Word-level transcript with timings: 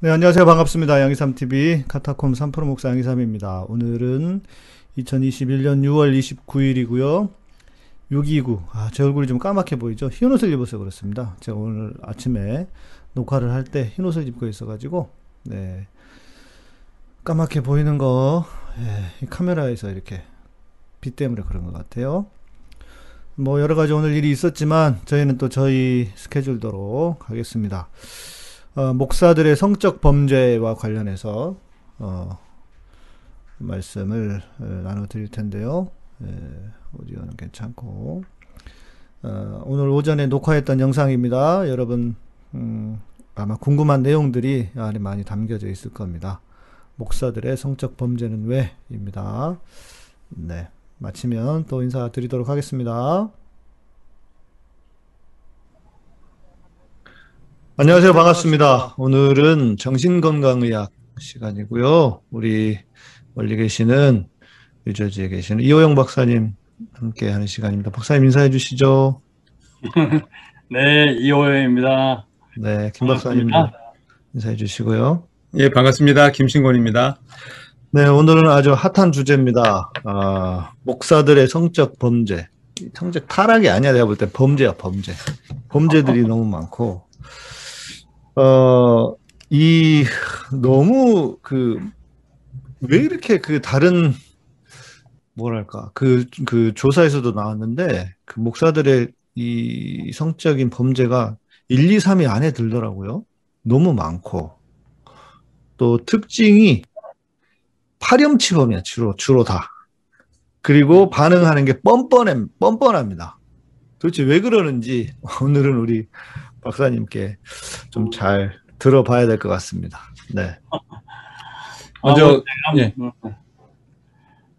네, 0.00 0.10
안녕하세요. 0.10 0.44
반갑습니다. 0.44 1.00
양이삼TV 1.00 1.84
카타콤 1.88 2.32
3프로 2.32 2.64
목사 2.64 2.90
양이삼입니다. 2.90 3.64
오늘은 3.68 4.42
2021년 4.98 5.82
6월 5.82 6.16
29일이고요. 6.46 7.30
629. 8.10 8.62
아, 8.72 8.90
제 8.92 9.02
얼굴이 9.02 9.26
좀 9.26 9.38
까맣게 9.38 9.76
보이죠? 9.76 10.08
흰 10.08 10.30
옷을 10.30 10.52
입어서 10.52 10.78
그렇습니다. 10.78 11.36
제가 11.40 11.56
오늘 11.58 11.94
아침에 12.02 12.68
녹화를 13.14 13.50
할 13.52 13.64
때 13.64 13.84
흰 13.94 14.04
옷을 14.04 14.28
입고 14.28 14.46
있어가지고, 14.46 15.08
네. 15.44 15.86
까맣게 17.24 17.62
보이는 17.62 17.98
거, 17.98 18.44
예, 18.78 19.24
이 19.24 19.26
카메라에서 19.28 19.90
이렇게 19.90 20.22
빛 21.00 21.16
때문에 21.16 21.42
그런 21.48 21.64
것 21.64 21.72
같아요. 21.72 22.26
뭐, 23.34 23.60
여러 23.60 23.74
가지 23.74 23.92
오늘 23.92 24.14
일이 24.14 24.30
있었지만, 24.30 25.00
저희는 25.06 25.38
또 25.38 25.48
저희 25.48 26.10
스케줄대로 26.14 27.16
가겠습니다. 27.18 27.88
어, 28.76 28.92
목사들의 28.92 29.56
성적 29.56 30.02
범죄와 30.02 30.74
관련해서 30.74 31.56
어, 31.98 32.38
말씀을 33.56 34.42
어, 34.58 34.64
나눠드릴 34.84 35.28
텐데요. 35.28 35.88
예, 36.22 36.28
오디오는 37.00 37.36
괜찮고 37.38 38.22
어, 39.22 39.62
오늘 39.64 39.88
오전에 39.88 40.26
녹화했던 40.26 40.80
영상입니다. 40.80 41.70
여러분 41.70 42.16
음, 42.54 43.00
아마 43.34 43.56
궁금한 43.56 44.02
내용들이 44.02 44.68
안에 44.76 44.98
많이 44.98 45.24
담겨져 45.24 45.68
있을 45.68 45.90
겁니다. 45.94 46.42
목사들의 46.96 47.56
성적 47.56 47.96
범죄는 47.96 48.44
왜입니다. 48.44 49.58
네, 50.28 50.68
마치면 50.98 51.64
또 51.64 51.82
인사드리도록 51.82 52.50
하겠습니다. 52.50 53.30
안녕하세요. 57.78 58.12
반갑습니다. 58.14 58.94
오늘은 58.96 59.76
정신건강의학 59.76 60.90
시간이고요. 61.18 62.22
우리 62.30 62.78
멀리 63.34 63.56
계시는 63.56 64.28
뉴저지에 64.86 65.28
계시는 65.28 65.62
이호영 65.62 65.94
박사님 65.94 66.54
함께 66.94 67.30
하는 67.30 67.46
시간입니다. 67.46 67.90
박사님 67.90 68.24
인사해 68.24 68.50
주시죠. 68.50 69.20
네, 70.70 71.12
이호영입니다. 71.20 72.26
네, 72.58 72.90
김 72.94 73.08
박사님 73.08 73.50
인사해 74.34 74.56
주시고요. 74.56 75.26
예, 75.58 75.68
반갑습니다. 75.70 76.30
김신곤입니다. 76.32 77.18
네, 77.90 78.06
오늘은 78.06 78.48
아주 78.50 78.72
핫한 78.72 79.12
주제입니다. 79.12 79.90
아, 80.04 80.72
목사들의 80.82 81.46
성적 81.48 81.98
범죄. 81.98 82.48
성적 82.94 83.26
타락이 83.28 83.68
아니야. 83.70 83.92
내가 83.92 84.04
볼 84.06 84.16
때 84.16 84.28
범죄야, 84.30 84.72
범죄. 84.72 85.12
범죄들이 85.70 86.22
너무 86.28 86.44
많고, 86.44 87.05
어, 88.36 89.16
이, 89.48 90.04
너무 90.52 91.38
그, 91.40 91.80
왜 92.80 92.98
이렇게 92.98 93.38
그 93.38 93.62
다른, 93.62 94.12
뭐랄까, 95.32 95.90
그, 95.94 96.26
그 96.44 96.74
조사에서도 96.74 97.32
나왔는데, 97.32 98.14
그 98.26 98.40
목사들의 98.40 99.08
이 99.36 100.12
성적인 100.12 100.68
범죄가 100.68 101.38
1, 101.68 101.90
2, 101.90 101.96
3위 101.96 102.30
안에 102.30 102.52
들더라고요. 102.52 103.24
너무 103.62 103.94
많고. 103.94 104.52
또 105.78 105.98
특징이 106.04 106.82
파렴치범이야, 108.00 108.82
주로, 108.82 109.14
주로 109.16 109.44
다. 109.44 109.70
그리고 110.60 111.08
반응하는 111.08 111.64
게 111.64 111.80
뻔뻔해, 111.80 112.34
뻔뻔합니다. 112.58 113.38
도대체 113.98 114.24
왜 114.24 114.40
그러는지 114.40 115.14
오늘은 115.40 115.78
우리 115.78 116.06
박사님께 116.70 117.36
좀 117.90 118.10
잘 118.10 118.52
들어봐야 118.78 119.26
될 119.26 119.38
것 119.38 119.48
같습니다. 119.50 119.98
네. 120.34 120.58
먼저, 122.02 122.42
아, 122.68 122.76
예. 122.76 122.92
뭐, 122.96 123.10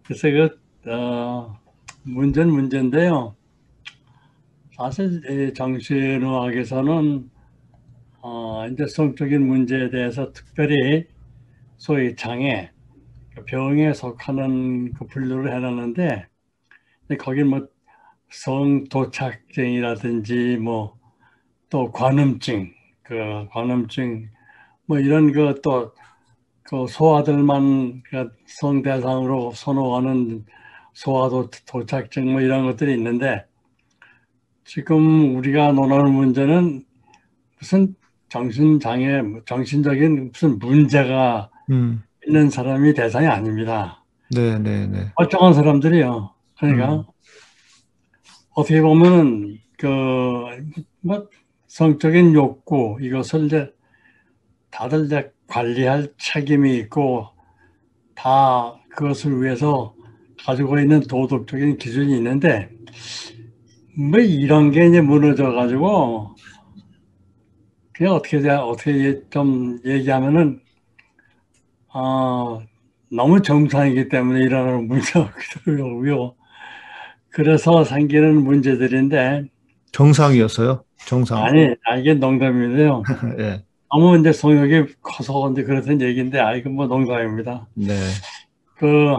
글쎄, 0.06 0.32
그, 0.32 0.60
어, 0.92 1.60
문제는 2.04 2.52
문제인데요. 2.52 3.36
사실, 4.76 5.22
이 5.30 5.54
정신의학에서는, 5.54 7.30
어, 8.22 8.68
이제 8.72 8.88
성적인 8.88 9.46
문제에 9.46 9.90
대해서 9.92 10.32
특별히 10.34 11.06
소위 11.78 12.16
장애, 12.16 12.72
그 13.36 13.46
병에 13.46 13.94
속하는 13.94 14.94
그 14.94 15.06
분류를 15.06 15.56
해놨는데, 15.56 16.26
거기 17.20 17.44
뭐, 17.44 17.68
성도착증이라든지, 18.32 20.58
뭐, 20.58 20.97
또 21.70 21.92
관음증, 21.92 22.72
그 23.04 23.48
관음증, 23.52 24.30
뭐 24.86 25.00
이런 25.00 25.32
그또그 25.32 26.88
소아들만 26.90 28.04
그 28.10 28.30
성대상으로 28.46 29.52
선호하는 29.54 30.46
소아도 30.94 31.50
도착증 31.68 32.32
뭐 32.32 32.42
이런 32.42 32.66
것들이 32.66 32.94
있는데 32.94 33.46
지금 34.64 35.36
우리가 35.36 35.72
논하는 35.72 36.12
문제는 36.12 36.84
무슨 37.60 37.96
정신장애, 38.30 39.22
정신적인 39.46 40.32
무슨 40.32 40.60
문제가 40.60 41.50
음. 41.70 42.04
있는 42.26 42.50
사람이 42.50 42.94
대상이 42.94 43.28
아닙니다. 43.28 44.04
네, 44.32 44.60
네, 44.60 44.88
네. 44.88 45.12
멀쩡한 45.18 45.54
사람들이요. 45.54 46.34
그러니까 46.58 46.96
음. 46.96 47.04
어떻게 48.56 48.82
보면은 48.82 49.60
그뭐 49.78 51.30
성적인 51.68 52.34
욕구 52.34 52.98
이것을 53.02 53.46
이제 53.46 53.74
다들 54.72 55.06
이제 55.06 55.32
관리할 55.48 56.14
책임이 56.18 56.76
있고 56.78 57.28
다 58.16 58.80
그것을 58.90 59.42
위해서 59.42 59.94
가지고 60.44 60.80
있는 60.80 61.02
도덕적인 61.02 61.78
기준이 61.78 62.16
있는데 62.18 62.70
뭐 63.98 64.20
이런 64.20 64.72
게 64.72 64.88
이제 64.88 65.02
무너져 65.02 65.52
가지고 65.52 66.36
그냥 67.94 68.14
어떻게 68.14 68.40
돼 68.40 68.50
어떻게 68.52 69.22
좀 69.30 69.80
얘기하면은 69.86 70.62
아 71.90 72.60
너무 73.12 73.42
정상이기 73.42 74.10
때문에 74.10 74.42
일어나는 74.44 74.86
문제가 74.88 75.32
그러고요. 75.64 76.36
그래서 77.30 77.84
생기는 77.84 78.44
문제들인데 78.44 79.46
정상이었어요? 79.92 80.84
정상. 81.08 81.42
아니, 81.44 81.74
아, 81.86 81.96
이게 81.96 82.14
농담인데요. 82.14 83.02
예. 83.40 83.64
너무 83.90 84.20
이제 84.20 84.34
성욕이 84.34 84.96
커서 85.02 85.40
근데 85.44 85.64
그렇던 85.64 86.02
얘기인데, 86.02 86.38
아, 86.40 86.54
이건 86.54 86.74
뭐 86.74 86.86
농담입니다. 86.88 87.66
네. 87.76 87.94
그, 88.76 89.16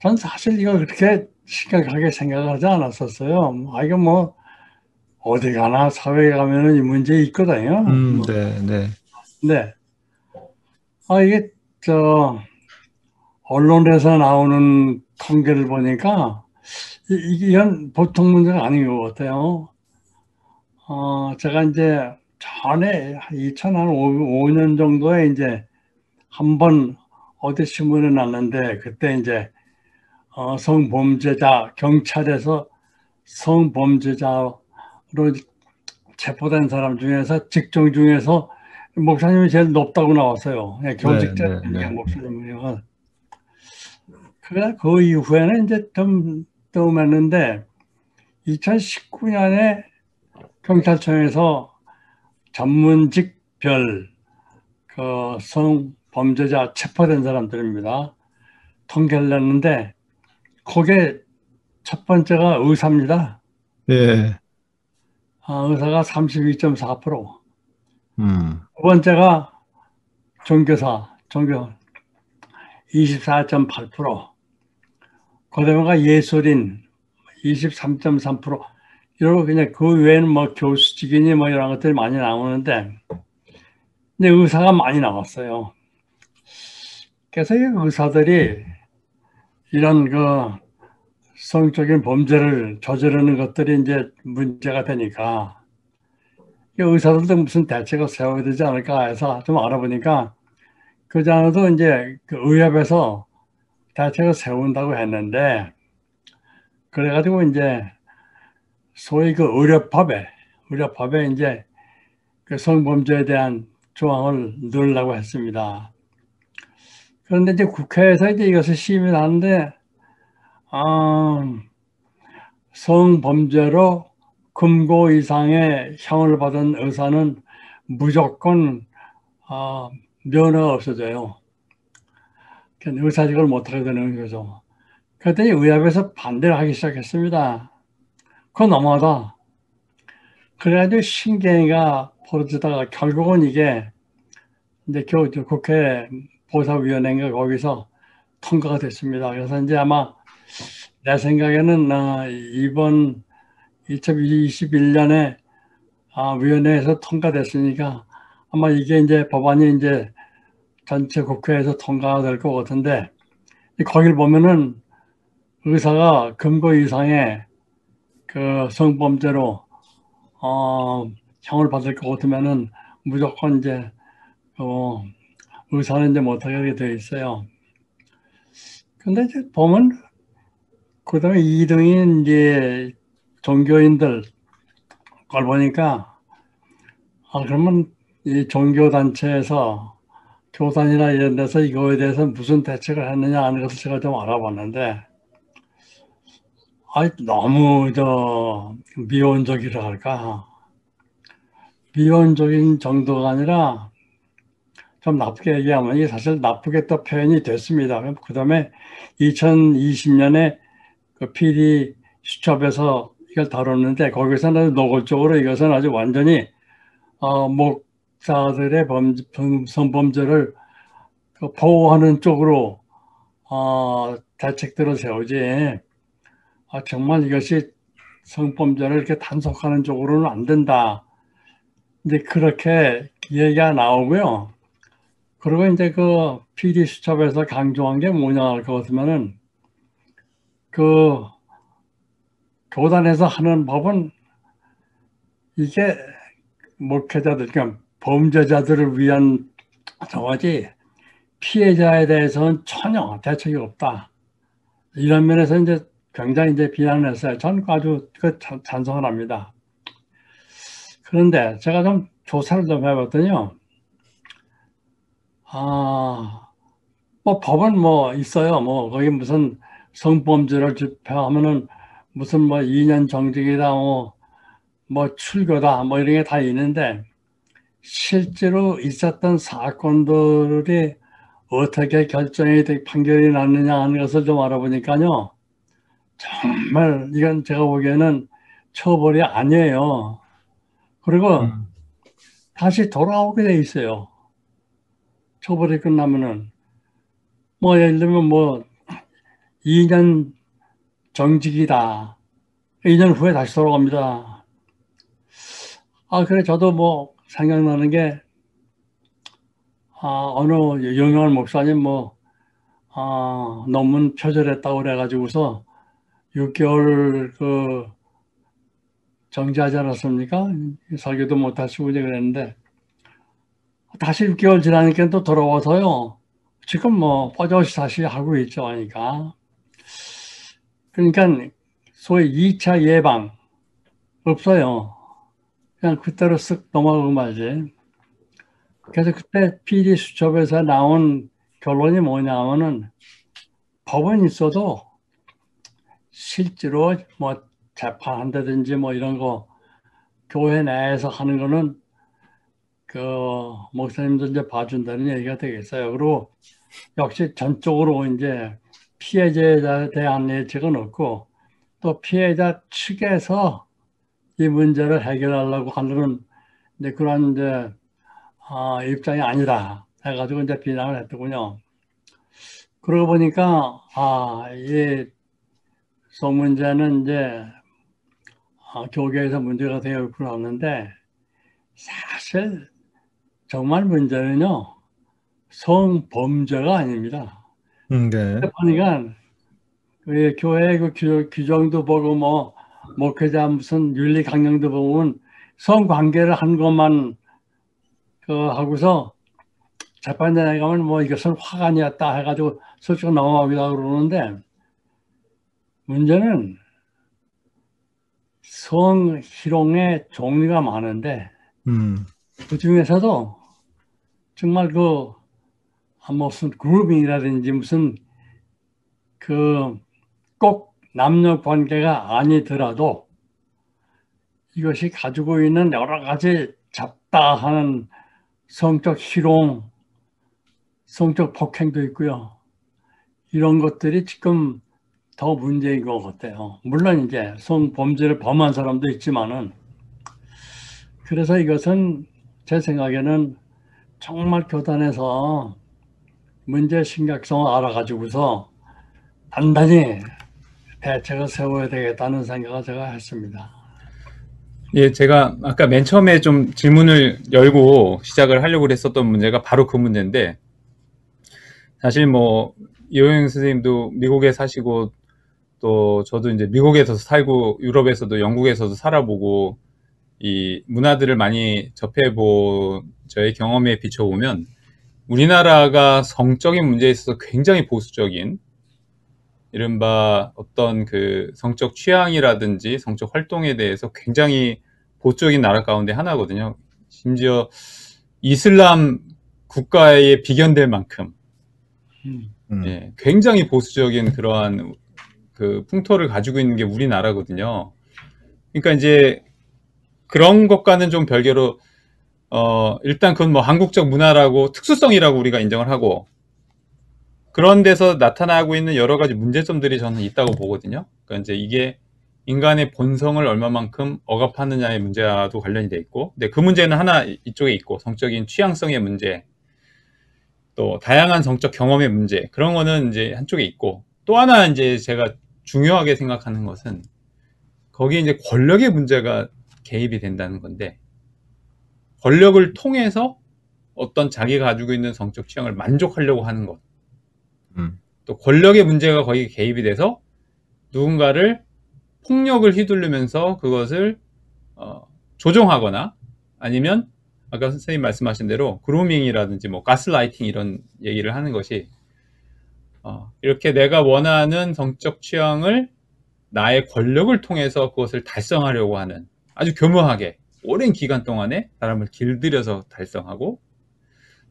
전 0.00 0.16
사실 0.16 0.58
이거 0.58 0.72
그렇게 0.72 1.26
심각하게 1.44 2.10
생각하지 2.10 2.66
않았었어요. 2.66 3.70
아, 3.74 3.84
이거 3.84 3.98
뭐, 3.98 4.34
어디 5.20 5.52
가나 5.52 5.90
사회에 5.90 6.30
가면은 6.30 6.76
이 6.76 6.80
문제 6.80 7.14
있거든요. 7.24 7.84
음, 7.86 8.16
뭐, 8.16 8.26
네, 8.26 8.58
네. 8.62 8.86
네. 9.42 9.74
아, 11.08 11.20
이게, 11.20 11.50
저, 11.82 12.40
언론에서 13.42 14.16
나오는 14.16 15.02
통계를 15.18 15.66
보니까, 15.66 16.42
이, 17.10 17.14
이- 17.14 17.50
이건 17.50 17.92
보통 17.92 18.32
문제가 18.32 18.64
아닌 18.64 18.86
것 18.86 19.02
같아요. 19.08 19.69
어, 20.92 21.36
제가 21.36 21.62
이제 21.62 22.00
전에 22.40 23.16
2005년 23.30 24.76
정도에 24.76 25.28
이제 25.28 25.64
한 26.28 26.58
번 26.58 26.96
어디 27.38 27.64
신문에 27.64 28.10
났는데 28.10 28.78
그때 28.78 29.16
이제 29.16 29.52
어, 30.30 30.56
성범죄자 30.56 31.74
경찰에서 31.76 32.68
성범죄자로 33.24 34.58
체포된 36.16 36.68
사람 36.68 36.98
중에서 36.98 37.48
직종 37.48 37.92
중에서 37.92 38.50
목사님이 38.96 39.48
제일 39.48 39.70
높다고 39.70 40.12
나왔어요. 40.12 40.80
교직자 40.98 41.48
네, 41.48 41.60
네, 41.70 41.78
네. 41.78 41.90
목사님이요. 41.90 42.80
그래 44.40 44.74
그 44.80 45.00
이후에는 45.02 45.64
이제 45.66 45.88
좀 45.94 46.46
떠오르는데 46.72 47.64
2019년에 48.48 49.89
경찰청에서 50.70 51.76
전문직별 52.52 54.08
그 54.86 55.36
성범죄자 55.40 56.74
체포된 56.74 57.24
사람들입니다. 57.24 58.14
통계를 58.86 59.30
냈는데 59.30 59.94
그게 60.64 61.20
첫 61.82 62.06
번째가 62.06 62.58
의사입니다. 62.60 63.40
예. 63.90 64.38
아, 65.42 65.54
의사가 65.68 66.02
32.4%. 66.02 67.40
음. 68.20 68.60
두 68.76 68.82
번째가 68.82 69.52
종교사, 70.44 71.16
종교 71.28 71.68
24.8%. 72.94 74.30
그다음에가 75.50 76.00
예술인 76.02 76.84
23.3%. 77.44 78.79
이러고 79.20 79.44
그냥 79.44 79.70
그 79.72 80.02
외에는 80.02 80.28
뭐 80.28 80.54
교수직이니 80.54 81.34
뭐 81.34 81.50
이런 81.50 81.68
것들이 81.70 81.92
많이 81.92 82.16
나오는데 82.16 82.98
근데 84.16 84.28
의사가 84.28 84.72
많이 84.72 84.98
나왔어요. 84.98 85.72
그래서 87.30 87.54
이 87.54 87.58
의사들이 87.60 88.64
이런 89.72 90.10
그 90.10 90.52
성적인 91.36 92.02
범죄를 92.02 92.78
저지르는 92.80 93.36
것들이 93.36 93.80
이제 93.80 94.08
문제가 94.24 94.84
되니까 94.84 95.60
이 96.78 96.82
의사들도 96.82 97.36
무슨 97.36 97.66
대책을 97.66 98.08
세워야 98.08 98.42
되지 98.42 98.64
않을까 98.64 99.04
해서 99.04 99.42
좀 99.44 99.58
알아보니까 99.58 100.34
않아도 101.30 101.68
이제 101.68 102.16
그 102.24 102.36
의협에서 102.40 103.26
대책을 103.94 104.32
세운다고 104.32 104.96
했는데 104.96 105.72
그래가지고 106.90 107.42
이제 107.42 107.84
소위 109.00 109.32
그 109.32 109.44
의료법에 109.44 110.26
의료법에 110.70 111.28
이제 111.28 111.64
그 112.44 112.58
성범죄에 112.58 113.24
대한 113.24 113.66
조항을 113.94 114.56
넣으려고 114.70 115.16
했습니다. 115.16 115.90
그런데 117.24 117.52
이제 117.52 117.64
국회에서 117.64 118.28
이제 118.28 118.44
이것을 118.44 118.76
시민 118.76 119.14
하는데 119.14 119.72
아, 120.70 121.60
성범죄로 122.72 124.04
금고 124.52 125.10
이상의 125.10 125.96
형을 125.98 126.38
받은 126.38 126.74
의사는 126.84 127.36
무조건 127.86 128.86
아, 129.48 129.88
면허가 130.26 130.74
없어져요. 130.74 131.36
의사직을 132.84 133.46
못하게 133.46 133.82
되는 133.82 134.14
거죠. 134.14 134.60
그랬더니 135.16 135.48
의협에서 135.48 136.12
반대를 136.12 136.58
하기 136.58 136.74
시작했습니다. 136.74 137.69
그건 138.60 138.68
너무하다. 138.72 139.36
그래가지고 140.58 141.00
신경이가 141.00 142.12
벌어지다가 142.28 142.90
결국은 142.90 143.42
이게 143.42 143.90
이제 144.86 145.06
교, 145.08 145.30
국회 145.46 146.06
보사위원회인가 146.52 147.30
거기서 147.30 147.88
통과가 148.42 148.78
됐습니다. 148.80 149.30
그래서 149.30 149.62
이제 149.62 149.78
아마 149.78 150.12
내 151.06 151.16
생각에는 151.16 151.90
어, 151.90 152.28
이번 152.28 153.24
2021년에 153.88 155.38
아, 156.12 156.34
위원회에서 156.34 157.00
통과됐으니까 157.00 158.04
아마 158.50 158.68
이게 158.68 158.98
이제 158.98 159.26
법안이 159.30 159.76
이제 159.76 160.12
전체 160.84 161.22
국회에서 161.22 161.78
통과가 161.78 162.20
될것 162.20 162.54
같은데 162.54 163.08
거기를 163.86 164.16
보면은 164.16 164.82
의사가 165.64 166.34
금고 166.36 166.74
이상의 166.74 167.48
그 168.32 168.68
성범죄로 168.70 169.64
어, 170.40 171.10
형을 171.42 171.68
받을 171.68 171.96
것 171.96 172.10
같으면은 172.10 172.70
무조건 173.04 173.58
이제 173.58 173.90
어, 174.56 175.04
의사는 175.72 176.12
이제 176.12 176.20
못하게 176.20 176.76
되어 176.76 176.92
있어요. 176.92 177.44
근데 178.98 179.24
이제 179.24 179.50
보면 179.52 179.90
그다음에 181.04 181.40
2등인 181.40 182.22
이제 182.22 182.92
종교인들 183.42 184.22
걸 185.28 185.44
보니까 185.44 186.16
아 187.32 187.44
그러면 187.44 187.90
이 188.24 188.46
종교 188.46 188.90
단체에서 188.90 189.98
교단이나 190.52 191.12
이런 191.12 191.34
데서 191.34 191.60
이거에 191.60 191.96
대해서 191.96 192.26
무슨 192.26 192.62
대책을 192.62 193.10
했느냐 193.10 193.42
하는 193.42 193.62
것을 193.62 193.76
제가 193.76 194.00
좀 194.00 194.14
알아봤는데 194.14 195.09
아 196.92 197.08
너무 197.24 197.92
저 197.94 198.74
미온적이라 198.96 199.84
할까 199.84 200.44
미온적인 201.94 202.80
정도가 202.80 203.30
아니라 203.30 203.92
좀 205.00 205.16
나쁘게 205.16 205.54
얘기하면 205.58 205.96
이게 205.96 206.08
사실 206.08 206.40
나쁘게 206.40 206.88
또 206.88 207.04
표현이 207.04 207.44
됐습니다. 207.44 208.02
그 208.26 208.32
다음에 208.32 208.72
2020년에 209.20 210.58
그 211.14 211.32
PD 211.32 211.94
수첩에서 212.24 213.14
이걸 213.30 213.48
다뤘는데 213.48 214.10
거기서는 214.10 214.74
노골적으로 214.74 215.36
이것은 215.38 215.72
아주 215.72 215.92
완전히 215.92 216.48
어, 217.18 217.48
목사들의 217.48 218.88
범, 218.88 219.14
성범죄를 219.64 220.54
그 221.34 221.52
보호하는 221.52 222.20
쪽으로 222.20 222.80
어, 223.48 224.16
대책들을 224.38 224.96
세우지 224.96 225.80
아, 226.72 226.80
정말 226.86 227.26
이것이 227.26 227.72
성범죄를 228.22 228.96
이렇게 228.96 229.18
단속하는 229.18 229.82
쪽으로는 229.82 230.30
안 230.30 230.46
된다. 230.46 231.04
이제 232.04 232.18
그렇게 232.18 233.10
얘기가 233.30 233.72
나오고요. 233.72 234.52
그리고 235.38 235.66
이제 235.66 235.90
그 235.90 236.38
PD 236.54 236.86
수첩에서 236.86 237.46
강조한 237.46 237.98
게 237.98 238.10
뭐냐 238.10 238.62
같으면은 238.62 239.36
그 240.70 241.24
교단에서 242.70 243.26
하는 243.26 243.66
법은 243.66 244.12
이게 245.56 245.96
목회자들, 246.76 247.46
그러니까 247.46 247.78
범죄자들을 247.98 248.96
위한 248.96 249.50
저거지 250.08 250.68
피해자에 251.40 252.06
대해서는 252.06 252.62
전혀 252.64 253.20
대책이 253.22 253.56
없다. 253.56 254.10
이런 254.94 255.26
면에서 255.26 255.58
이제 255.58 255.89
굉장히 256.24 256.52
이제 256.52 256.70
비난을 256.70 257.10
했어요. 257.10 257.38
전 257.38 257.64
아주 257.68 258.08
그 258.20 258.38
찬성을 258.64 259.04
합니다. 259.04 259.52
그런데 261.04 261.58
제가 261.60 261.82
좀 261.82 262.08
조사를 262.24 262.66
좀 262.66 262.86
해봤더니요. 262.86 263.54
아, 265.52 266.48
뭐 267.24 267.40
법은 267.40 267.78
뭐 267.78 268.14
있어요. 268.14 268.60
뭐 268.60 268.90
거기 268.90 269.10
무슨 269.10 269.58
성범죄를 269.94 270.76
집행하면은 270.76 271.66
무슨 272.12 272.40
뭐 272.42 272.62
2년 272.62 273.08
정직이다, 273.08 273.70
뭐, 273.72 274.14
뭐 274.88 275.14
출교다, 275.16 275.84
뭐 275.84 275.98
이런 276.00 276.22
게 276.22 276.24
다 276.24 276.40
있는데 276.40 277.02
실제로 277.82 278.78
있었던 278.80 279.38
사건들이 279.38 280.94
어떻게 281.48 282.06
결정이 282.06 282.64
되 282.64 282.84
판결이 282.84 283.30
났느냐 283.32 283.80
하는 283.82 283.98
것을 284.00 284.24
좀 284.24 284.40
알아보니까요. 284.40 285.32
정말 286.20 287.10
이건 287.14 287.44
제가 287.44 287.64
보기에는 287.64 288.28
처벌이 288.74 289.22
아니에요. 289.22 290.20
그리고 291.00 291.40
음. 291.40 291.66
다시 292.52 292.90
돌아오게 292.90 293.42
돼 293.42 293.58
있어요. 293.58 294.08
처벌이 295.40 295.80
끝나면은 295.80 296.50
뭐 297.58 297.78
예를 297.78 297.98
들면 297.98 298.26
뭐 298.26 298.62
2년 299.64 300.32
정직이다. 301.14 302.18
2년 302.84 303.16
후에 303.16 303.32
다시 303.32 303.54
돌아갑니다. 303.54 304.44
아 306.08 306.24
그래 306.24 306.42
저도 306.42 306.72
뭐 306.72 307.14
생각나는 307.28 307.88
게 307.88 308.20
아, 310.02 310.32
어느 310.34 310.52
유명한 310.82 311.32
목사님 311.32 311.78
뭐 311.82 312.16
아, 312.90 313.64
논문 313.68 314.14
표절했다고 314.16 314.82
그래가지고서 314.82 315.64
6개월 316.36 317.32
그 317.36 317.86
정지하지 319.30 319.78
않았습니까? 319.78 320.48
설교도 320.98 321.36
못 321.36 321.58
하시고 321.58 321.90
이제 321.90 322.02
그랬는데 322.02 322.56
다시 323.98 324.26
6개월 324.26 324.62
지나니까 324.62 325.10
또 325.10 325.22
돌아와서요. 325.22 326.18
지금 326.66 326.94
뭐 326.94 327.32
빠져시 327.32 327.74
다시 327.74 328.02
하고 328.04 328.36
있죠. 328.38 328.66
하니까. 328.66 329.34
그러니까 330.92 331.26
소위 331.92 332.56
2차 332.58 332.82
예방 332.82 333.32
없어요. 334.24 334.96
그냥 335.78 335.96
그대로 335.96 336.36
쓱 336.36 336.66
넘어가고 336.72 337.10
말지. 337.10 337.72
그래서 338.82 339.12
그때 339.12 339.58
PD 339.64 339.96
수첩에서 339.96 340.62
나온 340.62 341.30
결론이 341.60 342.00
뭐냐면은 342.00 342.90
법은 343.84 344.24
있어도 344.26 344.89
실제로 346.10 346.94
뭐 347.18 347.42
재판한다든지 347.74 348.76
뭐 348.76 348.92
이런 348.92 349.18
거 349.18 349.48
교회 350.28 350.62
내에서 350.62 351.08
하는 351.08 351.38
거는 351.38 351.80
그 352.86 352.98
목사님들 353.72 354.30
이제 354.30 354.48
봐준다는 354.48 355.08
얘기가 355.08 355.38
되겠어요. 355.38 355.92
그리고 355.92 356.32
역시 356.98 357.34
전적으로 357.34 358.06
이제 358.06 358.58
피해자에 358.98 359.90
대한 359.90 360.28
예측은 360.28 360.76
없고 360.76 361.28
또 361.80 362.00
피해자 362.00 362.62
측에서 362.70 363.66
이 364.38 364.48
문제를 364.48 365.06
해결하려고 365.06 365.70
하는 365.70 366.20
이제 366.78 366.92
그런 366.92 367.32
이제 367.32 367.70
아, 368.48 368.82
입장이 368.82 369.20
아니다 369.20 369.86
해가지고 370.04 370.42
이제 370.42 370.58
비난을 370.60 371.02
했더군요. 371.02 371.58
그러고 372.80 373.06
보니까 373.06 373.80
아, 373.94 374.48
이 374.52 375.06
성문제는 376.20 377.02
이제 377.02 377.46
아, 378.74 378.84
교계에서 378.92 379.40
문제가 379.40 379.80
되어 379.80 380.10
하는데 380.18 380.90
사실 381.74 382.68
정말 383.48 383.86
문제는요, 383.86 384.66
성범죄가 385.48 386.76
아닙니다. 386.76 387.42
음, 387.90 388.10
네. 388.10 388.38
그러니까 388.58 389.14
그 390.04 390.36
교회 390.38 390.76
그 390.76 390.92
규- 390.94 391.30
규정도 391.30 391.86
보고 391.86 392.14
뭐 392.14 392.54
목회자 392.98 393.48
무슨 393.48 393.96
윤리 393.96 394.22
강령도 394.22 394.70
보면 394.70 395.18
성관계를 395.56 396.34
한 396.34 396.58
것만 396.58 397.16
그 398.26 398.32
하고서 398.32 399.14
재판장에 400.02 400.58
가면 400.58 400.84
뭐 400.84 401.00
이것은 401.02 401.34
화관이었다 401.38 402.14
해가지고 402.16 402.60
솔직히 402.78 403.10
넘어가기도 403.10 403.74
그러는데 403.74 404.49
문제는 405.90 406.56
성희롱의 408.42 410.06
종류가 410.10 410.60
많은데 410.60 411.30
음, 411.66 412.06
그 412.48 412.58
중에서도 412.58 413.36
정말 414.34 414.68
그 414.68 415.12
아, 416.02 416.12
무슨 416.12 416.50
그루밍이라든지 416.50 417.52
무슨 417.52 417.96
그 419.18 419.78
꼭 420.40 420.74
남녀 420.94 421.42
관계가 421.42 422.18
아니더라도 422.18 423.08
이것이 424.56 424.88
가지고 424.90 425.42
있는 425.42 425.72
여러 425.72 426.00
가지 426.00 426.52
잡다하는 426.72 427.86
성적 428.48 428.98
희롱, 428.98 429.70
성적 430.86 431.34
폭행도 431.34 431.82
있고요. 431.84 432.36
이런 433.32 433.60
것들이 433.60 434.06
지금 434.06 434.60
더 435.20 435.34
문제인 435.34 435.84
것 435.84 436.00
같아요. 436.00 436.60
물론 436.64 437.04
이제 437.04 437.34
성범죄를 437.36 438.20
범한 438.20 438.54
사람도 438.54 438.88
있지만은 438.88 439.52
그래서 441.04 441.38
이것은 441.38 442.06
제 442.46 442.58
생각에는 442.58 443.36
정말 443.98 444.46
교단에서 444.48 445.54
문제 446.46 446.82
심각성을 446.82 447.52
알아가지고서 447.52 448.48
단단히 449.30 450.00
대책을 450.80 451.28
세워야 451.28 451.68
되겠다는 451.68 452.24
생각을 452.24 452.62
제가 452.62 452.86
했습니다. 452.86 453.50
예, 454.72 454.90
제가 454.90 455.36
아까 455.42 455.66
맨 455.66 455.84
처음에 455.84 456.22
좀 456.22 456.54
질문을 456.54 457.18
열고 457.30 458.00
시작을 458.04 458.42
하려고 458.42 458.70
했었던 458.70 459.04
문제가 459.04 459.42
바로 459.42 459.66
그 459.66 459.76
문제인데, 459.76 460.38
사실 461.82 462.06
뭐, 462.06 462.54
이호영 462.88 463.28
선생님도 463.28 463.90
미국에 463.96 464.32
사시고, 464.32 464.94
또 465.60 466.04
저도 466.04 466.30
이제 466.30 466.46
미국에서 466.46 466.94
살고, 466.94 467.58
유럽에서도 467.62 468.20
영국에서도 468.20 468.74
살아보고, 468.74 469.58
이 470.18 470.62
문화들을 470.66 471.16
많이 471.16 471.70
접해본 471.74 472.82
저의 473.08 473.34
경험에 473.34 473.78
비춰보면, 473.78 474.46
우리나라가 475.06 476.02
성적인 476.02 476.66
문제에 476.66 476.90
있어서 476.90 477.18
굉장히 477.18 477.66
보수적인, 477.66 478.38
이른바 479.52 480.32
어떤 480.36 480.84
그 480.84 481.30
성적 481.34 481.74
취향이라든지 481.74 482.78
성적 482.78 483.14
활동에 483.14 483.56
대해서 483.56 483.90
굉장히 483.92 484.60
보수적인 485.00 485.40
나라 485.40 485.64
가운데 485.64 485.92
하나거든요. 485.92 486.56
심지어 486.88 487.50
이슬람 488.20 489.00
국가에 489.46 490.22
비견될 490.22 490.68
만큼 490.68 491.14
음. 492.06 492.30
음. 492.52 492.66
예, 492.66 492.92
굉장히 492.98 493.48
보수적인 493.48 494.12
그러한 494.12 494.74
그 495.40 495.64
풍토를 495.68 496.08
가지고 496.08 496.38
있는 496.38 496.54
게 496.56 496.64
우리나라거든요. 496.64 497.72
그러니까 498.52 498.72
이제 498.72 499.24
그런 500.06 500.48
것과는 500.48 500.90
좀 500.90 501.06
별개로 501.06 501.58
어 502.28 502.76
일단 502.82 503.14
그건 503.14 503.32
뭐 503.32 503.40
한국적 503.40 503.88
문화라고 503.88 504.52
특수성이라고 504.52 505.18
우리가 505.18 505.40
인정을 505.40 505.70
하고 505.70 506.06
그런 507.32 507.62
데서 507.62 507.94
나타나고 507.94 508.54
있는 508.54 508.76
여러 508.76 508.98
가지 508.98 509.14
문제점들이 509.14 509.78
저는 509.78 510.02
있다고 510.02 510.32
보거든요. 510.32 510.84
그러니까 511.06 511.22
이제 511.22 511.34
이게 511.34 511.78
인간의 512.26 512.72
본성을 512.72 513.26
얼마만큼 513.26 514.00
억압하느냐의 514.04 514.78
문제와도 514.78 515.40
관련이 515.40 515.70
돼 515.70 515.78
있고, 515.78 516.12
근데 516.12 516.28
그 516.28 516.40
문제는 516.40 516.76
하나 516.76 517.04
이쪽에 517.24 517.52
있고, 517.54 517.78
성적인 517.78 518.26
취향성의 518.26 518.78
문제, 518.80 519.24
또 520.54 520.78
다양한 520.82 521.22
성적 521.22 521.50
경험의 521.50 521.88
문제, 521.88 522.28
그런 522.30 522.52
거는 522.52 522.88
이제 522.90 523.14
한쪽에 523.14 523.42
있고, 523.44 523.84
또 524.04 524.18
하나 524.18 524.46
이제 524.46 524.76
제가 524.76 525.14
중요하게 525.50 525.96
생각하는 525.96 526.46
것은 526.46 526.82
거기에 527.72 527.98
이제 527.98 528.18
권력의 528.28 528.70
문제가 528.70 529.28
개입이 529.64 529.98
된다는 529.98 530.40
건데, 530.40 530.78
권력을 532.02 532.54
통해서 532.54 533.18
어떤 533.74 534.10
자기가 534.10 534.44
가지고 534.44 534.72
있는 534.72 534.92
성적 534.92 535.26
취향을 535.26 535.52
만족하려고 535.52 536.22
하는 536.22 536.46
것. 536.46 536.60
음. 537.56 537.80
또 538.04 538.16
권력의 538.16 538.64
문제가 538.64 539.02
거기에 539.02 539.26
개입이 539.26 539.64
돼서 539.64 540.00
누군가를 540.72 541.42
폭력을 542.06 542.50
휘두르면서 542.52 543.38
그것을 543.38 543.98
어, 544.54 544.86
조종하거나 545.16 545.94
아니면 546.38 546.88
아까 547.30 547.50
선생님 547.50 547.82
말씀하신 547.82 548.28
대로 548.28 548.60
그루밍이라든지 548.60 549.48
뭐 549.48 549.64
가스라이팅 549.64 550.26
이런 550.26 550.58
얘기를 550.82 551.14
하는 551.14 551.32
것이 551.32 551.66
어, 552.82 553.12
이렇게 553.22 553.52
내가 553.52 553.82
원하는 553.82 554.54
성적 554.54 555.02
취향을 555.02 555.68
나의 556.30 556.66
권력을 556.66 557.20
통해서 557.20 557.70
그것을 557.70 558.04
달성하려고 558.04 558.78
하는 558.78 559.08
아주 559.34 559.54
교묘하게 559.54 560.18
오랜 560.42 560.72
기간 560.72 561.04
동안에 561.04 561.50
사람을 561.60 561.88
길들여서 561.88 562.64
달성하고 562.70 563.40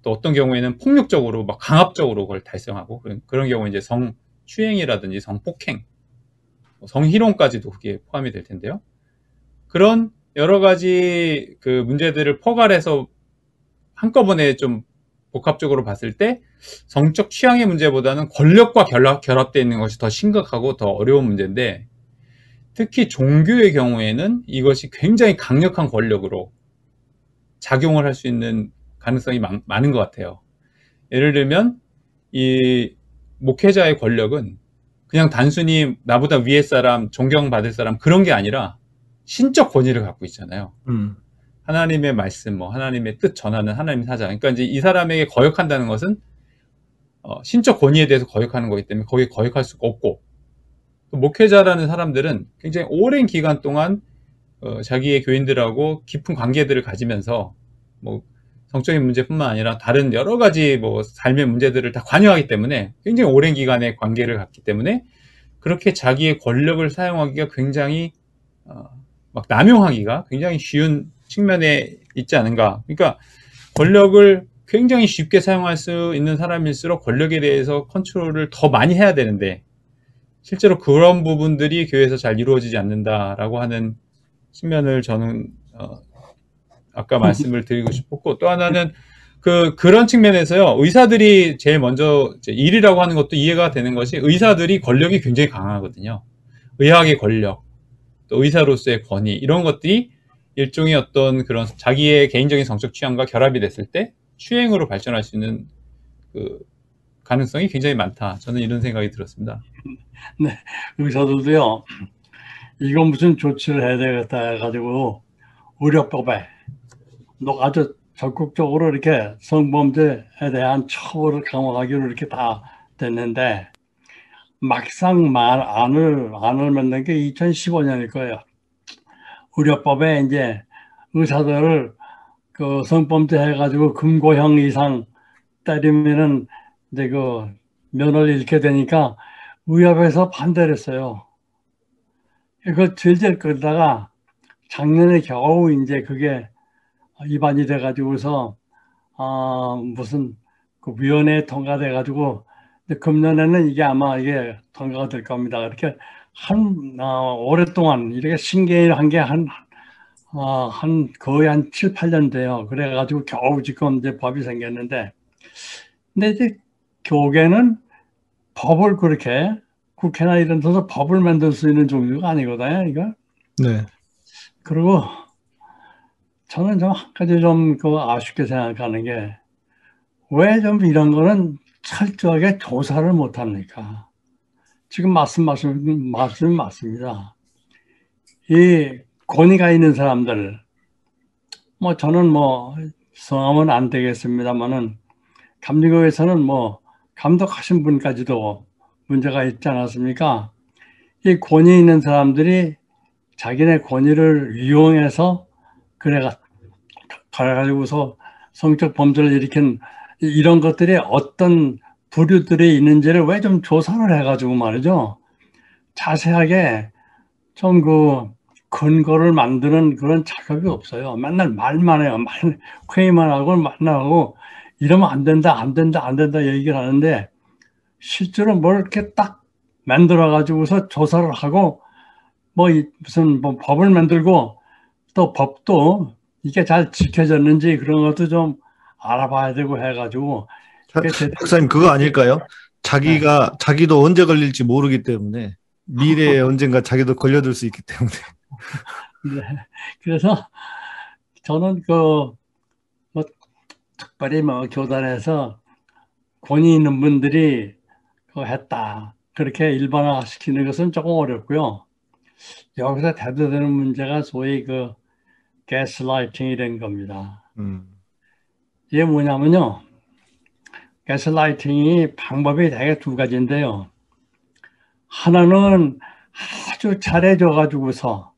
또 0.01 0.11
어떤 0.11 0.33
경우에는 0.33 0.77
폭력적으로 0.77 1.45
막 1.45 1.57
강압적으로 1.59 2.25
그걸 2.25 2.41
달성하고 2.41 3.01
그런, 3.01 3.21
그런 3.25 3.49
경우 3.49 3.67
이제 3.67 3.81
성추행이라든지 3.81 5.19
성폭행, 5.19 5.83
뭐 6.79 6.87
성희롱까지도 6.87 7.69
그게 7.69 7.99
포함이 8.07 8.31
될 8.31 8.43
텐데요. 8.43 8.81
그런 9.67 10.11
여러 10.35 10.59
가지 10.59 11.57
그 11.59 11.69
문제들을 11.69 12.39
포괄해서 12.39 13.07
한꺼번에 13.93 14.55
좀 14.55 14.83
복합적으로 15.31 15.83
봤을 15.83 16.13
때 16.13 16.41
성적 16.87 17.29
취향의 17.29 17.65
문제보다는 17.67 18.29
권력과 18.29 18.85
결합, 18.85 19.21
결합되어 19.21 19.61
있는 19.61 19.79
것이 19.79 19.97
더 19.97 20.09
심각하고 20.09 20.77
더 20.77 20.87
어려운 20.89 21.25
문제인데 21.25 21.87
특히 22.73 23.09
종교의 23.09 23.73
경우에는 23.73 24.43
이것이 24.47 24.89
굉장히 24.89 25.35
강력한 25.37 25.87
권력으로 25.87 26.51
작용을 27.59 28.05
할 28.05 28.13
수 28.13 28.27
있는 28.27 28.71
가능성이 28.99 29.39
많, 29.39 29.61
많은 29.65 29.91
것 29.91 29.99
같아요. 29.99 30.41
예를 31.11 31.33
들면 31.33 31.79
이 32.31 32.95
목회자의 33.39 33.97
권력은 33.97 34.57
그냥 35.07 35.29
단순히 35.29 35.97
나보다 36.03 36.37
위에 36.37 36.61
사람, 36.61 37.09
존경받을 37.09 37.73
사람 37.73 37.97
그런 37.97 38.23
게 38.23 38.31
아니라 38.31 38.77
신적 39.25 39.71
권위를 39.71 40.03
갖고 40.03 40.25
있잖아요. 40.25 40.73
음. 40.87 41.17
하나님의 41.69 42.15
말씀, 42.15 42.57
뭐 42.57 42.69
하나님의 42.69 43.19
뜻 43.19 43.35
전하는 43.35 43.73
하나님 43.73 44.03
사자. 44.03 44.25
그러니까 44.25 44.49
이제 44.49 44.63
이 44.63 44.81
사람에게 44.81 45.27
거역한다는 45.27 45.87
것은 45.87 46.17
어, 47.21 47.43
신적 47.43 47.79
권위에 47.79 48.07
대해서 48.07 48.25
거역하는 48.25 48.69
거기 48.69 48.83
때문에 48.87 49.05
거기에 49.05 49.27
거역할 49.27 49.63
수가 49.63 49.87
없고 49.87 50.19
또 51.11 51.17
목회자라는 51.17 51.85
사람들은 51.87 52.47
굉장히 52.59 52.87
오랜 52.89 53.27
기간 53.27 53.61
동안 53.61 54.01
어, 54.61 54.81
자기의 54.81 55.21
교인들하고 55.21 56.03
깊은 56.07 56.33
관계들을 56.33 56.81
가지면서 56.81 57.53
뭐 57.99 58.23
성적인 58.69 59.03
문제뿐만 59.03 59.47
아니라 59.47 59.77
다른 59.77 60.11
여러 60.13 60.39
가지 60.39 60.77
뭐 60.77 61.03
삶의 61.03 61.45
문제들을 61.45 61.91
다 61.91 62.01
관여하기 62.03 62.47
때문에 62.47 62.93
굉장히 63.03 63.31
오랜 63.31 63.53
기간의 63.53 63.95
관계를 63.97 64.37
갖기 64.37 64.61
때문에 64.61 65.03
그렇게 65.59 65.93
자기의 65.93 66.39
권력을 66.39 66.89
사용하기가 66.89 67.49
굉장히 67.53 68.13
어, 68.65 68.85
막 69.33 69.45
남용하기가 69.47 70.25
굉장히 70.31 70.57
쉬운 70.57 71.11
측면에 71.29 71.95
있지 72.15 72.35
않은가. 72.35 72.83
그러니까 72.85 73.17
권력을 73.75 74.45
굉장히 74.67 75.07
쉽게 75.07 75.39
사용할 75.39 75.77
수 75.77 76.13
있는 76.15 76.35
사람일수록 76.35 77.03
권력에 77.03 77.39
대해서 77.39 77.87
컨트롤을 77.87 78.49
더 78.51 78.69
많이 78.69 78.95
해야 78.95 79.13
되는데 79.13 79.63
실제로 80.41 80.77
그런 80.77 81.23
부분들이 81.23 81.87
교회에서 81.87 82.17
잘 82.17 82.39
이루어지지 82.39 82.77
않는다라고 82.77 83.61
하는 83.61 83.95
측면을 84.51 85.01
저는 85.01 85.47
어, 85.75 86.01
아까 86.93 87.19
말씀을 87.19 87.65
드리고 87.65 87.91
싶었고 87.91 88.37
또 88.37 88.49
하나는 88.49 88.91
그 89.39 89.75
그런 89.75 90.05
측면에서요. 90.05 90.75
의사들이 90.79 91.57
제일 91.59 91.79
먼저 91.79 92.35
일이라고 92.45 93.01
하는 93.01 93.15
것도 93.15 93.35
이해가 93.35 93.71
되는 93.71 93.95
것이 93.95 94.17
의사들이 94.17 94.81
권력이 94.81 95.21
굉장히 95.21 95.49
강하거든요. 95.49 96.23
의학의 96.79 97.17
권력 97.17 97.63
또 98.27 98.43
의사로서의 98.43 99.03
권위 99.03 99.33
이런 99.33 99.63
것들이 99.63 100.11
일종의 100.59 100.93
어떤 100.95 101.45
그런 101.45 101.65
자기의 101.77 102.27
개인적인 102.27 102.65
성적 102.65 102.93
취향과 102.93 103.23
결합이 103.23 103.61
됐을 103.61 103.85
때 103.85 104.13
추행으로 104.35 104.89
발전할 104.89 105.23
수 105.23 105.37
있는 105.37 105.69
그 106.33 106.59
가능성이 107.23 107.69
굉장히 107.69 107.95
많다. 107.95 108.35
저는 108.39 108.59
이런 108.59 108.81
생각이 108.81 109.09
들었습니다. 109.09 109.61
의사들도요, 110.97 111.85
이거 112.81 113.05
무슨 113.05 113.37
조치를 113.37 113.81
해야 113.81 113.97
되겠다 113.97 114.49
해가지고, 114.49 115.23
의료법에, 115.79 116.45
너 117.37 117.61
아주 117.61 117.95
적극적으로 118.15 118.89
이렇게 118.89 119.35
성범죄에 119.39 120.51
대한 120.51 120.89
처벌을 120.89 121.41
강화하기로 121.43 122.05
이렇게 122.05 122.27
다 122.27 122.63
됐는데 122.97 123.69
막상 124.59 125.31
말 125.31 125.61
안을 125.61 126.33
안을 126.35 126.71
맺는 126.71 127.05
게 127.05 127.13
2015년일 127.13 128.11
거예요. 128.11 128.41
의료법에 129.57 130.21
이제 130.21 130.63
의사들을 131.13 131.93
그 132.51 132.83
성범죄 132.83 133.39
해가지고 133.39 133.93
금고형 133.93 134.59
이상 134.59 135.05
때리면은 135.63 136.47
이제 136.91 137.09
그 137.09 137.47
면허를 137.91 138.29
잃게 138.29 138.59
되니까 138.59 139.15
의협에서 139.67 140.29
반대를 140.29 140.73
했어요. 140.73 141.25
그걸 142.63 142.95
질질 142.95 143.39
끌다가 143.39 144.09
작년에 144.69 145.21
겨우 145.21 145.71
이제 145.71 146.01
그게 146.01 146.47
입안이 147.25 147.65
돼가지고서 147.65 148.55
아 149.17 149.81
무슨 149.95 150.35
그 150.81 150.93
위원회에 150.97 151.45
통과돼 151.45 151.91
가지고 151.91 152.45
금년에는 152.99 153.69
이게 153.69 153.83
아마 153.83 154.17
이게 154.17 154.57
통과가 154.73 155.09
될 155.09 155.23
겁니다. 155.23 155.59
이렇게 155.59 155.95
한 156.47 156.97
어, 156.99 157.35
오랫동안 157.35 158.11
이렇게 158.13 158.37
신개한 158.37 159.09
게한 159.09 159.47
어, 160.33 160.67
한 160.69 161.11
거의 161.19 161.47
한 161.49 161.71
7, 161.73 161.93
8년 161.93 162.31
돼요. 162.31 162.67
그래가지고 162.69 163.25
겨우 163.25 163.63
지금 163.63 163.97
이제 163.99 164.17
법이 164.17 164.43
생겼는데 164.43 165.11
근데 166.13 166.29
이제 166.31 166.57
교계는 167.05 167.77
법을 168.55 168.97
그렇게 168.97 169.51
국회나 169.95 170.37
이런 170.37 170.59
데서 170.61 170.87
법을 170.87 171.21
만들 171.21 171.51
수 171.53 171.69
있는 171.69 171.87
종류가 171.87 172.29
아니거든요. 172.29 172.87
이거. 172.89 173.13
네. 173.63 173.85
그리고 174.63 175.03
저는 176.49 176.79
좀 176.79 176.91
한 176.93 177.13
가지 177.13 177.39
좀 177.41 177.77
그 177.77 177.97
아쉽게 177.99 178.45
생각하는 178.45 179.03
게 179.03 179.35
왜 180.31 180.61
좀 180.61 180.85
이런 180.85 181.11
거는 181.11 181.57
철저하게 181.83 182.59
조사를 182.59 183.13
못 183.13 183.39
합니까? 183.39 184.08
지금 184.91 185.13
말씀 185.13 185.45
말씀 185.45 186.11
말씀 186.11 186.55
맞습니다. 186.55 187.35
이 188.49 188.99
권위가 189.27 189.69
있는 189.69 189.93
사람들 189.93 190.59
뭐 191.77 191.95
저는 191.95 192.27
뭐 192.27 192.75
성함은 193.13 193.69
안 193.69 193.91
되겠습니다만은 193.91 194.97
감리교에서는 195.61 196.41
뭐 196.41 196.79
감독하신 197.13 197.83
분까지도 197.83 198.65
문제가 199.05 199.43
있지 199.43 199.69
않았습니까? 199.69 200.51
이 201.23 201.39
권위 201.39 201.77
있는 201.77 202.01
사람들이 202.01 202.75
자기네 203.37 203.81
권위를 203.81 204.55
이용해서 204.57 205.45
그래가 205.99 206.39
가가지고서 207.29 208.17
성적 208.53 208.95
범죄를 208.95 209.33
일으킨 209.33 209.79
이런 210.19 210.59
것들이 210.59 210.97
어떤 210.97 211.77
부류들이 212.11 212.75
있는지를 212.77 213.23
왜 213.25 213.41
좀 213.41 213.61
조사를 213.61 214.19
해가지고 214.19 214.55
말이죠. 214.55 215.17
자세하게 215.95 216.91
좀 217.55 217.81
그 217.81 218.29
근거를 218.71 219.33
만드는 219.33 219.95
그런 219.95 220.25
작업이 220.25 220.67
없어요. 220.69 221.15
맨날 221.17 221.49
말만 221.49 222.01
해요. 222.03 222.17
말, 222.19 222.59
회의만 222.95 223.31
하고 223.31 223.55
만나고 223.55 224.37
이러면 224.79 225.09
안 225.09 225.23
된다, 225.23 225.59
안 225.59 225.73
된다, 225.73 226.05
안 226.05 226.15
된다 226.15 226.45
얘기를 226.45 226.75
하는데 226.77 227.29
실제로 227.99 228.55
뭘 228.55 228.77
이렇게 228.81 229.13
딱 229.13 229.41
만들어 229.85 230.31
가지고서 230.31 230.87
조사를 230.87 231.31
하고 231.33 231.81
뭐 232.53 232.69
무슨 232.99 233.41
뭐 233.41 233.57
법을 233.57 233.89
만들고 233.89 234.57
또 235.13 235.33
법도 235.33 236.15
이게 236.43 236.65
잘 236.65 236.91
지켜졌는지 236.91 237.77
그런 237.77 238.03
것도 238.03 238.27
좀 238.29 238.55
알아봐야 238.99 239.53
되고 239.53 239.77
해가지고 239.83 240.47
자, 240.93 241.01
박사님 241.39 241.67
그거 241.69 241.89
아닐까요? 241.89 242.39
자기가 242.83 243.57
자기도 243.59 244.01
언제 244.03 244.25
걸릴지 244.25 244.63
모르기 244.63 245.03
때문에 245.03 245.55
미래에 245.85 246.39
언젠가 246.41 246.81
자기도 246.81 247.15
걸려들 247.15 247.53
수 247.53 247.65
있기 247.65 247.81
때문에. 247.83 248.15
네. 249.35 249.41
그래서 250.01 250.47
저는 251.43 251.81
그 251.83 252.39
뭐 253.11 253.23
특별히 253.97 254.41
뭐 254.41 254.67
교단에서 254.67 255.59
권위 256.41 256.75
있는 256.75 256.99
분들이 257.01 257.75
그 258.33 258.45
했다 258.45 259.15
그렇게 259.35 259.71
일반화시키는 259.73 260.65
것은 260.65 260.91
조금 260.91 261.11
어렵고요. 261.11 261.85
여기서 262.77 263.15
대두되는 263.15 263.69
문제가 263.69 264.21
소위 264.21 264.63
그 264.63 264.93
가스라이팅이 265.67 266.55
된 266.55 266.79
겁니다. 266.79 267.43
음. 267.57 267.87
이게 268.91 269.03
뭐냐면요. 269.03 269.81
가스라이팅이 271.09 272.13
방법이 272.15 272.69
되게 272.69 272.99
두 272.99 273.15
가지인데요. 273.15 273.87
하나는 275.07 275.97
아주 276.71 276.99
잘해줘가지고서, 276.99 278.31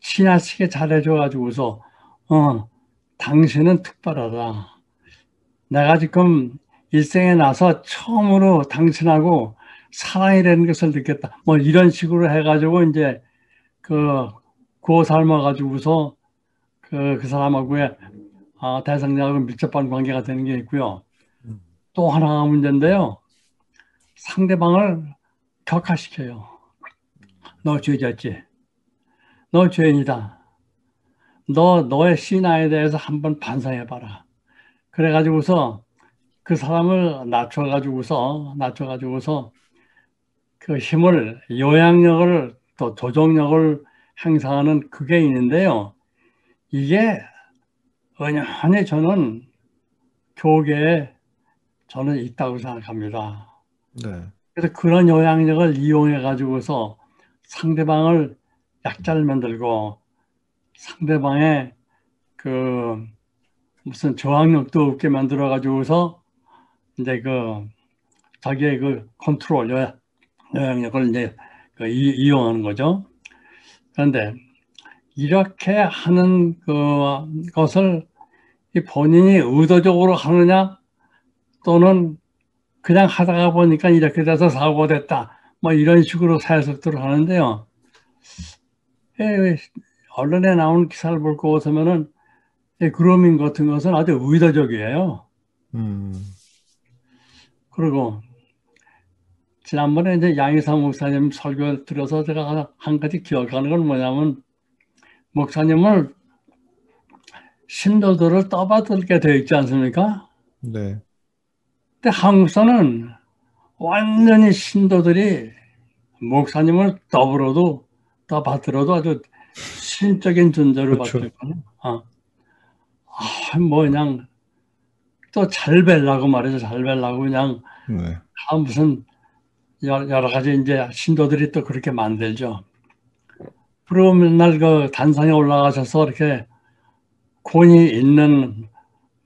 지나치게 0.00 0.70
잘해줘가지고서, 0.70 1.82
어, 2.30 2.68
당신은 3.18 3.82
특별하다. 3.82 4.78
내가 5.68 5.98
지금 5.98 6.54
일생에 6.90 7.34
나서 7.34 7.82
처음으로 7.82 8.62
당신하고 8.62 9.56
사랑이라는 9.92 10.66
것을 10.66 10.92
느꼈다. 10.92 11.42
뭐 11.44 11.58
이런 11.58 11.90
식으로 11.90 12.30
해가지고 12.30 12.84
이제 12.84 13.22
그, 13.82 14.26
구워 14.80 15.04
삶아가지고서 15.04 16.14
그, 16.80 17.18
그 17.20 17.28
사람하고의 17.28 17.94
아, 18.58 18.82
대상자하고 18.86 19.40
밀접한 19.40 19.90
관계가 19.90 20.22
되는 20.22 20.44
게 20.44 20.54
있고요. 20.54 21.02
또 21.92 22.10
하나가 22.10 22.44
문제인데요. 22.44 23.18
상대방을 24.16 25.14
격화시켜요. 25.64 26.46
너 27.64 27.80
죄졌지? 27.80 28.42
너 29.50 29.68
죄인이다. 29.68 30.38
너, 31.48 31.82
너의 31.82 32.16
신화에 32.16 32.68
대해서 32.68 32.96
한번 32.96 33.40
반성해봐라. 33.40 34.24
그래가지고서 34.90 35.82
그 36.42 36.56
사람을 36.56 37.28
낮춰가지고서, 37.28 38.54
낮춰가지고서 38.58 39.52
그 40.58 40.78
힘을, 40.78 41.40
요양력을 41.50 42.56
또 42.78 42.94
조정력을 42.94 43.82
행사하는 44.24 44.90
그게 44.90 45.20
있는데요. 45.20 45.94
이게 46.70 47.20
은연히 48.20 48.86
저는 48.86 49.42
교계에 50.36 51.12
저는 51.90 52.18
있다고 52.18 52.58
생각합니다. 52.58 53.48
네. 54.04 54.22
그래서 54.54 54.72
그런 54.72 55.08
영향력을 55.08 55.76
이용해 55.76 56.22
가지고서 56.22 56.96
상대방을 57.42 58.36
약자를 58.84 59.24
만들고 59.24 59.98
상대방의 60.76 61.74
그 62.36 63.04
무슨 63.82 64.16
저항력도 64.16 64.80
없게 64.82 65.08
만들어 65.08 65.48
가지고서 65.48 66.22
이제 66.96 67.20
그 67.22 67.66
자기의 68.40 68.78
그 68.78 69.08
컨트롤 69.18 69.92
영향력을 70.54 71.08
이제 71.08 71.36
그 71.74 71.88
이용하는 71.88 72.62
거죠. 72.62 73.04
그런데 73.94 74.34
이렇게 75.16 75.72
하는 75.72 76.56
그 76.60 77.50
것을 77.52 78.06
본인이 78.88 79.38
의도적으로 79.38 80.14
하느냐 80.14 80.79
또는 81.64 82.16
그냥 82.82 83.06
하다가 83.06 83.52
보니까 83.52 83.90
이렇게 83.90 84.24
돼서 84.24 84.48
사고가 84.48 84.86
됐다. 84.86 85.38
뭐 85.60 85.72
이런 85.72 86.02
식으로 86.02 86.38
사회석들을 86.38 87.00
하는데요. 87.00 87.66
에, 89.20 89.56
언론에 90.16 90.54
나온 90.54 90.88
기사를 90.88 91.18
볼거 91.20 91.50
같으면은 91.52 92.10
그루밍 92.94 93.36
같은 93.36 93.66
것은 93.66 93.94
아주 93.94 94.18
의도적이에요. 94.20 95.26
음. 95.74 96.14
그리고 97.70 98.22
지난번에 99.64 100.16
이제 100.16 100.36
양희사 100.36 100.74
목사님 100.74 101.30
설교 101.30 101.84
들어서 101.84 102.24
제가 102.24 102.72
한 102.76 102.98
가지 102.98 103.22
기억하는 103.22 103.70
건 103.70 103.86
뭐냐면 103.86 104.42
목사님을 105.32 106.12
신도들을 107.68 108.48
떠받들게 108.48 109.20
되어 109.20 109.34
있지 109.34 109.54
않습니까? 109.54 110.28
네. 110.60 111.00
근데 112.00 112.16
한국사는 112.16 113.10
완전히 113.76 114.52
신도들이 114.52 115.50
목사님을 116.22 116.98
떠불어도 117.10 117.86
떠받들어도 118.26 118.94
아주 118.94 119.22
신적인 119.54 120.52
존재로 120.52 120.92
그렇죠. 120.92 121.20
받거든요. 121.20 121.62
아, 121.82 122.02
아, 123.06 123.58
뭐 123.58 123.82
그냥 123.82 124.26
또 125.32 125.46
잘 125.48 125.84
뵐라고 125.84 126.28
말이죠. 126.28 126.58
잘 126.58 126.82
뵐라고 126.82 127.20
그냥 127.20 127.62
네. 127.88 128.16
아, 128.48 128.56
무슨 128.56 129.04
여러, 129.82 130.28
가지 130.28 130.54
이제 130.54 130.88
신도들이 130.92 131.52
또 131.52 131.64
그렇게 131.64 131.90
만들죠. 131.90 132.64
그리고 133.88 134.14
맨날 134.14 134.58
그 134.58 134.90
단상에 134.92 135.30
올라가셔서 135.32 136.04
이렇게 136.06 136.46
권위 137.42 137.90
있는 137.90 138.68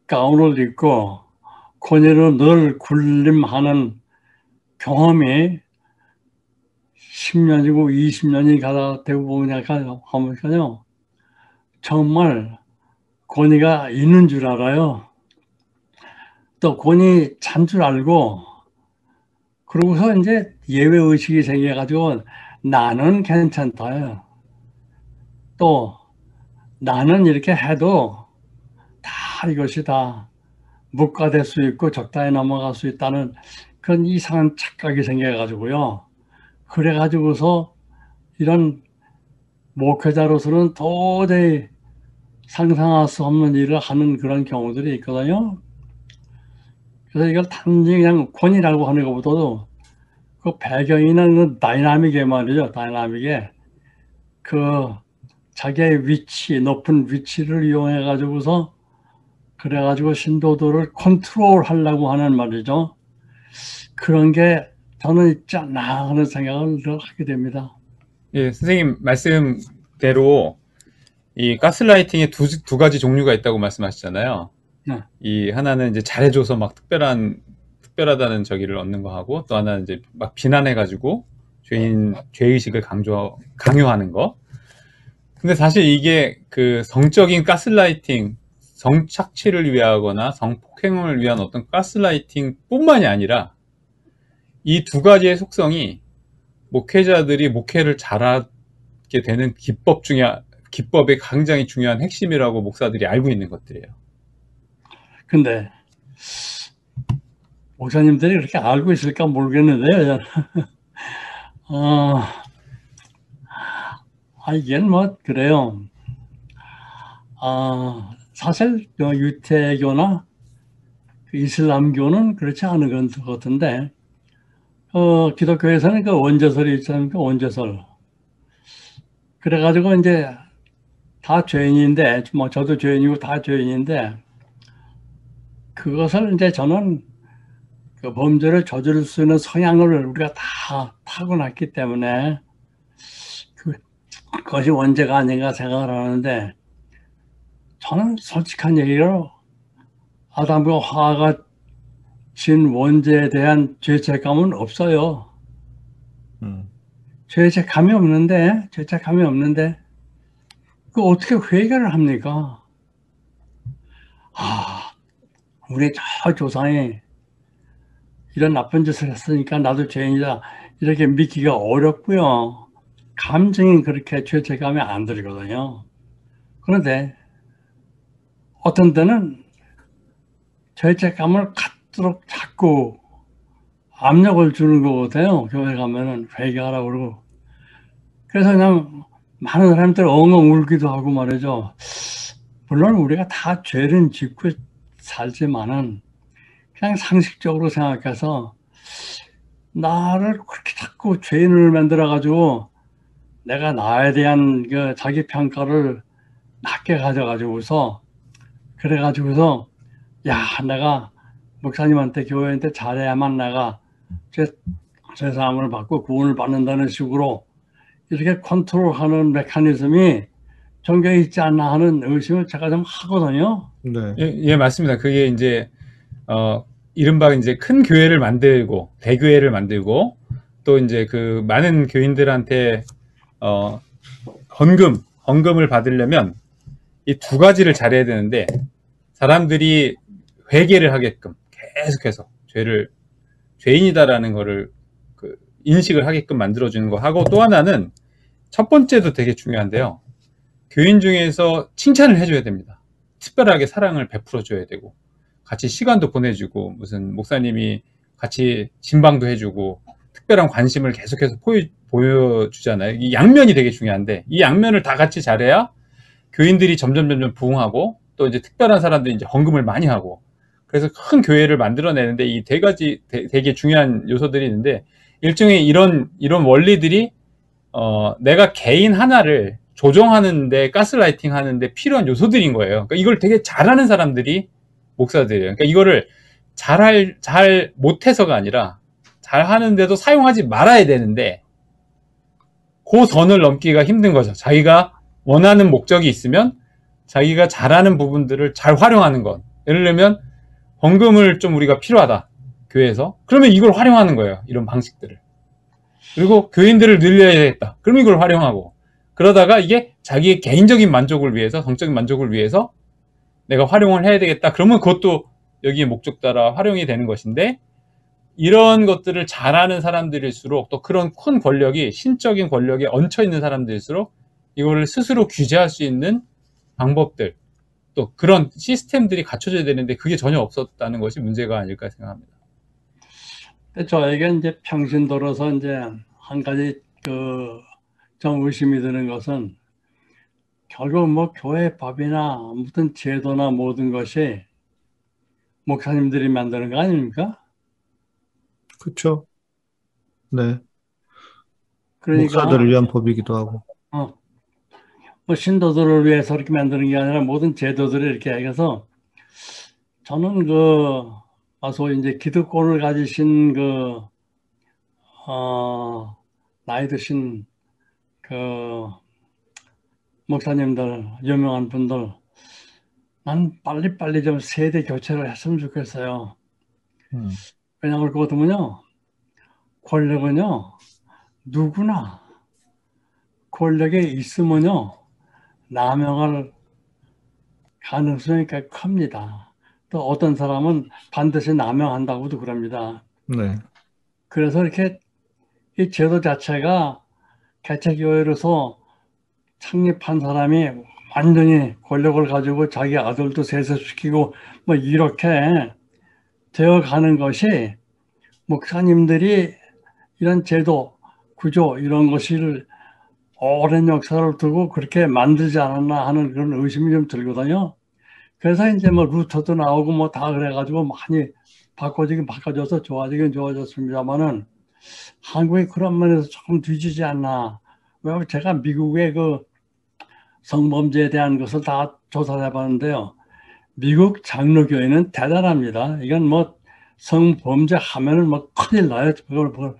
가운을 0.06 0.58
입고 0.58 1.23
권위로 1.84 2.38
늘 2.38 2.78
군림하는 2.78 4.00
경험이 4.78 5.60
10년이고 6.96 7.92
20년이 7.92 8.58
가다 8.58 9.04
되고 9.04 9.26
보니까 9.26 9.74
하면요 10.06 10.82
정말 11.82 12.58
권위가 13.28 13.90
있는 13.90 14.28
줄 14.28 14.46
알아요. 14.46 15.06
또 16.58 16.78
권위 16.78 17.38
찬 17.40 17.66
줄 17.66 17.82
알고 17.82 18.40
그러고서 19.66 20.16
이제 20.16 20.56
예외 20.70 20.96
의식이 20.96 21.42
생겨가지고 21.42 22.22
나는 22.62 23.22
괜찮다요. 23.22 24.22
또 25.58 25.98
나는 26.78 27.26
이렇게 27.26 27.54
해도 27.54 28.26
다 29.02 29.50
이것이 29.50 29.84
다 29.84 30.30
묵과될 30.94 31.44
수 31.44 31.62
있고 31.62 31.90
적당히 31.90 32.30
넘어갈 32.30 32.74
수 32.74 32.88
있다는 32.88 33.32
그런 33.80 34.06
이상한 34.06 34.56
착각이 34.56 35.02
생겨가지고요. 35.02 36.04
그래가지고서 36.66 37.74
이런 38.38 38.82
목회자로서는 39.74 40.74
도저히 40.74 41.68
상상할 42.46 43.08
수 43.08 43.24
없는 43.24 43.54
일을 43.54 43.78
하는 43.78 44.16
그런 44.18 44.44
경우들이 44.44 44.94
있거든요. 44.96 45.58
그래서 47.10 47.28
이걸 47.28 47.48
단지 47.48 47.92
그냥 47.92 48.30
권위라고 48.32 48.86
하는 48.86 49.04
것보다도 49.04 49.68
그 50.42 50.58
배경이나 50.58 51.26
그 51.26 51.58
dynamic에 51.58 52.24
말이죠. 52.24 52.72
dynamic에 52.72 53.50
그 54.42 54.94
자기의 55.54 56.06
위치, 56.08 56.60
높은 56.60 57.06
위치를 57.10 57.64
이용해 57.64 58.04
가지고서 58.04 58.73
그래가지고 59.64 60.12
신도들을 60.12 60.92
컨트롤 60.92 61.62
하려고 61.64 62.12
하는 62.12 62.36
말이죠. 62.36 62.96
그런 63.94 64.30
게 64.30 64.68
저는 65.00 65.30
있지 65.30 65.56
않나 65.56 66.06
하는 66.06 66.26
생각을 66.26 66.82
늘 66.82 66.98
하게 66.98 67.24
됩니다. 67.24 67.74
예, 68.34 68.52
선생님 68.52 68.98
말씀대로 69.00 70.58
이 71.34 71.56
가스라이팅에 71.56 72.28
두, 72.28 72.62
두 72.62 72.76
가지 72.76 72.98
종류가 72.98 73.32
있다고 73.32 73.56
말씀하셨잖아요. 73.56 74.50
네. 74.86 75.02
이 75.20 75.50
하나는 75.50 75.88
이제 75.88 76.02
잘해줘서 76.02 76.56
막 76.56 76.74
특별한 76.74 77.40
특별하다는 77.80 78.44
저기를 78.44 78.76
얻는 78.76 79.02
거 79.02 79.16
하고 79.16 79.46
또 79.46 79.56
하나는 79.56 79.84
이제 79.84 80.02
막 80.12 80.34
비난해가지고 80.34 81.24
죄인 81.62 82.16
죄의식을 82.32 82.82
강조 82.82 83.38
강요하는 83.56 84.12
거. 84.12 84.36
근데 85.40 85.54
사실 85.54 85.84
이게 85.84 86.38
그 86.50 86.82
성적인 86.84 87.44
가스라이팅, 87.44 88.36
성착취를 88.84 89.72
위하거나 89.72 90.32
성폭행을 90.32 91.20
위한 91.22 91.40
어떤 91.40 91.66
가스라이팅 91.70 92.56
뿐만이 92.68 93.06
아니라 93.06 93.54
이 94.64 94.84
두 94.84 95.00
가지의 95.02 95.36
속성이 95.38 96.02
목회자들이 96.70 97.48
목회를 97.50 97.96
잘하게 97.96 99.22
되는 99.24 99.54
기법 99.54 100.04
중에 100.04 100.22
기법의 100.70 101.18
굉장히 101.22 101.66
중요한 101.66 102.02
핵심이라고 102.02 102.60
목사들이 102.62 103.06
알고 103.06 103.30
있는 103.30 103.48
것들이에요. 103.48 103.86
근데 105.26 105.70
목사님들이 107.76 108.34
그렇게 108.36 108.58
알고 108.58 108.92
있을까 108.92 109.26
모르겠는데요. 109.26 110.18
어, 111.70 112.22
아, 114.46 114.54
이겐 114.54 114.88
뭐 114.90 115.16
그래요. 115.22 115.80
아, 117.40 118.10
사실 118.34 118.88
어, 119.00 119.10
유태교나 119.14 120.26
그 121.26 121.36
이슬람교는 121.38 122.36
그렇지 122.36 122.66
않은 122.66 123.08
것 123.08 123.24
같은데 123.24 123.90
어, 124.96 125.34
기독교에서는 125.34 126.04
그 126.04 126.12
원죄설이 126.12 126.74
있지 126.76 126.92
않습니까? 126.92 127.18
원죄설. 127.18 127.84
그래가지고 129.40 129.96
이제 129.96 130.28
다 131.20 131.44
죄인인데, 131.44 132.22
뭐 132.32 132.48
저도 132.48 132.78
죄인이고 132.78 133.16
다 133.16 133.42
죄인인데, 133.42 134.16
그것을 135.74 136.34
이제 136.34 136.52
저는 136.52 137.02
그 138.00 138.12
범죄를 138.14 138.64
저지를 138.64 139.02
수 139.02 139.22
있는 139.22 139.36
성향을 139.36 140.06
우리가 140.06 140.32
다 140.32 140.94
타고났기 141.04 141.72
때문에 141.72 142.38
그, 143.56 143.72
그것이 144.44 144.70
원죄가 144.70 145.16
아닌가 145.16 145.52
생각을 145.52 145.90
하는데, 145.90 146.54
저는 147.86 148.16
솔직한 148.18 148.78
얘기로 148.78 149.30
아담과 150.30 150.78
화가 150.80 151.36
진 152.34 152.74
원죄에 152.74 153.28
대한 153.28 153.76
죄책감은 153.80 154.54
없어요. 154.54 155.30
음. 156.42 156.70
죄책감이 157.28 157.92
없는데, 157.92 158.68
죄책감이 158.70 159.22
없는데, 159.22 159.78
그 160.92 161.02
어떻게 161.02 161.34
회개를 161.34 161.92
합니까? 161.92 162.62
아, 164.32 164.92
우리 165.68 165.92
저 166.22 166.34
조상이 166.34 167.00
이런 168.34 168.54
나쁜 168.54 168.84
짓을 168.84 169.10
했으니까 169.10 169.58
나도 169.58 169.88
죄인이다. 169.88 170.40
이렇게 170.80 171.06
믿기가 171.06 171.54
어렵고요. 171.54 172.66
감정이 173.16 173.82
그렇게 173.82 174.24
죄책감이 174.24 174.80
안 174.80 175.04
들거든요. 175.04 175.84
그런데 176.62 177.14
어떤 178.64 178.94
때는 178.94 179.44
죄책감을 180.76 181.52
갖도록 181.54 182.22
자꾸 182.26 182.98
압력을 183.92 184.52
주는 184.54 184.82
거거든요. 184.82 185.44
교회 185.46 185.76
가면은 185.76 186.28
회개하라고 186.38 186.86
그러고. 186.86 187.22
그래서 188.26 188.52
그냥 188.52 189.04
많은 189.38 189.74
사람들 189.74 190.08
엉엉 190.08 190.50
울기도 190.50 190.88
하고 190.88 191.10
말이죠. 191.10 191.74
물론 192.70 192.94
우리가 192.96 193.28
다 193.28 193.62
죄는 193.62 194.10
짓고 194.10 194.48
살지만은 194.96 196.00
그냥 196.72 196.96
상식적으로 196.96 197.68
생각해서 197.68 198.54
나를 199.72 200.38
그렇게 200.38 200.72
자꾸 200.74 201.20
죄인을 201.20 201.70
만들어 201.70 202.08
가지고 202.08 202.70
내가 203.44 203.72
나에 203.72 204.12
대한 204.12 204.66
그 204.70 204.94
자기 204.96 205.26
평가를 205.26 206.02
낮게 206.62 206.96
가져 206.96 207.26
가지고서 207.26 208.03
그래 208.84 209.00
가지고서 209.00 209.66
야 210.26 210.44
내가 210.62 211.10
목사님한테 211.62 212.24
교회한테 212.24 212.70
잘해야만 212.70 213.38
내가 213.38 213.78
제 214.30 214.44
세상을 215.16 215.66
받고 215.70 216.02
구원을 216.02 216.34
받는다는 216.34 216.88
식으로 216.88 217.46
이렇게 218.10 218.42
컨트롤하는 218.42 219.32
메커니즘이 219.32 220.24
전경에 220.82 221.16
있지 221.16 221.40
않나 221.40 221.72
하는 221.72 222.02
의심을 222.04 222.46
제가 222.46 222.68
좀 222.68 222.84
하거든요. 222.86 223.70
네. 223.80 224.14
예, 224.18 224.34
예, 224.42 224.56
맞습니다. 224.58 224.98
그게 224.98 225.28
이제 225.28 225.70
어 226.26 226.66
이른바 226.94 227.32
이제 227.32 227.56
큰 227.56 227.82
교회를 227.82 228.18
만들고 228.18 228.90
대교회를 229.00 229.50
만들고 229.50 230.18
또 230.64 230.76
이제 230.76 231.06
그 231.06 231.42
많은 231.48 231.86
교인들한테 231.86 232.84
어 233.40 233.80
헌금 234.60 234.98
헌금을 235.26 235.70
받으려면 235.70 236.34
이 237.06 237.14
두 237.18 237.38
가지를 237.38 237.74
잘해야 237.74 238.04
되는데 238.04 238.46
사람들이 239.14 239.96
회개를 240.52 240.92
하게끔 240.92 241.34
계속해서 241.50 242.28
죄를 242.48 242.90
죄인이다라는 243.58 244.34
거를 244.34 244.70
그 245.16 245.36
인식을 245.64 246.06
하게끔 246.06 246.36
만들어주는 246.36 246.90
거 246.90 246.98
하고 246.98 247.24
또 247.24 247.42
하나는 247.42 247.90
첫 248.50 248.68
번째도 248.68 249.14
되게 249.14 249.34
중요한데요. 249.34 250.00
교인 250.70 251.00
중에서 251.00 251.70
칭찬을 251.76 252.18
해줘야 252.18 252.42
됩니다. 252.42 252.80
특별하게 253.20 253.66
사랑을 253.66 254.08
베풀어줘야 254.08 254.66
되고 254.66 254.94
같이 255.44 255.68
시간도 255.68 256.10
보내주고 256.10 256.70
무슨 256.70 257.14
목사님이 257.14 257.82
같이 258.16 258.70
진방도 258.80 259.26
해주고 259.26 259.80
특별한 260.12 260.48
관심을 260.48 260.92
계속해서 260.92 261.38
보여, 261.38 261.62
보여주잖아요. 261.90 262.96
이 262.98 263.12
양면이 263.12 263.54
되게 263.54 263.70
중요한데 263.70 264.24
이 264.28 264.40
양면을 264.40 264.82
다 264.82 264.96
같이 264.96 265.22
잘해야 265.22 265.70
교인들이 266.32 266.76
점점 266.76 267.08
점점 267.08 267.34
부흥하고 267.34 267.98
또 268.16 268.26
이제 268.26 268.40
특별한 268.40 268.80
사람들이 268.80 269.14
이제 269.14 269.26
헌금을 269.26 269.62
많이 269.62 269.86
하고 269.86 270.22
그래서 270.66 270.88
큰 270.92 271.22
교회를 271.22 271.56
만들어내는데 271.56 272.24
이 272.26 272.44
네 272.44 272.60
가지 272.60 273.00
되, 273.08 273.26
되게 273.28 273.54
중요한 273.54 274.08
요소들이 274.08 274.44
있는데 274.46 274.84
일종의 275.20 275.66
이런 275.66 276.10
이런 276.18 276.44
원리들이 276.44 277.10
어 277.72 278.14
내가 278.20 278.52
개인 278.52 278.94
하나를 278.94 279.58
조정하는데 279.74 280.70
가스라이팅 280.70 281.34
하는데 281.34 281.74
필요한 281.74 282.06
요소들인 282.08 282.52
거예요. 282.52 282.86
그러니까 282.86 282.96
이걸 282.96 283.18
되게 283.18 283.42
잘하는 283.42 283.86
사람들이 283.86 284.48
목사들이에요. 284.96 285.54
그러니까 285.56 285.64
이거를 285.64 286.08
잘할 286.54 287.16
잘 287.20 287.72
못해서가 287.76 288.34
아니라 288.34 288.78
잘 289.20 289.44
하는데도 289.44 289.96
사용하지 289.96 290.44
말아야 290.44 290.86
되는데 290.86 291.42
그 292.90 293.06
선을 293.06 293.40
넘기가 293.40 293.84
힘든 293.84 294.12
거죠. 294.12 294.32
자기가 294.32 294.92
원하는 295.24 295.70
목적이 295.70 296.08
있으면 296.08 296.52
자기가 297.06 297.48
잘하는 297.48 297.98
부분들을 297.98 298.54
잘 298.54 298.74
활용하는 298.74 299.22
것. 299.22 299.42
예를 299.66 299.84
들면 299.84 300.20
헌금을 300.82 301.38
좀 301.38 301.54
우리가 301.56 301.80
필요하다 301.80 302.28
교회에서. 302.70 303.16
그러면 303.26 303.52
이걸 303.52 303.72
활용하는 303.72 304.16
거예요 304.16 304.42
이런 304.46 304.66
방식들을. 304.66 305.18
그리고 306.14 306.50
교인들을 306.50 306.98
늘려야겠다. 306.98 307.76
그럼 307.80 307.98
이걸 307.98 308.20
활용하고. 308.20 308.74
그러다가 309.14 309.58
이게 309.58 309.94
자기의 310.02 310.40
개인적인 310.40 310.90
만족을 310.90 311.34
위해서 311.34 311.62
성적인 311.62 311.94
만족을 311.94 312.32
위해서 312.32 312.72
내가 313.46 313.64
활용을 313.64 314.04
해야 314.04 314.18
되겠다. 314.18 314.52
그러면 314.52 314.80
그것도 314.80 315.24
여기에 315.62 315.86
목적 315.86 316.20
따라 316.20 316.54
활용이 316.54 316.86
되는 316.86 317.06
것인데 317.06 317.58
이런 318.36 318.86
것들을 318.86 319.26
잘하는 319.26 319.80
사람들일수록 319.80 320.68
또 320.68 320.82
그런 320.82 321.12
큰 321.12 321.40
권력이 321.40 321.92
신적인 321.92 322.48
권력에 322.48 322.86
얹혀 322.90 323.22
있는 323.22 323.40
사람들일수록 323.40 324.12
이거를 324.56 324.86
스스로 324.86 325.28
규제할 325.28 325.68
수 325.68 325.84
있는 325.84 326.22
방법들 326.76 327.36
또 327.94 328.12
그런 328.16 328.50
시스템들이 328.56 329.22
갖춰져야 329.22 329.64
되는데 329.64 329.96
그게 329.96 330.16
전혀 330.16 330.40
없었다는 330.40 331.00
것이 331.00 331.20
문제가 331.20 331.58
아닐까 331.58 331.88
생각합니다. 331.90 332.32
근데 333.72 333.86
저에게 333.86 334.28
이제 334.30 334.58
평신도로서 334.62 335.52
이제 335.52 335.80
한 336.18 336.42
가지 336.42 336.80
그 337.04 337.74
좀 338.24 338.42
의심이 338.46 338.80
드는 338.80 339.06
것은 339.06 339.54
결국 340.68 341.10
뭐 341.10 341.30
교회 341.32 341.76
법이나 341.76 342.38
무슨 342.38 342.94
제도나 342.94 343.50
모든 343.50 343.90
것이 343.90 344.42
목사님들이 345.66 346.30
만드는 346.30 346.70
거 346.70 346.80
아닙니까? 346.80 347.44
그렇죠. 348.80 349.26
네. 350.30 350.58
그러니까 351.98 352.44
목사들을 352.44 352.66
위한 352.66 352.88
법이기도 352.88 353.36
하고. 353.36 353.62
어, 353.92 354.14
뭐 355.26 355.34
신도들을 355.34 356.04
위해서 356.04 356.34
이렇게 356.34 356.52
만드는 356.52 356.88
게 356.88 356.96
아니라 356.96 357.20
모든 357.22 357.54
제도들을 357.54 358.06
이렇게 358.10 358.30
해서 358.30 358.86
저는 360.04 360.46
그 360.46 361.10
와서 361.60 361.90
이제 361.90 362.18
기득권을 362.18 362.80
가지신 362.80 363.54
그 363.54 364.02
어, 365.26 366.16
나이 366.66 366.88
드신 366.88 367.46
그 368.20 368.86
목사님들 370.26 371.06
유명한 371.24 371.70
분들 371.70 372.12
난 373.24 373.58
빨리빨리 373.62 374.22
좀 374.22 374.38
세대 374.38 374.84
교체를 374.84 375.30
했으면 375.30 375.56
좋겠어요. 375.58 376.36
음. 377.14 377.30
왜냐하면 377.80 378.12
그렇거든요. 378.12 378.82
권력은요, 379.84 380.72
누구나 381.44 382.22
권력에 383.50 384.00
있으면요, 384.00 385.03
남용할 385.68 386.52
가능성이 387.80 388.46
꽤 388.46 388.66
큽니다. 388.68 389.52
또 389.90 390.00
어떤 390.00 390.34
사람은 390.34 390.88
반드시 391.12 391.54
남용한다고도 391.54 392.40
그럽니다. 392.40 393.04
네. 393.26 393.56
그래서 394.28 394.62
이렇게 394.62 394.98
이 395.78 395.90
제도 395.90 396.20
자체가 396.20 397.00
개체교회로서 397.62 398.78
창립한 399.58 400.20
사람이 400.20 400.70
완전히 401.16 401.74
권력을 401.82 402.26
가지고 402.26 402.68
자기 402.68 402.98
아들도 402.98 403.42
세습시키고 403.42 404.34
뭐 404.64 404.74
이렇게 404.74 405.72
되어 406.52 406.80
가는 406.80 407.18
것이 407.18 407.74
목사님들이 408.46 409.54
이런 410.20 410.44
제도, 410.44 410.96
구조 411.36 411.78
이런 411.78 412.10
것을 412.10 412.66
오랜 413.62 413.88
역사를 413.88 414.36
두고 414.38 414.68
그렇게 414.70 415.06
만들지 415.06 415.58
않았나 415.60 416.06
하는 416.06 416.32
그런 416.32 416.52
의심이 416.54 416.90
좀 416.92 417.08
들거든요. 417.08 417.76
그래서 418.38 418.68
이제 418.70 418.90
뭐 418.90 419.04
루터도 419.06 419.54
나오고 419.56 419.92
뭐 419.92 420.10
다 420.12 420.32
그래가지고 420.32 420.84
많이 420.84 421.28
바꿔지긴 421.76 422.26
바꿔져서 422.26 422.82
좋아지긴 422.82 423.32
좋아졌습니다만은 423.32 424.46
한국이 425.22 425.66
그런 425.66 425.98
면에서 425.98 426.28
조금 426.28 426.60
뒤지지 426.60 427.04
않나. 427.04 427.60
왜냐면 428.02 428.28
제가 428.28 428.54
미국의 428.54 429.14
그 429.14 429.40
성범죄에 430.42 431.10
대한 431.10 431.38
것을 431.38 431.62
다 431.62 431.98
조사를 432.10 432.44
해봤는데요. 432.46 433.14
미국 433.74 434.22
장로교회는 434.24 435.12
대단합니다. 435.12 435.98
이건 436.02 436.26
뭐 436.28 436.56
성범죄 436.98 437.76
하면은 437.78 438.28
뭐 438.28 438.48
큰일 438.54 438.88
나요. 438.88 439.12
그걸, 439.28 439.52
그걸. 439.52 439.76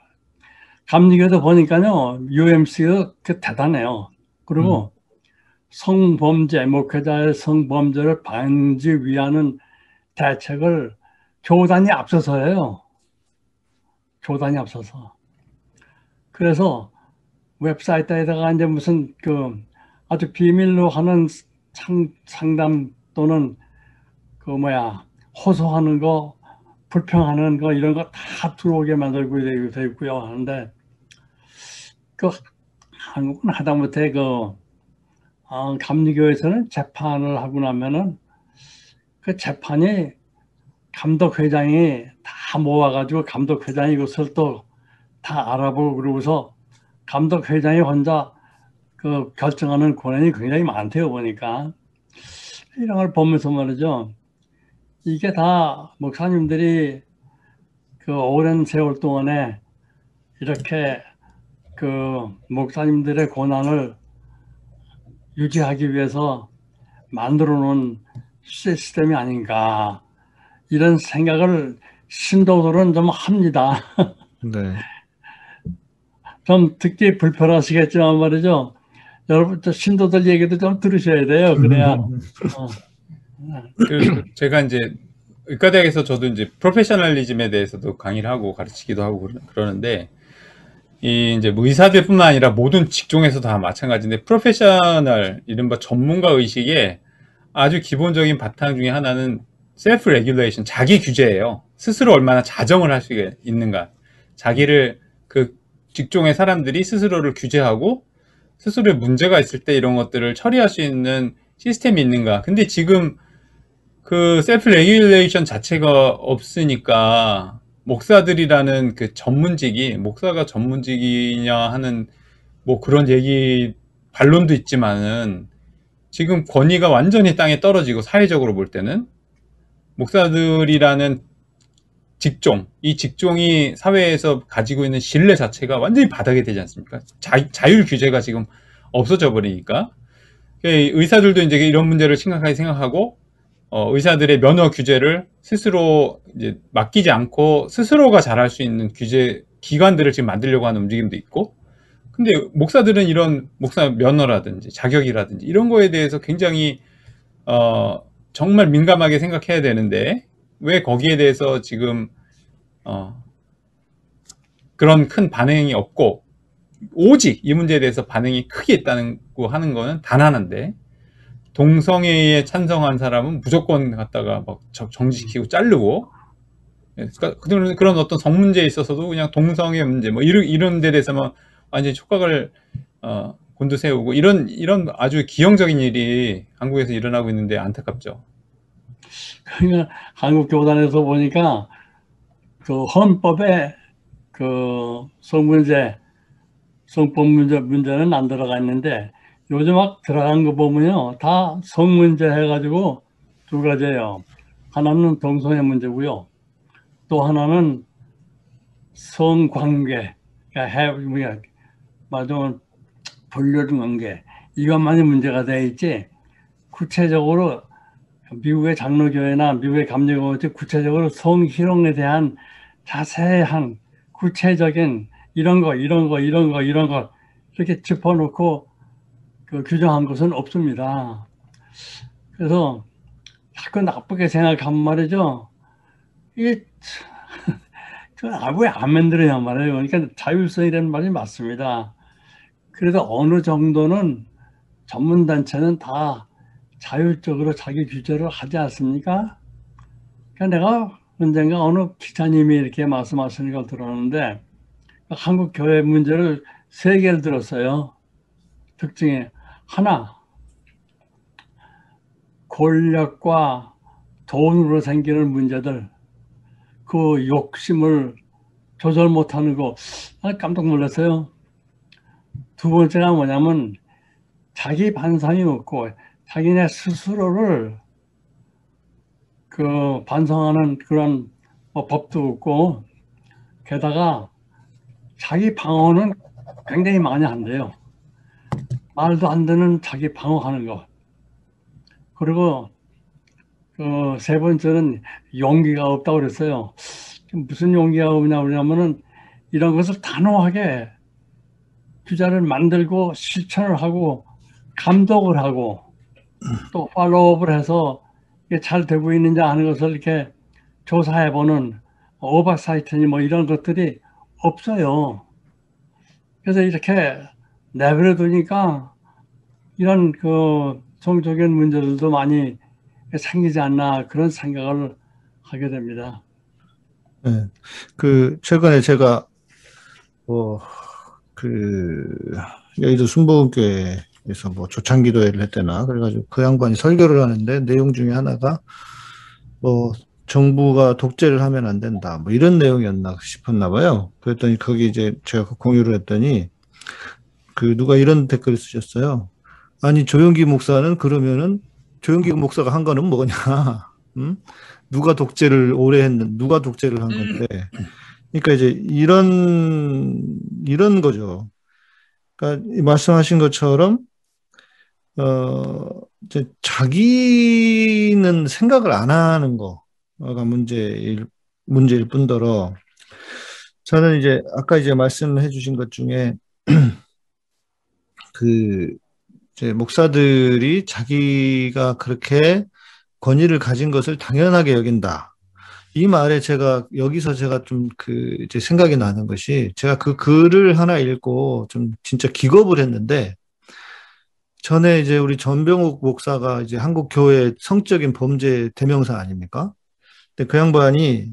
감리교도 0.88 1.40
보니까요. 1.40 2.20
UMC도 2.31 3.14
그 3.23 3.40
대단해요. 3.40 4.11
그리고 4.44 4.92
성범죄, 5.70 6.66
목회자의 6.66 7.35
성범죄를 7.35 8.23
방지 8.23 8.90
위하는 8.90 9.59
대책을 10.14 10.94
교단이 11.42 11.90
앞서서 11.90 12.38
해요. 12.44 12.83
교단이 14.23 14.57
앞서서. 14.59 15.14
그래서 16.31 16.90
웹사이트에다가 17.61 18.53
이제 18.53 18.66
무슨 18.66 19.14
그 19.23 19.57
아주 20.09 20.33
비밀로 20.33 20.88
하는 20.88 21.27
상, 21.73 22.09
상담 22.27 22.90
또는 23.14 23.57
그 24.38 24.51
뭐야 24.51 25.05
호소하는 25.44 25.99
거 25.99 26.37
불평하는 26.90 27.59
거 27.59 27.73
이런 27.73 27.94
거 27.94 28.11
다 28.12 28.55
들어오게 28.57 28.94
만들고 28.97 29.40
되어 29.70 29.87
있고요 29.87 30.18
하는데 30.18 30.70
그 32.16 32.31
한국은 33.14 33.50
하다못해 33.50 34.12
그 34.12 34.55
어, 35.46 35.79
감리교에서는 35.79 36.70
재판을 36.70 37.38
하고 37.38 37.61
나면은 37.61 38.18
그 39.20 39.37
재판이 39.37 40.12
감독회장이 40.92 42.07
다 42.22 42.59
모아가지고 42.59 43.24
감독회장이 43.24 43.94
이것을 43.94 44.35
또 44.35 44.64
다 45.24 45.55
알아보고 45.55 45.96
그러고서 45.96 46.55
감독회장이 47.07 47.81
혼자 47.81 48.33
그 48.94 49.33
결정하는 49.35 49.96
권한이 49.96 50.33
굉장히 50.33 50.62
많대요 50.62 51.11
보니까. 51.11 51.72
이런 52.77 52.96
걸 52.98 53.12
보면서 53.12 53.50
말이죠. 53.50 54.12
이게 55.05 55.33
다 55.33 55.94
목사님들이 55.98 57.03
그 57.98 58.14
오랜 58.14 58.64
세월 58.64 59.00
동안에 59.00 59.61
이렇게 60.40 61.03
그 61.85 62.29
목사님들의 62.49 63.29
권한을 63.29 63.94
유지하기 65.37 65.92
위해서 65.92 66.49
만들어 67.12 67.59
놓은 67.59 67.99
시스템이 68.42 69.14
아닌가 69.14 70.01
이런 70.70 70.97
생각을 70.97 71.77
신도들은 72.09 72.94
좀 72.94 73.11
합니다. 73.11 73.75
네. 74.42 74.77
좀 76.44 76.77
듣기 76.79 77.18
불편하시겠지만 77.18 78.16
말이죠. 78.18 78.75
여러분 79.29 79.61
저 79.61 79.70
신도들 79.70 80.25
얘기도 80.27 80.57
좀 80.57 80.81
들으셔야 80.81 81.27
돼요. 81.27 81.55
그래야 81.55 81.92
어, 82.57 82.68
그 83.77 84.25
제가 84.35 84.61
이제 84.62 84.94
의과대학에서 85.47 86.05
저도 86.05 86.29
이제 86.29 86.51
프로페셔널리즘에 86.61 87.51
대해서도 87.51 87.99
강의를 87.99 88.31
하고 88.31 88.55
가르치기도 88.55 89.03
하고 89.03 89.20
그러- 89.20 89.40
그러는데 89.53 90.09
이 91.05 91.35
이제 91.37 91.51
뭐 91.51 91.67
의사들뿐만 91.67 92.27
아니라 92.27 92.51
모든 92.51 92.88
직종에서 92.88 93.43
다 93.43 93.59
마찬가지인데 93.59 94.23
프로페셔널 94.23 95.43
이른바 95.47 95.79
전문가 95.79 96.31
의식의 96.31 97.01
아주 97.53 97.83
기본적인 97.83 98.38
바탕 98.38 98.75
중에 98.77 98.88
하나는 98.88 99.40
self 99.75 100.09
regulation 100.09 100.64
자기 100.64 101.01
규제예요. 101.01 101.62
스스로 101.77 102.14
얼마나 102.14 102.43
자정을 102.43 102.90
할 102.90 103.03
수 103.03 103.12
있는가. 103.45 103.90
자기를 104.37 105.01
그 105.29 105.55
직종의 105.93 106.33
사람들이 106.33 106.83
스스로를 106.83 107.35
규제하고 107.35 108.03
스스로의 108.57 108.97
문제가 108.97 109.38
있을 109.40 109.59
때 109.59 109.77
이런 109.77 109.97
것들을 109.97 110.35
처리할 110.35 110.71
수 110.71 110.81
있는 110.81 111.35
시스템이 111.59 112.01
있는가. 112.01 112.40
근데 112.40 112.67
지금 112.67 113.19
그 114.03 114.40
self 114.40 114.70
regulation 114.70 115.44
자체가 115.45 116.09
없으니까 116.12 117.61
목사들이라는 117.85 118.94
그 118.94 119.14
전문직이 119.14 119.97
목사가 119.99 120.47
전문직이냐 120.47 121.57
하는 121.57 122.07
뭐 122.64 122.81
그런 122.81 123.09
얘기 123.09 123.75
반론도 124.12 124.55
있지만은 124.55 125.49
지금 126.11 126.44
권위가 126.44 126.88
완전히 126.88 127.37
땅에 127.37 127.61
떨어지고 127.61 128.01
사회적으로 128.01 128.55
볼 128.55 128.68
때는 128.68 129.07
목사들이라는 129.97 131.23
직종, 132.18 132.66
이 132.81 132.97
직종이 132.97 133.75
사회에서 133.77 134.47
가지고 134.47 134.85
있는 134.85 134.99
신뢰 135.01 135.35
자체가 135.35 135.79
완전히 135.79 136.09
바닥이 136.09 136.42
되지 136.42 136.59
않습니까? 136.61 137.01
자, 137.20 137.49
자율 137.51 137.85
규제가 137.85 138.20
지금 138.20 138.47
없어져 138.92 139.33
버리니까 139.33 139.90
그 140.62 140.68
의사들도 140.68 141.42
이제 141.42 141.59
이런 141.59 141.88
문제를 141.88 142.16
심각하게 142.16 142.55
생각하고 142.55 143.18
어, 143.77 143.93
의사들의 143.93 144.39
면허 144.39 144.71
규제를 144.71 145.27
스스로 145.43 146.21
이제 146.37 146.61
맡기지 146.71 147.11
않고 147.11 147.67
스스로가 147.67 148.21
잘할 148.21 148.49
수 148.49 148.63
있는 148.63 148.93
규제 148.93 149.43
기관들을 149.63 150.13
지금 150.13 150.29
만들려고 150.29 150.69
하는 150.69 150.83
움직임도 150.83 151.17
있고 151.17 151.57
근데 152.13 152.31
목사들은 152.53 153.09
이런 153.09 153.49
목사 153.59 153.91
면허라든지 153.91 154.71
자격이라든지 154.71 155.45
이런 155.45 155.69
거에 155.71 155.91
대해서 155.91 156.21
굉장히 156.21 156.83
어, 157.47 158.09
정말 158.33 158.69
민감하게 158.69 159.19
생각해야 159.19 159.61
되는데 159.61 160.25
왜 160.61 160.85
거기에 160.85 161.17
대해서 161.17 161.61
지금 161.61 162.11
어, 162.85 163.25
그런 164.77 165.09
큰 165.09 165.31
반응이 165.31 165.75
없고 165.75 166.23
오직 166.93 167.41
이 167.43 167.55
문제에 167.55 167.81
대해서 167.81 168.07
반응이 168.07 168.47
크게 168.47 168.75
있다고 168.75 169.49
하는 169.49 169.75
거는 169.75 170.01
단 170.03 170.21
하나인데 170.21 170.75
동성애에 171.55 172.45
찬성한 172.45 172.99
사람은 172.99 173.40
무조건 173.40 173.93
갖다가 173.93 174.43
막 174.47 174.61
정지시키고 174.73 175.49
자르고 175.49 176.11
예, 176.99 177.09
그러니까 177.17 177.40
그런 177.77 177.99
어떤 177.99 178.19
성 178.19 178.38
문제에 178.38 178.64
있어서도 178.67 179.09
그냥 179.09 179.31
동성애 179.31 179.83
문제 179.85 180.11
뭐 180.11 180.23
이런 180.23 180.45
이런 180.45 180.81
데 180.81 180.90
대해서만 180.90 181.33
완전히 181.71 181.95
촉각을 181.95 182.53
어, 183.03 183.37
곤두세우고 183.55 184.14
이런 184.14 184.49
이런 184.49 184.88
아주 184.97 185.25
기형적인 185.27 185.81
일이 185.81 186.47
한국에서 186.59 186.93
일어나고 186.93 187.31
있는데 187.31 187.57
안타깝죠. 187.57 188.23
그러니까 189.45 189.88
한국 190.14 190.49
교단에서 190.49 191.03
보니까 191.03 191.69
그 192.59 192.85
헌법에 192.85 193.75
그 194.33 195.07
성문제 195.21 195.97
성법 196.87 197.27
문제 197.27 197.61
문제는 197.61 198.12
안 198.12 198.29
들어가 198.29 198.59
있는데 198.59 199.12
요즘 199.50 199.74
막 199.74 200.00
들어간 200.02 200.44
거 200.44 200.54
보면요 200.54 201.18
다 201.18 201.61
성 201.64 201.96
문제 201.96 202.28
해가지고 202.30 203.02
두 203.46 203.61
가지예요. 203.62 204.24
하나는 204.72 205.18
동성애 205.18 205.61
문제고요. 205.61 206.26
또 207.09 207.22
하나는 207.22 207.85
성관계, 208.94 210.14
그러니까 210.52 211.40
맞아, 212.09 212.54
불륜 213.30 213.78
관계 213.78 214.24
이것만이 214.57 215.02
문제가 215.02 215.44
돼 215.44 215.66
있지. 215.66 216.07
구체적으로 216.70 217.62
미국의 218.33 218.74
장로교회나 218.76 219.54
미국의 219.54 219.87
감리교회 219.87 220.38
구체적으로 220.48 221.09
성희롱에 221.09 221.92
대한 221.94 222.37
자세한 222.85 223.78
구체적인 224.12 225.09
이런 225.35 225.61
거, 225.61 225.74
이런 225.74 226.09
거, 226.09 226.18
이런 226.20 226.50
거, 226.50 226.62
이런 226.62 226.88
거 226.88 227.11
이렇게 227.57 227.83
짚어놓고 227.83 228.66
그 229.55 229.62
규정한 229.62 230.05
것은 230.05 230.33
없습니다. 230.33 231.29
그래서 232.33 232.85
자꾸 233.57 233.83
나쁘게 233.83 234.27
생각하면 234.27 234.81
말이죠. 234.81 235.49
이게 236.37 236.67
왜안 238.59 238.90
만들어야 238.90 239.38
말이에요. 239.38 239.75
그러니까 239.75 240.09
자율성이라는 240.17 240.90
말이 240.90 241.09
맞습니다. 241.09 241.95
그래도 242.73 243.07
어느 243.09 243.43
정도는 243.43 244.27
전문단체는 244.87 245.79
다 245.79 246.27
자율적으로 246.81 247.55
자기 247.55 247.87
규제를 247.87 248.29
하지 248.31 248.59
않습니까? 248.59 249.38
그러니까 250.35 250.59
내가 250.59 250.99
언젠가 251.21 251.62
어느 251.62 251.90
기자님이 252.01 252.57
이렇게 252.57 252.87
말씀하시는 252.87 253.53
걸 253.53 253.67
들었는데 253.67 254.43
한국 255.11 255.53
교회 255.55 255.81
문제를 255.81 256.43
세 256.71 256.99
개를 256.99 257.21
들었어요. 257.21 257.95
특징이 258.79 259.27
하나 259.66 260.16
권력과 262.48 263.74
돈으로 264.27 264.81
생기는 264.81 265.31
문제들 265.31 265.90
그 266.85 267.27
욕심을 267.29 268.14
조절 268.79 269.09
못하는 269.09 269.57
거 269.57 269.74
아, 270.22 270.37
깜짝 270.37 270.66
놀랐어요. 270.66 271.31
두 272.57 272.70
번째가 272.70 273.12
뭐냐면 273.12 273.74
자기 274.55 274.92
반성이 274.92 275.42
없고 275.42 275.90
자기네 276.29 276.68
스스로를 276.68 277.79
그 279.48 280.05
반성하는 280.07 280.79
그런 280.79 281.31
뭐 281.72 281.87
법도 281.87 282.29
없고 282.29 282.85
게다가 283.64 284.29
자기 285.16 285.55
방어는 285.55 286.12
굉장히 286.66 286.98
많이 286.98 287.24
한대요. 287.24 287.72
말도 288.94 289.28
안 289.28 289.46
되는 289.46 289.80
자기 289.83 290.12
방어하는 290.12 290.66
거. 290.66 290.87
그리고 292.14 292.70
그세 293.72 294.38
번째는 294.38 295.02
용기가 295.38 295.87
없다고 295.87 296.18
그랬어요. 296.18 296.72
무슨 297.33 297.72
용기가 297.72 298.11
없냐 298.11 298.40
그러냐면은 298.42 299.02
이런 299.50 299.74
것을 299.74 300.00
단호하게 300.00 300.88
투자를 302.04 302.40
만들고 302.40 303.14
실천을 303.14 303.76
하고 303.76 304.24
감독을 304.76 305.38
하고 305.38 305.80
또 306.72 306.87
팔로우업을 306.94 307.52
해서 307.52 308.02
이게 308.46 308.61
잘 308.61 308.87
되고 308.87 309.12
있는지 309.12 309.40
아는 309.40 309.64
것을 309.64 309.90
이렇게 309.90 310.33
조사해 310.85 311.33
보는 311.33 311.80
오버사이트니 312.20 313.07
뭐 313.07 313.20
이런 313.20 313.46
것들이 313.46 313.98
없어요. 314.38 315.26
그래서 316.42 316.61
이렇게 316.62 317.20
내버려 317.75 318.15
두니까 318.17 318.93
이런 319.77 320.13
그 320.13 320.81
성적인 321.01 321.51
문제들도 321.51 322.09
많이 322.09 322.57
생기지 323.17 323.61
않나 323.61 324.07
그런 324.07 324.31
생각을 324.31 324.97
하게 325.43 325.69
됩니다. 325.69 326.23
네. 327.23 327.47
그, 327.97 328.39
최근에 328.43 328.81
제가, 328.81 329.27
뭐, 330.27 330.61
그, 331.35 332.05
여의도 332.81 333.07
순복음교회에서 333.07 334.51
뭐 334.55 334.69
조창기도회를 334.69 335.41
했대나, 335.43 335.87
그래가지고 335.87 336.27
그 336.29 336.43
양반이 336.43 336.77
설교를 336.77 337.21
하는데 337.23 337.61
내용 337.61 337.93
중에 337.93 338.13
하나가, 338.13 338.61
뭐, 339.61 339.93
정부가 340.27 340.97
독재를 340.97 341.43
하면 341.43 341.67
안 341.67 341.81
된다. 341.81 342.19
뭐 342.19 342.33
이런 342.33 342.59
내용이었나 342.59 343.17
싶었나 343.21 343.69
봐요. 343.69 344.11
그랬더니 344.21 344.59
거기 344.59 344.87
이제 344.87 345.15
제가 345.25 345.51
공유를 345.59 345.95
했더니 345.95 346.49
그 347.55 347.77
누가 347.77 347.97
이런 347.97 348.29
댓글을 348.29 348.57
쓰셨어요. 348.57 349.31
아니 349.83 350.05
조영기 350.05 350.45
목사는 350.45 350.99
그러면은 350.99 351.61
조영기 352.01 352.33
목사가 352.33 352.73
한 352.73 352.85
거는 352.85 353.05
뭐냐? 353.05 353.35
음? 354.17 354.37
누가 354.90 355.14
독재를 355.14 355.73
오래 355.77 356.03
했는 356.03 356.38
누가 356.38 356.61
독재를 356.61 357.01
한 357.03 357.09
건데? 357.09 357.47
그러니까 358.31 358.53
이제 358.53 358.69
이런 358.69 360.23
이런 360.67 361.01
거죠. 361.01 361.49
그러니까 362.37 362.83
말씀하신 362.83 363.38
것처럼 363.38 363.99
어 365.17 365.87
이제 366.27 366.47
자기는 366.62 368.47
생각을 368.49 368.93
안 368.93 369.11
하는 369.11 369.57
거가 369.57 370.45
문제일 370.45 371.27
문제일 371.67 372.09
뿐더러 372.09 372.75
저는 373.85 374.19
이제 374.19 374.43
아까 374.57 374.77
이제 374.79 374.95
말씀해 374.95 375.51
주신 375.51 375.77
것 375.77 375.90
중에 375.90 376.35
그 378.35 378.94
이제 379.57 379.73
목사들이 379.73 380.85
자기가 380.87 381.94
그렇게 381.94 382.66
권위를 383.20 383.59
가진 383.59 383.90
것을 383.90 384.18
당연하게 384.18 384.75
여긴다. 384.75 385.35
이 385.94 386.07
말에 386.09 386.40
제가 386.40 386.88
여기서 386.97 387.35
제가 387.35 387.64
좀 387.64 387.88
그 387.97 388.37
이제 388.40 388.59
생각이 388.61 388.97
나는 388.97 389.27
것이 389.27 389.73
제가 389.77 389.97
그 389.99 390.16
글을 390.16 390.79
하나 390.79 390.99
읽고 390.99 391.68
좀 391.70 391.92
진짜 392.03 392.29
기겁을 392.29 392.81
했는데 392.81 393.37
전에 394.62 395.01
이제 395.01 395.18
우리 395.18 395.37
전병욱 395.37 396.01
목사가 396.03 396.62
이제 396.62 396.77
한국 396.77 397.09
교회 397.11 397.53
성적인 397.61 398.12
범죄 398.12 398.70
대명사 398.75 399.16
아닙니까? 399.16 399.73
근데 400.35 400.49
그 400.49 400.59
양반이 400.59 401.33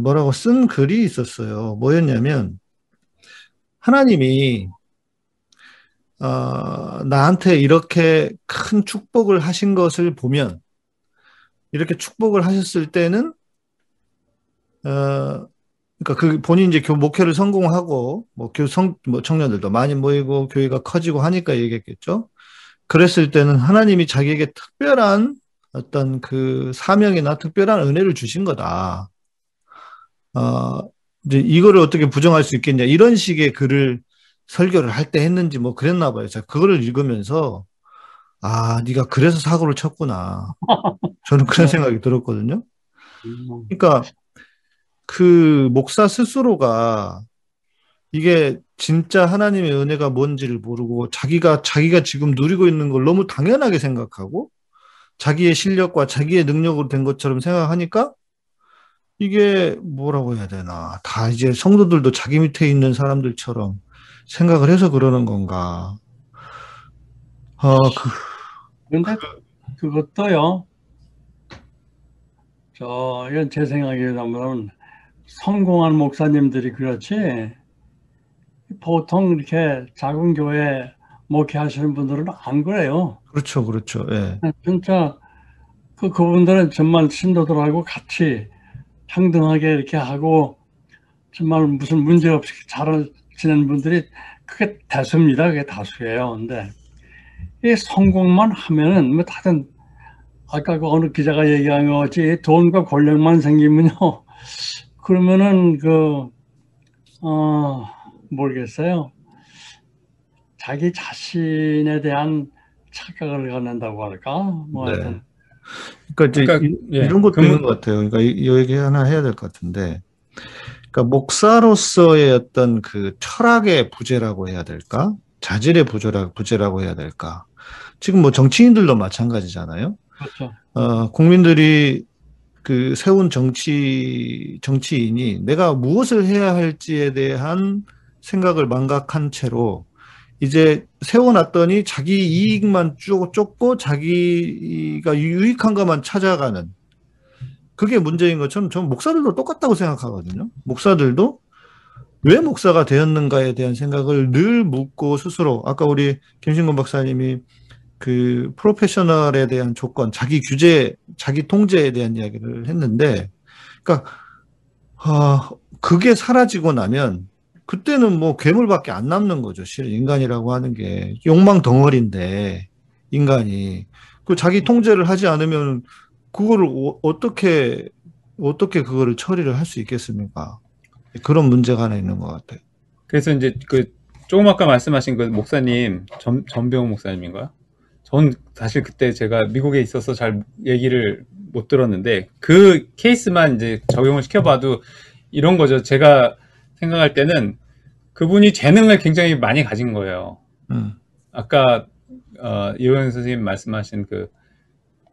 뭐라고 0.00 0.32
쓴 0.32 0.66
글이 0.66 1.04
있었어요. 1.04 1.76
뭐였냐면 1.76 2.58
하나님이 3.78 4.68
어, 6.20 7.04
나한테 7.04 7.58
이렇게 7.58 8.32
큰 8.46 8.84
축복을 8.84 9.40
하신 9.40 9.74
것을 9.74 10.14
보면 10.14 10.60
이렇게 11.72 11.96
축복을 11.96 12.46
하셨을 12.46 12.86
때는 12.90 13.34
어, 14.84 15.46
그러니까 15.98 16.14
그 16.14 16.40
본인 16.42 16.68
이제 16.68 16.80
교 16.80 16.94
목회를 16.94 17.34
성공하고 17.34 18.26
뭐 18.34 18.52
교성 18.52 18.96
뭐 19.06 19.22
청년들도 19.22 19.70
많이 19.70 19.94
모이고 19.94 20.48
교회가 20.48 20.80
커지고 20.80 21.20
하니까 21.20 21.56
얘기했겠죠. 21.56 22.28
그랬을 22.86 23.30
때는 23.30 23.56
하나님이 23.56 24.06
자기에게 24.06 24.52
특별한 24.52 25.36
어떤 25.72 26.20
그 26.20 26.70
사명이나 26.74 27.38
특별한 27.38 27.80
은혜를 27.88 28.14
주신 28.14 28.44
거다. 28.44 29.08
어, 30.34 30.80
이제 31.24 31.38
이거를 31.38 31.80
어떻게 31.80 32.08
부정할 32.08 32.44
수 32.44 32.54
있겠냐 32.56 32.84
이런 32.84 33.16
식의 33.16 33.52
글을 33.52 34.00
설교를 34.48 34.90
할 34.90 35.10
때 35.10 35.20
했는지 35.22 35.58
뭐 35.58 35.74
그랬나 35.74 36.12
봐요. 36.12 36.28
제가 36.28 36.46
그거를 36.46 36.82
읽으면서 36.82 37.64
아, 38.42 38.82
네가 38.86 39.04
그래서 39.06 39.38
사고를 39.40 39.74
쳤구나. 39.74 40.54
저는 41.28 41.46
그런 41.46 41.68
생각이 41.68 42.00
들었거든요. 42.00 42.62
그러니까 43.68 44.02
그 45.06 45.68
목사 45.72 46.08
스스로가 46.08 47.22
이게 48.12 48.58
진짜 48.76 49.26
하나님의 49.26 49.72
은혜가 49.72 50.10
뭔지를 50.10 50.58
모르고 50.58 51.10
자기가 51.10 51.62
자기가 51.62 52.02
지금 52.02 52.32
누리고 52.32 52.68
있는 52.68 52.90
걸 52.90 53.04
너무 53.04 53.26
당연하게 53.26 53.78
생각하고 53.78 54.50
자기의 55.18 55.54
실력과 55.54 56.06
자기의 56.06 56.44
능력으로 56.44 56.88
된 56.88 57.04
것처럼 57.04 57.40
생각하니까 57.40 58.12
이게 59.18 59.76
뭐라고 59.82 60.36
해야 60.36 60.46
되나. 60.48 61.00
다 61.02 61.28
이제 61.28 61.52
성도들도 61.52 62.10
자기 62.12 62.38
밑에 62.38 62.68
있는 62.68 62.92
사람들처럼 62.92 63.80
생각을 64.26 64.70
해서 64.70 64.90
그러는 64.90 65.24
건가. 65.24 65.96
아, 67.56 67.76
그, 67.78 68.10
그런데 68.88 69.16
그것도요. 69.78 70.66
저 72.76 73.28
이건 73.30 73.48
제 73.50 73.64
생각이라면 73.64 74.70
성공한 75.26 75.94
목사님들이 75.94 76.72
그렇지 76.72 77.54
보통 78.80 79.30
이렇게 79.30 79.86
작은 79.96 80.34
교회 80.34 80.92
목회하시는 81.28 81.94
분들은 81.94 82.26
안 82.44 82.62
그래요. 82.62 83.18
그렇죠, 83.30 83.64
그렇죠. 83.64 84.06
예. 84.10 84.38
진짜 84.62 85.16
그 85.96 86.10
그분들은 86.10 86.70
정말 86.70 87.10
신도들하고 87.10 87.82
같이 87.84 88.48
평등하게 89.06 89.72
이렇게 89.72 89.96
하고 89.96 90.58
정말 91.32 91.66
무슨 91.66 92.02
문제 92.04 92.28
없이 92.28 92.52
잘 92.68 93.08
지내는 93.38 93.66
분들이 93.66 94.06
그게 94.46 94.78
다수입니다. 94.88 95.48
그게 95.48 95.64
다수예요. 95.66 96.32
근데 96.32 96.70
이 97.64 97.74
성공만 97.76 98.52
하면은 98.52 99.14
뭐 99.14 99.24
다른 99.24 99.66
아까 100.48 100.78
그 100.78 100.88
어느 100.88 101.12
기자가 101.12 101.48
얘기한 101.50 101.86
것 101.88 101.98
같이 101.98 102.40
돈과 102.42 102.84
권력만 102.84 103.40
생기면요. 103.40 103.90
그러면은 105.02 105.78
그, 105.78 106.28
어, 107.22 107.84
모르겠어요. 108.30 109.12
자기 110.58 110.92
자신에 110.92 112.00
대한 112.00 112.50
착각을 112.92 113.50
갖는다고 113.50 114.04
할까? 114.04 114.42
뭐 114.72 114.86
네. 114.86 114.92
하여튼 114.92 115.22
그러니까 116.16 116.58
그러니까, 116.58 116.60
이, 116.66 116.76
예, 116.92 117.08
런 117.08 117.22
것도 117.22 117.40
그 117.40 117.42
있는 117.42 117.60
문- 117.60 117.62
것 117.62 117.68
같아요. 117.68 117.96
그러니까 117.96 118.20
이, 118.20 118.28
이 118.30 118.48
얘기 118.56 118.74
하나 118.74 119.04
해야 119.04 119.22
될 119.22 119.32
것 119.34 119.52
같은데, 119.52 120.02
그러니까 120.96 121.02
목사로서의 121.10 122.32
어떤 122.32 122.80
그 122.80 123.14
철학의 123.20 123.90
부재라고 123.90 124.48
해야 124.48 124.62
될까? 124.62 125.12
자질의 125.42 125.84
부재라, 125.84 126.32
부재라고 126.32 126.80
해야 126.80 126.94
될까? 126.94 127.44
지금 128.00 128.22
뭐 128.22 128.30
정치인들도 128.30 128.96
마찬가지잖아요. 128.96 129.94
그렇죠. 130.18 130.54
어, 130.72 131.10
국민들이 131.10 132.04
그 132.62 132.94
세운 132.96 133.28
정치, 133.28 134.58
정치인이 134.62 135.40
내가 135.40 135.74
무엇을 135.74 136.24
해야 136.24 136.54
할지에 136.54 137.12
대한 137.12 137.84
생각을 138.22 138.66
망각한 138.66 139.30
채로 139.30 139.84
이제 140.40 140.86
세워놨더니 141.02 141.84
자기 141.84 142.26
이익만 142.26 142.96
쭉 142.98 143.32
쫓고 143.34 143.76
자기가 143.76 145.14
유익한 145.14 145.74
것만 145.74 146.02
찾아가는 146.02 146.72
그게 147.76 147.98
문제인 147.98 148.38
것처럼 148.38 148.70
저는 148.70 148.88
목사들도 148.88 149.34
똑같다고 149.34 149.74
생각하거든요. 149.74 150.48
목사들도 150.64 151.38
왜 152.22 152.40
목사가 152.40 152.84
되었는가에 152.84 153.54
대한 153.54 153.74
생각을 153.74 154.30
늘 154.32 154.64
묻고 154.64 155.16
스스로 155.16 155.62
아까 155.66 155.84
우리 155.84 156.18
김신곤 156.40 156.74
박사님이 156.74 157.38
그 157.98 158.52
프로페셔널에 158.56 159.46
대한 159.46 159.74
조건, 159.74 160.12
자기 160.12 160.40
규제, 160.40 160.96
자기 161.16 161.46
통제에 161.46 161.92
대한 161.92 162.16
이야기를 162.16 162.68
했는데, 162.68 163.30
그러니까 163.82 164.10
아, 164.96 165.50
그게 165.80 166.14
사라지고 166.14 166.72
나면 166.72 167.28
그때는 167.66 168.18
뭐 168.18 168.36
괴물밖에 168.36 168.90
안 168.90 169.08
남는 169.08 169.42
거죠. 169.42 169.64
실은 169.64 169.90
인간이라고 169.90 170.52
하는 170.52 170.74
게 170.74 171.14
욕망 171.26 171.62
덩어리인데 171.62 172.68
인간이 173.10 173.86
그 174.24 174.36
자기 174.36 174.64
통제를 174.64 175.08
하지 175.08 175.26
않으면 175.26 175.82
그거를 176.36 176.66
어- 176.68 176.98
어떻게 177.02 177.88
어떻게 178.38 178.82
그거를 178.82 179.16
처리를 179.16 179.56
할 179.56 179.64
수 179.64 179.80
있겠습니까? 179.80 180.58
그런 181.22 181.46
문제가 181.48 181.84
하나 181.84 181.96
있는 181.96 182.18
것 182.18 182.26
같아요. 182.28 182.60
그래서 183.06 183.32
이제 183.32 183.54
그 183.68 183.92
조금 184.28 184.46
아까 184.48 184.66
말씀하신 184.66 185.16
그 185.16 185.22
목사님 185.24 186.04
전 186.20 186.44
전병호 186.52 186.88
목사님인가요? 186.88 187.50
전 188.02 188.32
사실 188.54 188.82
그때 188.82 189.12
제가 189.12 189.46
미국에 189.46 189.80
있어서 189.80 190.12
잘 190.14 190.42
얘기를 190.66 191.24
못 191.52 191.68
들었는데 191.68 192.28
그 192.40 192.88
케이스만 192.96 193.56
이제 193.56 193.80
적용을 193.88 194.22
시켜봐도 194.22 194.82
이런 195.30 195.56
거죠. 195.56 195.82
제가 195.82 196.36
생각할 196.76 197.14
때는 197.14 197.56
그분이 198.12 198.52
재능을 198.52 198.98
굉장히 198.98 199.34
많이 199.36 199.64
가진 199.64 199.92
거예요. 199.92 200.38
음, 200.70 200.92
아까 201.32 201.86
어, 202.38 202.74
이호영 202.78 203.10
선생님 203.10 203.42
말씀하신 203.42 204.06
그 204.06 204.28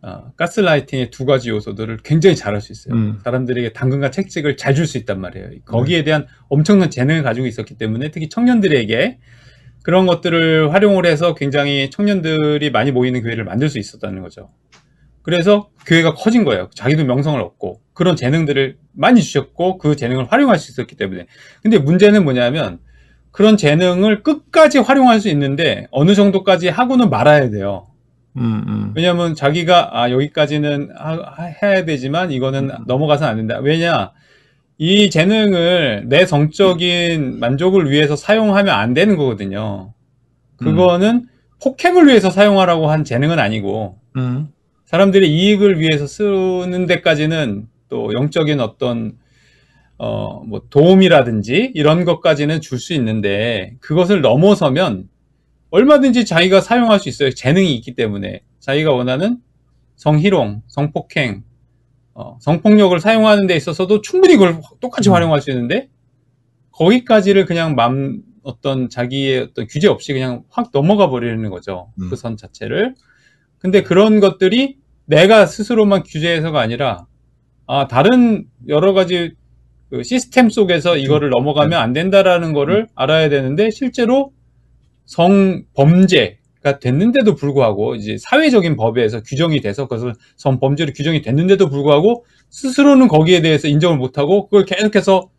어, 0.06 0.32
가스라이팅의 0.36 1.12
두 1.12 1.26
가지 1.26 1.50
요소들을 1.50 2.00
굉장히 2.04 2.36
잘할 2.36 2.60
수 2.60 2.74
있어요. 2.74 2.94
음. 2.94 3.20
사람들에게 3.24 3.72
당근과 3.72 4.12
책찍을 4.12 4.58
잘 4.58 4.76
줄 4.76 4.86
수 4.86 4.98
있단 4.98 5.22
말이에요. 5.22 5.48
거기에 5.66 6.04
대한 6.04 6.28
엄청난 6.50 6.90
재능을 6.90 7.24
가지고 7.24 7.48
있었기 7.48 7.76
때문에 7.78 8.12
특히 8.12 8.28
청년들에게 8.28 9.20
그런 9.82 10.06
것들을 10.06 10.74
활용을 10.74 11.06
해서 11.06 11.36
굉장히 11.36 11.90
청년들이 11.90 12.72
많이 12.72 12.92
모이는 12.92 13.22
교회를 13.22 13.46
만들 13.46 13.70
수 13.70 13.80
있었다는 13.80 14.22
거죠. 14.22 14.50
그래서 15.22 15.70
교회가 15.86 16.16
커진 16.16 16.44
거예요. 16.44 16.70
자기도 16.76 17.06
명성을 17.06 17.40
얻고 17.40 17.80
그런 17.94 18.18
재능들을 18.18 18.78
많이 18.92 19.22
주셨고 19.22 19.78
그 19.78 19.96
재능을 19.96 20.26
활용할 20.30 20.58
수 20.60 20.72
있었기 20.72 20.96
때문에. 20.96 21.28
근데 21.62 21.78
문제는 21.78 22.26
뭐냐면 22.26 22.80
그런 23.32 23.56
재능을 23.56 24.22
끝까지 24.22 24.80
활용할 24.80 25.22
수 25.22 25.30
있는데 25.30 25.88
어느 25.92 26.14
정도까지 26.14 26.68
하고는 26.68 27.10
말아야 27.10 27.50
돼요. 27.52 27.88
음, 28.38 28.64
음. 28.68 28.92
왜냐하면 28.96 29.36
자기가 29.36 29.90
아 30.02 30.10
여기까지는 30.12 30.90
하- 30.98 31.22
하- 31.24 31.54
해야 31.62 31.86
되지만 31.86 32.32
이거는 32.32 32.72
넘어가서는 32.88 33.30
안 33.32 33.38
된다. 33.38 33.60
왜냐 33.60 34.12
이 34.80 35.10
재능을 35.10 36.06
내 36.08 36.26
성적인 36.26 37.40
만족을 37.40 37.92
위해서 37.92 38.16
사용하면 38.16 38.74
안 38.74 38.94
되는 38.94 39.16
거거든요. 39.18 39.94
그거는 40.58 41.28
폭행을 41.62 42.08
위해서 42.08 42.30
사용하라고 42.30 42.90
한 42.90 43.04
재능은 43.04 43.40
아니고 43.40 44.00
음, 44.18 44.48
사람들의 44.86 45.30
이익을 45.32 45.80
위해서 45.80 46.08
쓰는 46.08 46.88
데까지는 46.88 47.68
또 47.90 48.12
영적인 48.14 48.60
어떤 48.60 49.14
어 49.98 50.42
뭐 50.46 50.62
도움이라든지 50.70 51.72
이런 51.76 52.04
것까지는 52.06 52.62
줄 52.62 52.80
수 52.80 52.94
있는데 52.94 53.76
그것을 53.80 54.22
넘어서면 54.22 55.06
얼마든지 55.74 56.26
자기가 56.26 56.62
사용할 56.62 57.00
수 57.00 57.10
있어요. 57.10 57.32
재능이 57.32 57.74
있기 57.78 57.96
때문에 57.96 58.44
자기가 58.60 58.92
원하는 58.92 59.40
성희롱, 59.96 60.62
성폭행, 60.68 61.44
어, 62.14 62.38
성폭력을 62.42 63.00
사용하는 63.00 63.48
데 63.48 63.56
있어서도 63.56 64.02
충분히 64.02 64.36
그걸 64.36 64.62
똑같이 64.80 65.10
음. 65.10 65.16
활용할 65.16 65.42
수 65.42 65.50
있는데 65.50 65.90
거기까지를 66.74 67.48
그냥 67.48 67.74
맘 67.74 68.22
어떤 68.44 68.88
자기의 68.88 69.40
어떤 69.40 69.66
규제 69.66 69.88
없이 69.88 70.14
그냥 70.14 70.44
확 70.50 70.70
넘어가 70.72 71.10
버리는 71.10 71.50
거죠. 71.50 71.92
음. 72.00 72.12
그선 72.12 72.38
자체를. 72.38 72.94
근데 73.58 73.82
그런 73.82 74.20
것들이 74.20 74.78
내가 75.06 75.48
스스로만 75.48 76.04
규제해서가 76.04 76.60
아니라 76.60 77.08
아 77.66 77.88
다른 77.88 78.46
여러 78.68 78.94
가지 78.94 79.34
그 79.90 80.04
시스템 80.04 80.52
속에서 80.52 80.98
이거를 80.98 81.32
넘어가면 81.32 81.82
안 81.82 81.94
된다라는 81.94 82.54
거를 82.54 82.88
알아야 82.94 83.30
되는데 83.30 83.72
실제로 83.72 84.34
성범죄가 85.06 86.80
됐는데도 86.80 87.36
불구하고 87.36 87.96
이제 87.96 88.18
사회적인 88.20 88.76
법에서 88.76 89.22
규정이 89.22 89.62
돼서 89.62 89.88
그것을 89.88 90.14
성범죄로 90.38 90.94
규정이 90.94 91.22
됐는데도 91.22 91.70
불구하고 91.70 92.26
스스로는 92.50 93.08
거기에 93.08 93.42
대해서 93.42 93.68
인정을 93.68 93.98
못하고 93.98 94.46
그걸 94.46 94.66
계속해서 94.66 95.30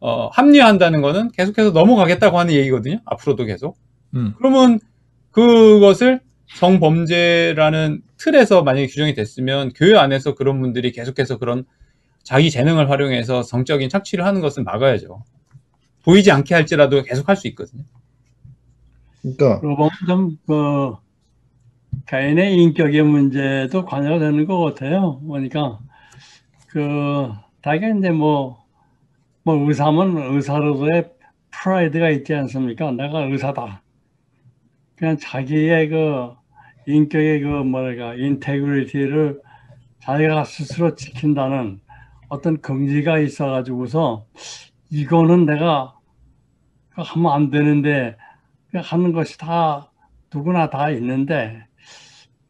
어, 0.00 0.28
합리화한다는 0.28 1.02
거는 1.02 1.30
계속해서 1.32 1.70
넘어가겠다고 1.72 2.38
하는 2.38 2.54
얘기거든요. 2.54 3.00
앞으로도 3.04 3.44
계속. 3.44 3.76
음. 4.14 4.34
그러면 4.38 4.80
그것을 5.30 6.20
성범죄라는 6.56 8.02
틀에서 8.16 8.62
만약에 8.62 8.86
규정이 8.86 9.14
됐으면 9.14 9.72
교회 9.74 9.96
안에서 9.96 10.34
그런 10.34 10.60
분들이 10.60 10.90
계속해서 10.92 11.38
그런 11.38 11.64
자기 12.22 12.50
재능을 12.50 12.90
활용해서 12.90 13.42
성적인 13.42 13.88
착취를 13.88 14.24
하는 14.24 14.40
것을 14.40 14.62
막아야죠. 14.64 15.22
보이지 16.04 16.30
않게 16.30 16.54
할지라도 16.54 17.02
계속 17.02 17.28
할 17.28 17.36
수 17.36 17.46
있거든요. 17.48 17.84
그러니까 19.22 19.60
보면 19.60 19.90
좀, 20.06 20.36
그, 20.46 20.94
개인의 22.06 22.56
인격의 22.56 23.02
문제도 23.02 23.84
관여가 23.84 24.18
되는 24.18 24.46
것 24.46 24.58
같아요. 24.58 25.20
그러니까, 25.26 25.78
그, 26.68 27.30
이제 27.98 28.10
뭐, 28.10 28.64
뭐 29.42 29.56
의사면 29.68 30.16
의사로서의 30.34 31.10
프라이드가 31.50 32.10
있지 32.10 32.34
않습니까? 32.34 32.90
내가 32.92 33.24
의사다. 33.24 33.82
그냥 34.96 35.16
자기의 35.18 35.88
그 35.88 36.30
인격의 36.86 37.40
그 37.40 37.46
뭐랄까, 37.46 38.14
integrity를 38.14 39.40
자기가 40.00 40.44
스스로 40.44 40.94
지킨다는 40.94 41.80
어떤 42.28 42.60
긍지가 42.60 43.18
있어가지고서 43.18 44.26
이거는 44.90 45.46
내가 45.46 45.94
하면 46.90 47.32
안 47.32 47.50
되는데 47.50 48.16
하는 48.74 49.12
것이 49.12 49.38
다 49.38 49.90
누구나 50.32 50.70
다 50.70 50.90
있는데 50.90 51.66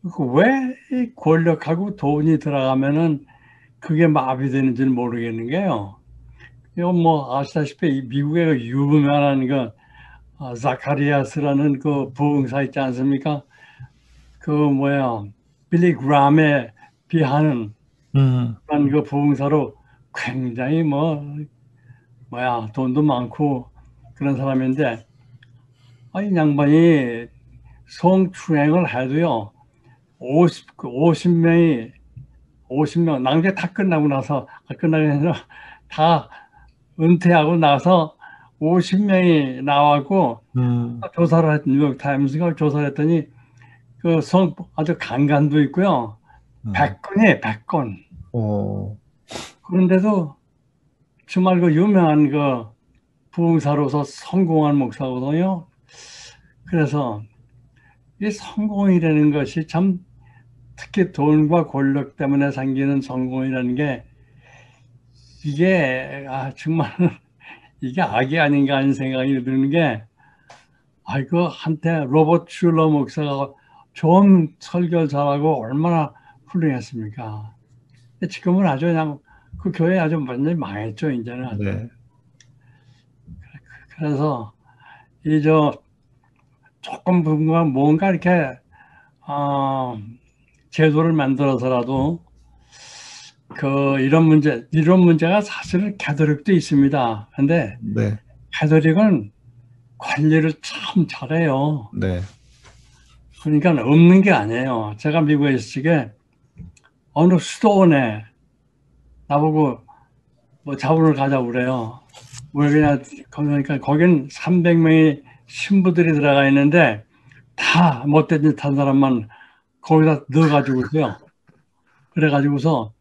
왜이 0.02 1.14
권력하고 1.14 1.96
돈이 1.96 2.38
들어가면은 2.38 3.26
그게 3.78 4.06
마비되는지는 4.06 4.94
모르겠는 4.94 5.46
게요. 5.46 5.96
이거 6.76 6.92
뭐 6.92 7.38
아시다시피 7.38 7.88
이 7.88 8.02
미국의 8.02 8.46
그 8.46 8.60
유명한 8.66 9.46
그 9.46 9.70
아, 10.38 10.54
자카리아스라는 10.54 11.80
그 11.80 12.12
부흥사 12.12 12.62
있지 12.62 12.78
않습니까? 12.78 13.42
그 14.38 14.50
뭐야 14.50 15.24
빌리 15.68 15.94
그람에 15.94 16.72
비하는 17.08 17.74
음, 18.16 18.56
그런 18.66 18.90
그 18.90 19.02
부흥사로 19.02 19.76
굉장히 20.14 20.82
뭐 20.82 21.22
뭐야 22.30 22.68
돈도 22.72 23.02
많고 23.02 23.70
그런 24.14 24.36
사람인데 24.36 25.06
아이 26.12 26.34
양반이 26.34 27.26
성추행을 27.86 28.92
해도요 28.94 29.52
50, 30.18 30.76
그 30.76 30.88
50명이 30.88 31.92
50명 32.70 33.22
낭제 33.22 33.54
다 33.54 33.72
끝나고 33.72 34.08
나서 34.08 34.46
아, 34.68 34.74
끝나기 34.74 35.08
아니라 35.08 35.34
다 35.88 36.28
은퇴하고 36.98 37.56
나서 37.56 38.16
50명이 38.60 39.62
나왔고 39.62 40.40
음, 40.56 41.00
조사를 41.14 41.52
했 41.54 41.62
뉴욕 41.66 41.96
타임스가 41.96 42.56
조사를 42.56 42.86
했더니 42.88 43.26
그 43.98 44.20
성 44.20 44.54
아주 44.76 44.96
강간도 44.98 45.60
있고요 45.62 46.16
음. 46.66 46.72
100건이에요 46.72 47.40
100건 47.40 47.96
어, 48.32 48.96
그런데도 49.62 50.36
정말 51.26 51.60
그 51.60 51.72
유명한 51.74 52.28
그 52.30 52.66
부흥사로서 53.30 54.02
성공한 54.04 54.76
목사거든요. 54.76 55.66
그래서 56.70 57.22
이 58.20 58.30
성공이라는 58.30 59.32
것이 59.32 59.66
참 59.66 59.98
특히 60.76 61.10
돈과 61.10 61.66
권력 61.66 62.16
때문에 62.16 62.52
생기는 62.52 63.00
성공이라는 63.00 63.74
게 63.74 64.04
이게 65.44 66.26
아 66.28 66.52
정말 66.56 66.90
이게 67.80 68.00
악이 68.00 68.38
아닌가 68.38 68.76
하는 68.76 68.94
생각이 68.94 69.42
드는 69.42 69.70
게 69.70 70.04
아이고 71.04 71.48
한때 71.48 72.04
로버트 72.06 72.46
슐러 72.48 72.88
목사가 72.88 73.52
좀 73.92 74.54
설교 74.60 75.08
잘하고 75.08 75.60
얼마나 75.60 76.12
훌륭했습니까? 76.46 77.54
지금은 78.30 78.66
아주 78.66 78.86
그냥 78.86 79.18
그 79.58 79.72
교회 79.72 79.98
아주 79.98 80.16
완전히 80.16 80.54
망했죠 80.54 81.10
이제는. 81.10 81.58
네. 81.58 81.88
그래서 83.96 84.52
이 85.24 85.42
저 85.42 85.72
조금 86.80 87.22
뭔가 87.22 87.64
뭔가 87.64 88.10
이렇게 88.10 88.58
어, 89.26 90.00
제도를 90.70 91.12
만들어서라도 91.12 92.24
그 93.48 93.98
이런 94.00 94.24
문제 94.24 94.66
이런 94.72 95.00
문제가 95.00 95.40
사실은 95.40 95.96
가톨릭도 95.98 96.52
있습니다. 96.52 97.28
근데 97.34 97.76
네. 97.80 98.18
가톨릭은 98.54 99.32
관리를 99.98 100.52
참 100.62 101.06
잘해요. 101.08 101.90
네. 101.94 102.20
그러니까 103.42 103.70
없는 103.70 104.22
게 104.22 104.30
아니에요. 104.30 104.94
제가 104.98 105.22
미국에 105.22 105.54
있을 105.54 105.82
적에 105.82 106.10
어느 107.12 107.38
수도원에 107.38 108.24
나보고 109.26 109.80
뭐 110.62 110.76
자본을 110.76 111.14
가자고 111.14 111.46
그래요. 111.46 112.00
왜 112.52 112.70
그냥 112.70 113.02
그러니까 113.30 113.78
거긴 113.78 114.28
300명의 114.28 115.22
신부들이 115.50 116.12
들어가 116.12 116.46
있는데 116.48 117.04
다 117.56 118.04
못된 118.06 118.42
짓 118.42 118.64
한 118.64 118.76
사람만 118.76 119.28
거기다 119.80 120.24
넣어가지고서요. 120.28 121.18
그래가지고서 122.10 122.92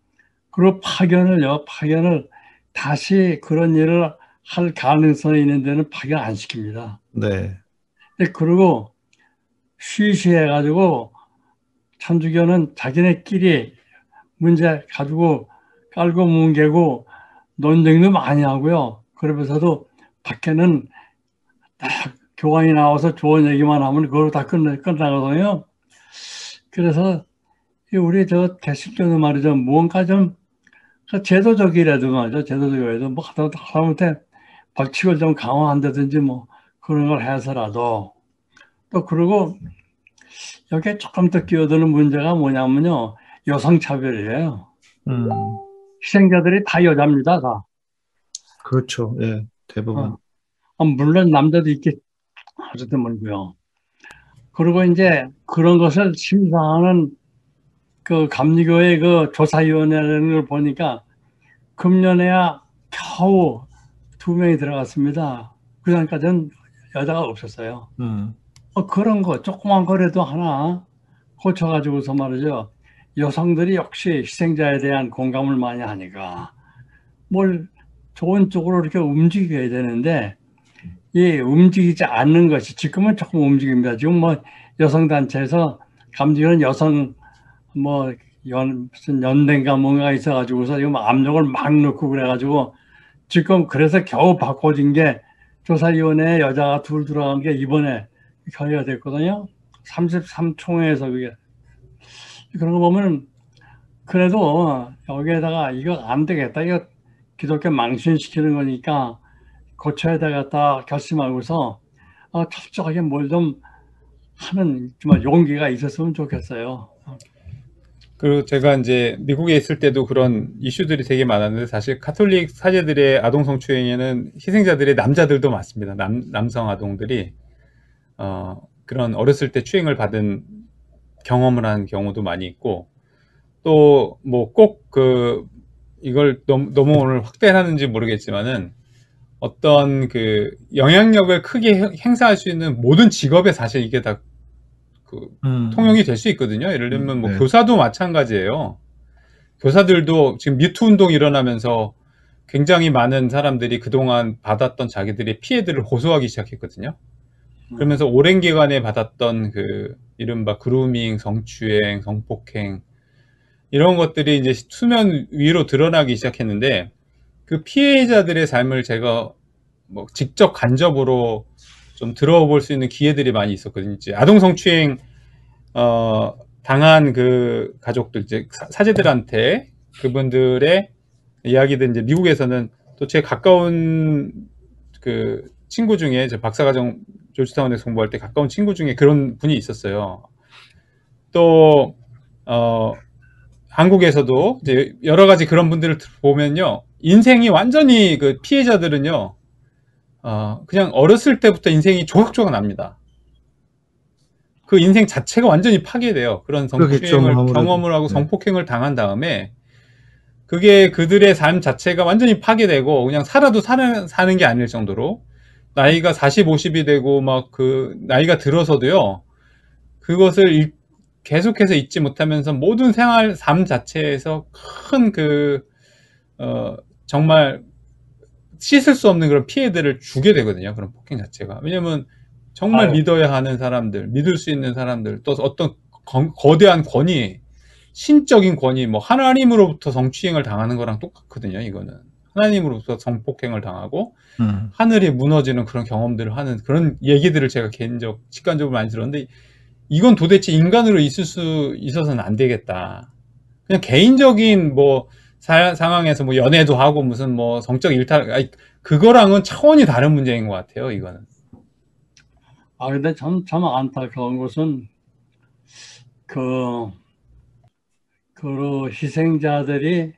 그리고 0.51 0.79
파견을요 0.81 1.65
파견을 1.65 2.27
다시 2.73 3.39
그런 3.43 3.75
일을 3.75 4.13
할 4.47 4.73
가능성이 4.73 5.41
있는 5.41 5.63
데는 5.63 5.89
파견 5.89 6.19
안 6.19 6.33
시킵니다. 6.33 6.97
네. 7.11 7.57
근데 8.17 8.31
그리고 8.31 8.93
쉬쉬해가지고 9.79 11.13
천주교는 11.99 12.73
자기네끼리 12.75 13.75
문제 14.37 14.85
가지고 14.91 15.49
깔고 15.93 16.25
뭉개고 16.25 17.05
논쟁도 17.55 18.09
많이 18.09 18.41
하고요. 18.41 19.03
그러면서도 19.15 19.87
밖에는 20.23 20.87
딱 21.77 21.89
교황이 22.39 22.71
나와서 22.71 23.15
좋은 23.15 23.45
얘기만 23.47 23.83
하면 23.83 24.03
그걸로 24.03 24.31
다 24.31 24.45
끝나, 24.45 24.77
끝나거든요. 24.77 25.65
그래서 26.71 27.25
이 27.93 27.97
우리 27.97 28.25
저 28.27 28.55
개신교도 28.57 29.19
말이죠. 29.19 29.55
무언가 29.55 30.05
좀그 30.05 31.21
제도적이라도 31.23 32.09
말이죠. 32.09 32.45
제도적이라도 32.45 33.09
뭐 33.09 33.23
하다 33.23 33.49
하다못해 33.53 34.15
벌칙을 34.73 35.19
좀 35.19 35.35
강화한다든지 35.35 36.19
뭐 36.19 36.47
그런 36.79 37.09
걸 37.09 37.21
해서라도 37.21 38.13
또 38.89 39.05
그리고 39.05 39.57
여기에 40.71 40.97
조금 40.97 41.29
더 41.29 41.45
끼어드는 41.45 41.89
문제가 41.89 42.35
뭐냐면요. 42.35 43.17
여성차별이에요. 43.47 44.65
음, 45.09 45.29
희생자들이 46.03 46.63
다 46.65 46.83
여자입니다. 46.85 47.41
다. 47.41 47.65
그렇죠. 48.63 49.17
예. 49.21 49.45
대부분. 49.67 50.15
어, 50.77 50.85
물론 50.85 51.31
남자도 51.31 51.69
있겠 51.69 51.99
아주 52.71 52.87
드물고요. 52.87 53.55
그리고 54.51 54.83
이제 54.83 55.27
그런 55.45 55.77
것을 55.77 56.13
심사하는 56.15 57.11
그 58.03 58.27
감리교의 58.27 58.99
그 58.99 59.31
조사위원회라는 59.33 60.31
걸 60.31 60.45
보니까 60.45 61.03
금년에야 61.75 62.61
겨우 62.89 63.65
두 64.17 64.35
명이 64.35 64.57
들어갔습니다. 64.57 65.53
그 65.81 65.91
전까지는 65.91 66.49
여자가 66.95 67.21
없었어요. 67.21 67.87
음, 67.99 68.35
어, 68.73 68.85
그런 68.85 69.21
거 69.21 69.41
조그만 69.41 69.85
거라도 69.85 70.23
하나 70.23 70.85
고쳐가지고서 71.37 72.13
말이죠. 72.15 72.71
여성들이 73.17 73.75
역시 73.75 74.09
희생자에 74.09 74.79
대한 74.79 75.09
공감을 75.09 75.55
많이 75.55 75.81
하니까 75.81 76.51
뭘 77.27 77.67
좋은 78.13 78.49
쪽으로 78.49 78.81
이렇게 78.81 78.99
움직여야 78.99 79.69
되는데 79.69 80.35
이 81.13 81.39
움직이지 81.39 82.03
않는 82.03 82.49
것이 82.49 82.75
지금은 82.75 83.17
조금 83.17 83.41
움직입니다. 83.41 83.97
지금 83.97 84.19
뭐 84.19 84.41
여성단체에서 84.79 85.79
감지는 86.13 86.61
여성 86.61 87.15
뭐 87.75 88.13
연, 88.47 88.89
무슨 88.91 89.21
연대인가 89.21 89.75
뭔가 89.75 90.11
있어가지고서 90.11 90.77
지금 90.77 90.95
압력을 90.95 91.43
막 91.43 91.73
넣고 91.73 92.09
그래가지고 92.09 92.75
지금 93.27 93.67
그래서 93.67 94.03
겨우 94.05 94.37
바꿔진 94.37 94.93
게 94.93 95.21
조사위원회에 95.63 96.39
여자가 96.39 96.81
둘 96.81 97.05
들어간 97.05 97.41
게 97.41 97.51
이번에 97.51 98.07
결의가 98.53 98.85
됐거든요. 98.85 99.47
33총회에서 99.87 101.11
그게. 101.11 101.31
그런 102.53 102.73
거 102.73 102.79
보면 102.79 103.27
그래도 104.05 104.91
여기에다가 105.07 105.71
이거 105.71 105.95
안 105.95 106.25
되겠다. 106.25 106.61
이거 106.63 106.85
기독교 107.37 107.69
망신시키는 107.69 108.55
거니까 108.55 109.19
고쳐야 109.79 110.19
되겠다 110.19 110.85
결심하고서 110.87 111.79
어, 112.31 112.49
철저하게 112.49 113.01
뭘 113.01 113.29
좀 113.29 113.61
하는 114.37 114.89
정말 115.01 115.23
용기가 115.23 115.69
있었으면 115.69 116.13
좋겠어요. 116.13 116.89
그리고 118.17 118.45
제가 118.45 118.75
이제 118.75 119.15
미국에 119.21 119.55
있을 119.55 119.79
때도 119.79 120.05
그런 120.05 120.49
이슈들이 120.59 121.03
되게 121.03 121.23
많았는데 121.25 121.67
사실 121.67 121.99
카톨릭 121.99 122.49
사제들의 122.51 123.19
아동 123.19 123.43
성추행에는 123.45 124.33
희생자들의 124.35 124.95
남자들도 124.95 125.49
많습니다. 125.49 125.95
남, 125.95 126.29
남성 126.31 126.69
아동들이 126.69 127.33
어, 128.17 128.61
그런 128.85 129.15
어렸을 129.15 129.51
때 129.51 129.63
추행을 129.63 129.95
받은 129.95 130.43
경험을 131.25 131.65
한 131.65 131.85
경우도 131.85 132.21
많이 132.23 132.45
있고 132.47 132.89
또 133.63 134.19
뭐 134.23 134.53
꼭 134.53 134.89
그 134.91 135.45
이걸 136.01 136.41
너무, 136.47 136.73
너무 136.73 136.93
오늘 136.99 137.25
확대하는지 137.25 137.87
모르겠지만은 137.87 138.73
어떤 139.39 140.07
그 140.09 140.51
영향력을 140.75 141.41
크게 141.43 141.75
행- 141.75 141.95
행사할 142.05 142.37
수 142.37 142.49
있는 142.49 142.81
모든 142.81 143.09
직업에 143.09 143.51
사실 143.53 143.83
이게 143.83 144.01
다 144.01 144.21
그 145.05 145.29
음. 145.45 145.71
통용이 145.71 146.03
될 146.03 146.17
수 146.17 146.29
있거든요. 146.29 146.71
예를 146.71 146.89
들면 146.91 147.21
뭐 147.21 147.31
네. 147.31 147.37
교사도 147.39 147.77
마찬가지예요. 147.77 148.77
교사들도 149.61 150.37
지금 150.39 150.57
미투 150.57 150.85
운동이 150.85 151.13
일어나면서 151.13 151.93
굉장히 152.47 152.89
많은 152.89 153.29
사람들이 153.29 153.79
그동안 153.79 154.37
받았던 154.41 154.87
자기들의 154.87 155.39
피해들을 155.41 155.83
호소하기 155.83 156.27
시작했거든요. 156.27 156.95
그러면서 157.75 158.05
오랜 158.07 158.41
기간에 158.41 158.81
받았던 158.81 159.51
그 159.51 159.95
이른바 160.17 160.57
그루밍, 160.57 161.17
성추행, 161.19 162.01
성폭행 162.01 162.81
이런 163.71 163.97
것들이 163.97 164.37
이제 164.39 164.53
수면 164.53 165.27
위로 165.31 165.65
드러나기 165.65 166.15
시작했는데 166.15 166.91
그 167.49 167.63
피해자들의 167.63 168.45
삶을 168.45 168.83
제가 168.83 169.33
뭐 169.87 170.05
직접 170.13 170.53
간접으로 170.53 171.47
좀 171.95 172.13
들어볼 172.13 172.61
수 172.61 172.73
있는 172.73 172.89
기회들이 172.89 173.31
많이 173.31 173.53
있었거든요. 173.53 173.93
이제 173.93 174.13
아동 174.13 174.39
성추행 174.39 174.97
어 175.73 176.35
당한 176.61 177.11
그 177.11 177.73
가족들 177.81 178.21
이제 178.21 178.47
사- 178.51 178.67
사제들한테 178.69 179.71
그분들의 179.99 180.89
이야기들 181.43 181.89
이제 181.89 182.03
미국에서는 182.03 182.69
또 182.99 183.07
제 183.07 183.23
가까운 183.23 184.31
그 185.01 185.45
친구 185.69 185.97
중에 185.97 186.27
저 186.27 186.39
박사과정 186.39 186.99
조지타운에서 187.33 187.83
공부할 187.85 188.11
때 188.11 188.19
가까운 188.19 188.47
친구 188.47 188.75
중에 188.75 188.93
그런 188.93 189.37
분이 189.39 189.55
있었어요. 189.55 190.21
또 191.31 191.95
어, 192.45 192.93
한국에서도 193.69 194.59
이제 194.61 194.93
여러 195.03 195.25
가지 195.27 195.47
그런 195.47 195.69
분들을 195.71 195.97
보면요, 196.21 196.83
인생이 196.99 197.49
완전히 197.49 198.17
그 198.17 198.37
피해자들은요, 198.41 199.35
어, 200.23 200.63
그냥 200.67 200.91
어렸을 200.93 201.39
때부터 201.39 201.69
인생이 201.69 202.05
조각조각 202.05 202.51
납니다. 202.51 202.97
그 204.65 204.77
인생 204.79 205.07
자체가 205.07 205.47
완전히 205.47 205.81
파괴돼요. 205.81 206.43
그런 206.43 206.67
성폭행을. 206.67 207.33
경험을 207.53 207.93
하고 207.93 208.07
네. 208.07 208.13
성폭행을 208.13 208.65
당한 208.65 208.95
다음에 208.95 209.51
그게 210.45 210.91
그들의 210.91 211.33
삶 211.35 211.61
자체가 211.61 212.03
완전히 212.03 212.39
파괴되고 212.39 213.05
그냥 213.05 213.23
살아도 213.23 213.61
사는, 213.61 214.07
사는 214.07 214.37
게 214.37 214.45
아닐 214.45 214.67
정도로 214.67 215.23
나이가 215.75 216.13
40, 216.13 216.47
50이 216.47 216.85
되고 216.85 217.21
막 217.21 217.51
그 217.51 217.95
나이가 218.01 218.37
들어서도요. 218.37 219.23
그것을 219.99 220.51
일- 220.53 220.73
계속해서 221.23 221.75
잊지 221.75 221.99
못하면서 221.99 222.53
모든 222.53 222.91
생활 222.91 223.35
삶 223.35 223.65
자체에서 223.65 224.45
큰그 224.89 225.63
어, 226.39 226.75
정말 227.09 227.63
씻을 228.59 228.93
수 228.93 229.09
없는 229.09 229.29
그런 229.29 229.47
피해들을 229.47 229.99
주게 229.99 230.31
되거든요. 230.31 230.75
그런 230.75 230.91
폭행 230.91 231.17
자체가. 231.17 231.59
왜냐면 231.63 232.05
정말 232.53 232.89
아유. 232.89 232.91
믿어야 232.91 233.33
하는 233.33 233.57
사람들, 233.57 234.09
믿을 234.09 234.37
수 234.37 234.51
있는 234.51 234.75
사람들, 234.75 235.23
또 235.23 235.31
어떤 235.31 235.73
거, 236.05 236.31
거대한 236.33 236.83
권위, 236.83 237.39
신적인 237.93 238.57
권위, 238.57 238.85
뭐 238.85 238.99
하나님으로부터 238.99 239.89
성추행을 239.91 240.43
당하는 240.43 240.77
거랑 240.77 240.99
똑같거든요. 240.99 241.61
이거는 241.61 241.97
하나님으로부터 242.35 242.99
성폭행을 242.99 243.61
당하고 243.61 244.15
음. 244.39 244.69
하늘이 244.73 245.09
무너지는 245.09 245.65
그런 245.65 245.85
경험들을 245.85 246.37
하는 246.37 246.59
그런 246.59 246.99
얘기들을 247.01 247.49
제가 247.49 247.71
개인적 247.71 248.19
직관적으로 248.29 248.71
많이 248.71 248.87
들었는데 248.87 249.25
이건 249.87 250.13
도대체 250.13 250.51
인간으로 250.51 250.99
있을 250.99 251.25
수 251.25 251.73
있어서는 251.75 252.23
안 252.23 252.35
되겠다. 252.35 253.11
그냥 253.65 253.81
개인적인 253.81 254.75
뭐 254.75 255.07
사- 255.39 255.73
상황에서 255.75 256.23
뭐 256.23 256.35
연애도 256.35 256.75
하고 256.75 257.01
무슨 257.03 257.35
뭐 257.35 257.61
성적 257.61 257.91
일탈 257.93 258.31
아니, 258.31 258.51
그거랑은 258.81 259.43
차원이 259.43 259.85
다른 259.85 260.13
문제인 260.13 260.47
것 260.47 260.53
같아요. 260.53 260.91
이거는. 260.91 261.21
아, 262.77 262.89
근데 262.89 263.13
참, 263.13 263.45
참 263.45 263.63
안타까운 263.65 264.37
것은 264.37 264.87
그, 266.25 266.89
그 268.33 268.87
희생자들이, 268.89 270.13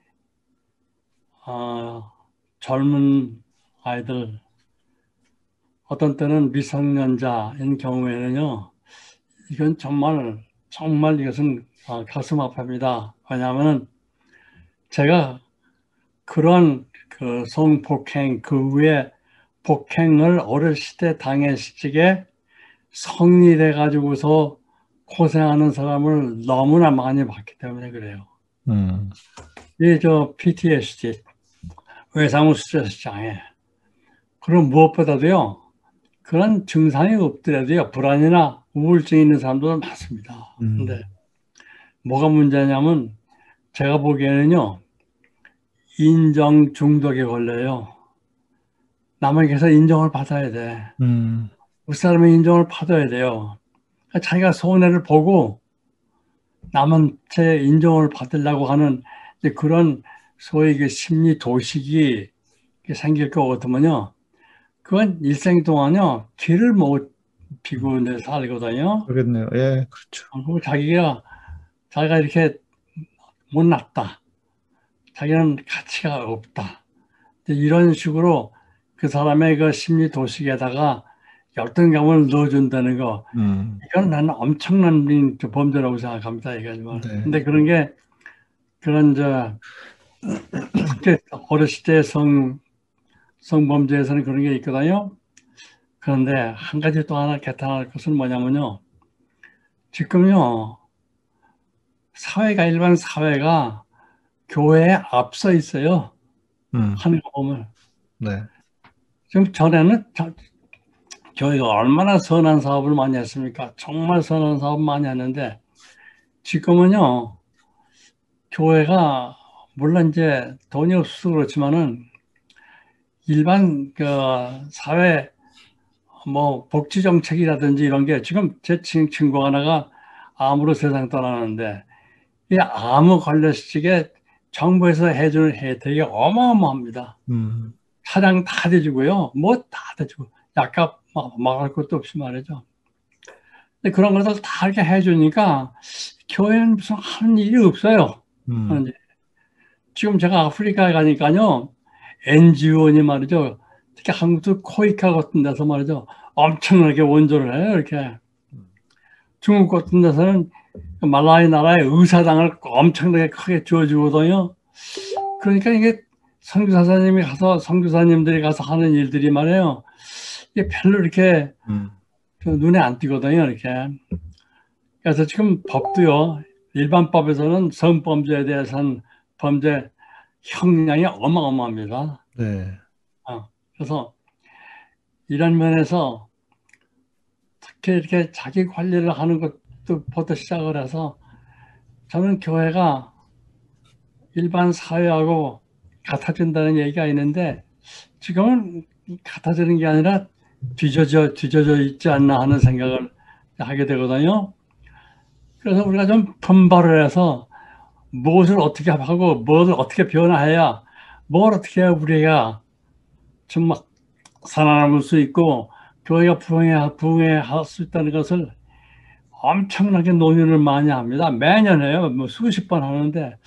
아, 1.46 2.12
젊은 2.60 3.42
아이들, 3.84 4.40
어떤 5.86 6.16
때는 6.18 6.52
미성년자인 6.52 7.78
경우에는요, 7.78 8.72
이건 9.52 9.78
정말, 9.78 10.44
정말 10.70 11.20
이것은 11.20 11.66
아, 11.88 12.06
가슴 12.08 12.38
아픕니다. 12.38 13.14
왜냐하면 13.30 13.88
제가 14.92 15.40
그런 16.26 16.86
그 17.10 17.44
성폭행, 17.50 18.42
그 18.42 18.70
후에 18.70 19.12
폭행을 19.64 20.40
어렸을 20.40 20.98
때 20.98 21.18
당했을 21.18 21.76
적에 21.78 22.26
성리돼 22.92 23.74
가지고서 23.74 24.58
고생하는 25.06 25.72
사람을 25.72 26.46
너무나 26.46 26.90
많이 26.92 27.26
봤기 27.26 27.58
때문에 27.58 27.92
그래요. 27.92 28.28
음. 28.70 29.10
이저 29.80 30.34
PTSD 30.38 31.22
외상후 32.16 32.54
스트레스 32.54 33.02
장애 33.02 33.40
그런 34.40 34.70
무엇보다도요 34.70 35.62
그런 36.22 36.66
증상이 36.66 37.16
없더라도요 37.16 37.92
불안이나 37.92 38.64
우울증 38.74 39.20
있는 39.20 39.40
사람들은 39.40 39.80
많습니다. 39.80 40.56
음. 40.62 40.78
근데 40.86 41.02
뭐가 42.04 42.30
문제냐면 42.30 43.16
제가 43.74 44.00
보기에는요 44.00 44.81
인정 46.06 46.74
중독에 46.74 47.24
걸려요. 47.24 47.96
남에게서 49.20 49.70
인정을 49.70 50.12
받아야 50.12 50.52
돼. 50.52 50.84
음. 51.02 51.50
그 51.86 51.94
사람의 51.94 52.34
인정을 52.34 52.68
받아야 52.68 53.08
돼요. 53.08 53.58
그러니까 54.10 54.28
자기가 54.28 54.52
손해를 54.52 55.04
보고 55.04 55.62
남한테 56.72 57.64
인정을 57.64 58.10
받으려고 58.10 58.68
하는 58.68 59.04
그런 59.56 60.02
소위 60.38 60.78
그 60.78 60.88
심리 60.88 61.38
도식이 61.38 62.30
생길 62.96 63.30
것 63.30 63.48
같으면요. 63.48 64.14
그건 64.82 65.20
일생 65.22 65.64
동안요. 65.64 66.30
길을 66.38 66.74
못 66.74 67.14
피고 67.64 68.00
내 68.00 68.18
살거든요. 68.20 69.06
그러겠네요. 69.06 69.50
예, 69.54 69.88
그렇죠. 69.90 70.26
그리고 70.34 70.62
자기가 70.62 71.24
자기가 71.90 72.18
이렇게 72.20 72.56
못났다. 73.54 74.21
자기는 75.14 75.58
가치가 75.68 76.24
없다. 76.24 76.84
이런 77.48 77.94
식으로 77.94 78.54
그 78.96 79.08
사람의 79.08 79.58
그 79.58 79.72
심리 79.72 80.10
도식에다가 80.10 81.04
열등감을 81.58 82.28
넣어준다는 82.28 82.98
거, 82.98 83.26
음. 83.36 83.80
이건 83.88 84.10
나는 84.10 84.30
엄청난 84.32 85.38
그 85.38 85.52
범죄라고 85.52 85.98
생각합니다. 85.98 86.56
이거. 86.56 87.00
네. 87.02 87.22
근데 87.24 87.44
그런 87.44 87.66
게 87.66 87.92
그런 88.80 89.16
저 89.16 89.58
어렸을 91.50 91.84
때 91.84 92.02
성 92.04 92.60
성범죄에서는 93.42 94.24
그런 94.24 94.42
게 94.44 94.56
있거든요. 94.58 95.12
그런데 96.00 96.54
한 96.56 96.80
가지 96.80 97.06
또 97.06 97.18
하나 97.18 97.40
개탄할 97.40 97.90
것은 97.90 98.16
뭐냐면요. 98.16 98.80
지금요 99.92 100.78
사회가 102.14 102.66
일반 102.66 102.96
사회가 102.96 103.84
교회에 104.52 105.00
앞서 105.12 105.52
있어요. 105.54 106.12
음. 106.76 106.96
거 107.22 107.32
보면 107.32 107.68
네. 108.18 108.44
지금 109.30 109.52
전에는 109.52 110.06
저- 110.14 110.34
교회가 111.38 111.66
얼마나 111.68 112.18
선한 112.20 112.60
사업을 112.62 112.94
많이 112.94 113.18
했습니까? 113.18 113.74
정말 113.78 114.22
선한 114.22 114.60
사업 114.60 114.82
많이 114.82 115.08
했는데 115.08 115.60
지금은요 116.44 117.38
교회가 118.52 119.38
물론 119.76 120.10
이제 120.10 120.54
돈이 120.70 120.94
없어서 120.94 121.30
그렇지만은 121.30 122.04
일반 123.28 123.94
그 123.94 124.06
사회 124.70 125.30
뭐 126.28 126.68
복지 126.68 127.02
정책이라든지 127.02 127.84
이런 127.84 128.06
게 128.06 128.22
지금 128.22 128.56
제 128.62 128.82
친- 128.82 129.10
친구 129.10 129.46
하나가 129.46 129.90
암으로 130.36 130.74
세상 130.74 131.08
떠나는데 131.10 131.84
이 132.52 132.58
걸렸을 133.20 133.82
적에 133.82 134.12
정부에서 134.52 135.08
해주는 135.08 135.56
혜택이 135.56 136.02
어마어마합니다. 136.02 137.18
음. 137.30 137.74
차량 138.06 138.44
다 138.44 138.70
대주고요. 138.70 139.32
뭐 139.36 139.56
다 139.70 139.80
대주고 139.98 140.28
약값 140.58 141.02
막 141.16 141.42
막을 141.42 141.74
것도 141.74 141.96
없이 141.96 142.18
말이죠. 142.18 142.64
근데 143.82 143.94
그런 143.96 144.14
것을 144.14 144.42
다 144.42 144.68
이렇게 144.68 144.84
해주니까 144.84 145.74
교회는 146.30 146.76
무슨 146.76 146.96
하는 146.98 147.38
일이 147.38 147.64
없어요. 147.64 148.22
음. 148.50 148.86
지금 149.94 150.20
제가 150.20 150.42
아프리카에 150.46 150.94
가니까요. 150.94 151.70
NGO니 152.26 153.02
말이죠. 153.02 153.58
특히 153.96 154.14
한국도 154.14 154.62
코이카 154.62 155.14
같은 155.14 155.44
데서 155.44 155.66
말이죠. 155.66 156.08
엄청나게 156.36 157.02
원조를 157.02 157.54
해요. 157.54 157.74
이렇게. 157.76 158.18
중국 159.40 159.70
같은 159.70 160.02
데서는 160.02 160.50
그 160.50 160.56
말라이 161.02 161.50
나라의 161.50 161.80
의사당을 161.84 162.58
엄청나게 162.62 163.30
크게 163.30 163.64
주어주거든요. 163.64 164.56
그러니까 165.42 165.72
이게 165.72 166.02
선교사님이 166.42 167.24
가서 167.24 167.60
선교사님들이 167.60 168.42
가서 168.42 168.64
하는 168.64 168.94
일들이 168.94 169.32
말이에요. 169.32 169.84
이게 170.56 170.68
별로 170.68 171.00
이렇게 171.00 171.54
음. 171.70 171.90
좀 172.42 172.60
눈에 172.60 172.80
안 172.80 173.00
띄거든요. 173.00 173.46
이렇게. 173.46 173.70
그래서 175.02 175.26
지금 175.26 175.62
법도요. 175.64 176.44
일반 176.74 177.12
법에서는 177.12 177.72
성범죄에 177.72 178.46
대해서는 178.46 179.02
범죄 179.38 179.90
형량이 180.42 181.06
어마어마합니다. 181.06 182.26
네. 182.38 182.72
그래서 183.76 184.14
이런 185.28 185.58
면에서 185.58 186.28
특히 187.60 187.94
이렇게 187.94 188.32
자기 188.32 188.66
관리를 188.68 189.12
하는 189.12 189.40
것 189.40 189.56
부터 190.00 190.36
시작을 190.36 190.82
해서 190.82 191.18
저는 192.10 192.40
교회가 192.40 193.12
일반 194.36 194.72
사회하고 194.72 195.62
같아진다는 196.06 196.78
얘기가 196.78 197.06
있는데 197.08 197.64
지금은 198.20 198.86
같아지는 199.24 199.78
게 199.78 199.86
아니라 199.86 200.28
뒤져져 200.76 201.34
뒤져져 201.34 201.82
있지 201.82 202.10
않나 202.10 202.40
하는 202.40 202.60
생각을 202.60 203.12
하게 203.58 203.86
되거든요. 203.86 204.54
그래서 205.60 205.84
우리가 205.86 206.08
좀 206.08 206.34
분발을 206.42 207.04
해서 207.04 207.48
무엇을 208.12 208.60
어떻게 208.60 208.92
하고 208.92 209.36
무엇을 209.36 209.74
어떻게 209.78 210.08
변화해야 210.08 210.84
뭘 211.28 211.54
어떻게 211.54 211.82
해야 211.82 211.92
우리가 211.92 212.62
정말 213.48 213.78
살아남을 214.44 215.02
수 215.02 215.20
있고 215.20 215.70
교회가 216.06 216.40
부흥해, 216.40 216.96
부흥할 216.98 217.64
수 217.66 217.84
있다는 217.84 218.12
것을 218.12 218.52
엄청나게 219.42 220.12
논의를 220.14 220.58
많이 220.60 220.90
합니다. 220.90 221.32
매년 221.32 221.82
해요. 221.82 222.10
뭐 222.10 222.28
수십 222.28 222.68
번 222.68 222.84
하는데 222.84 223.38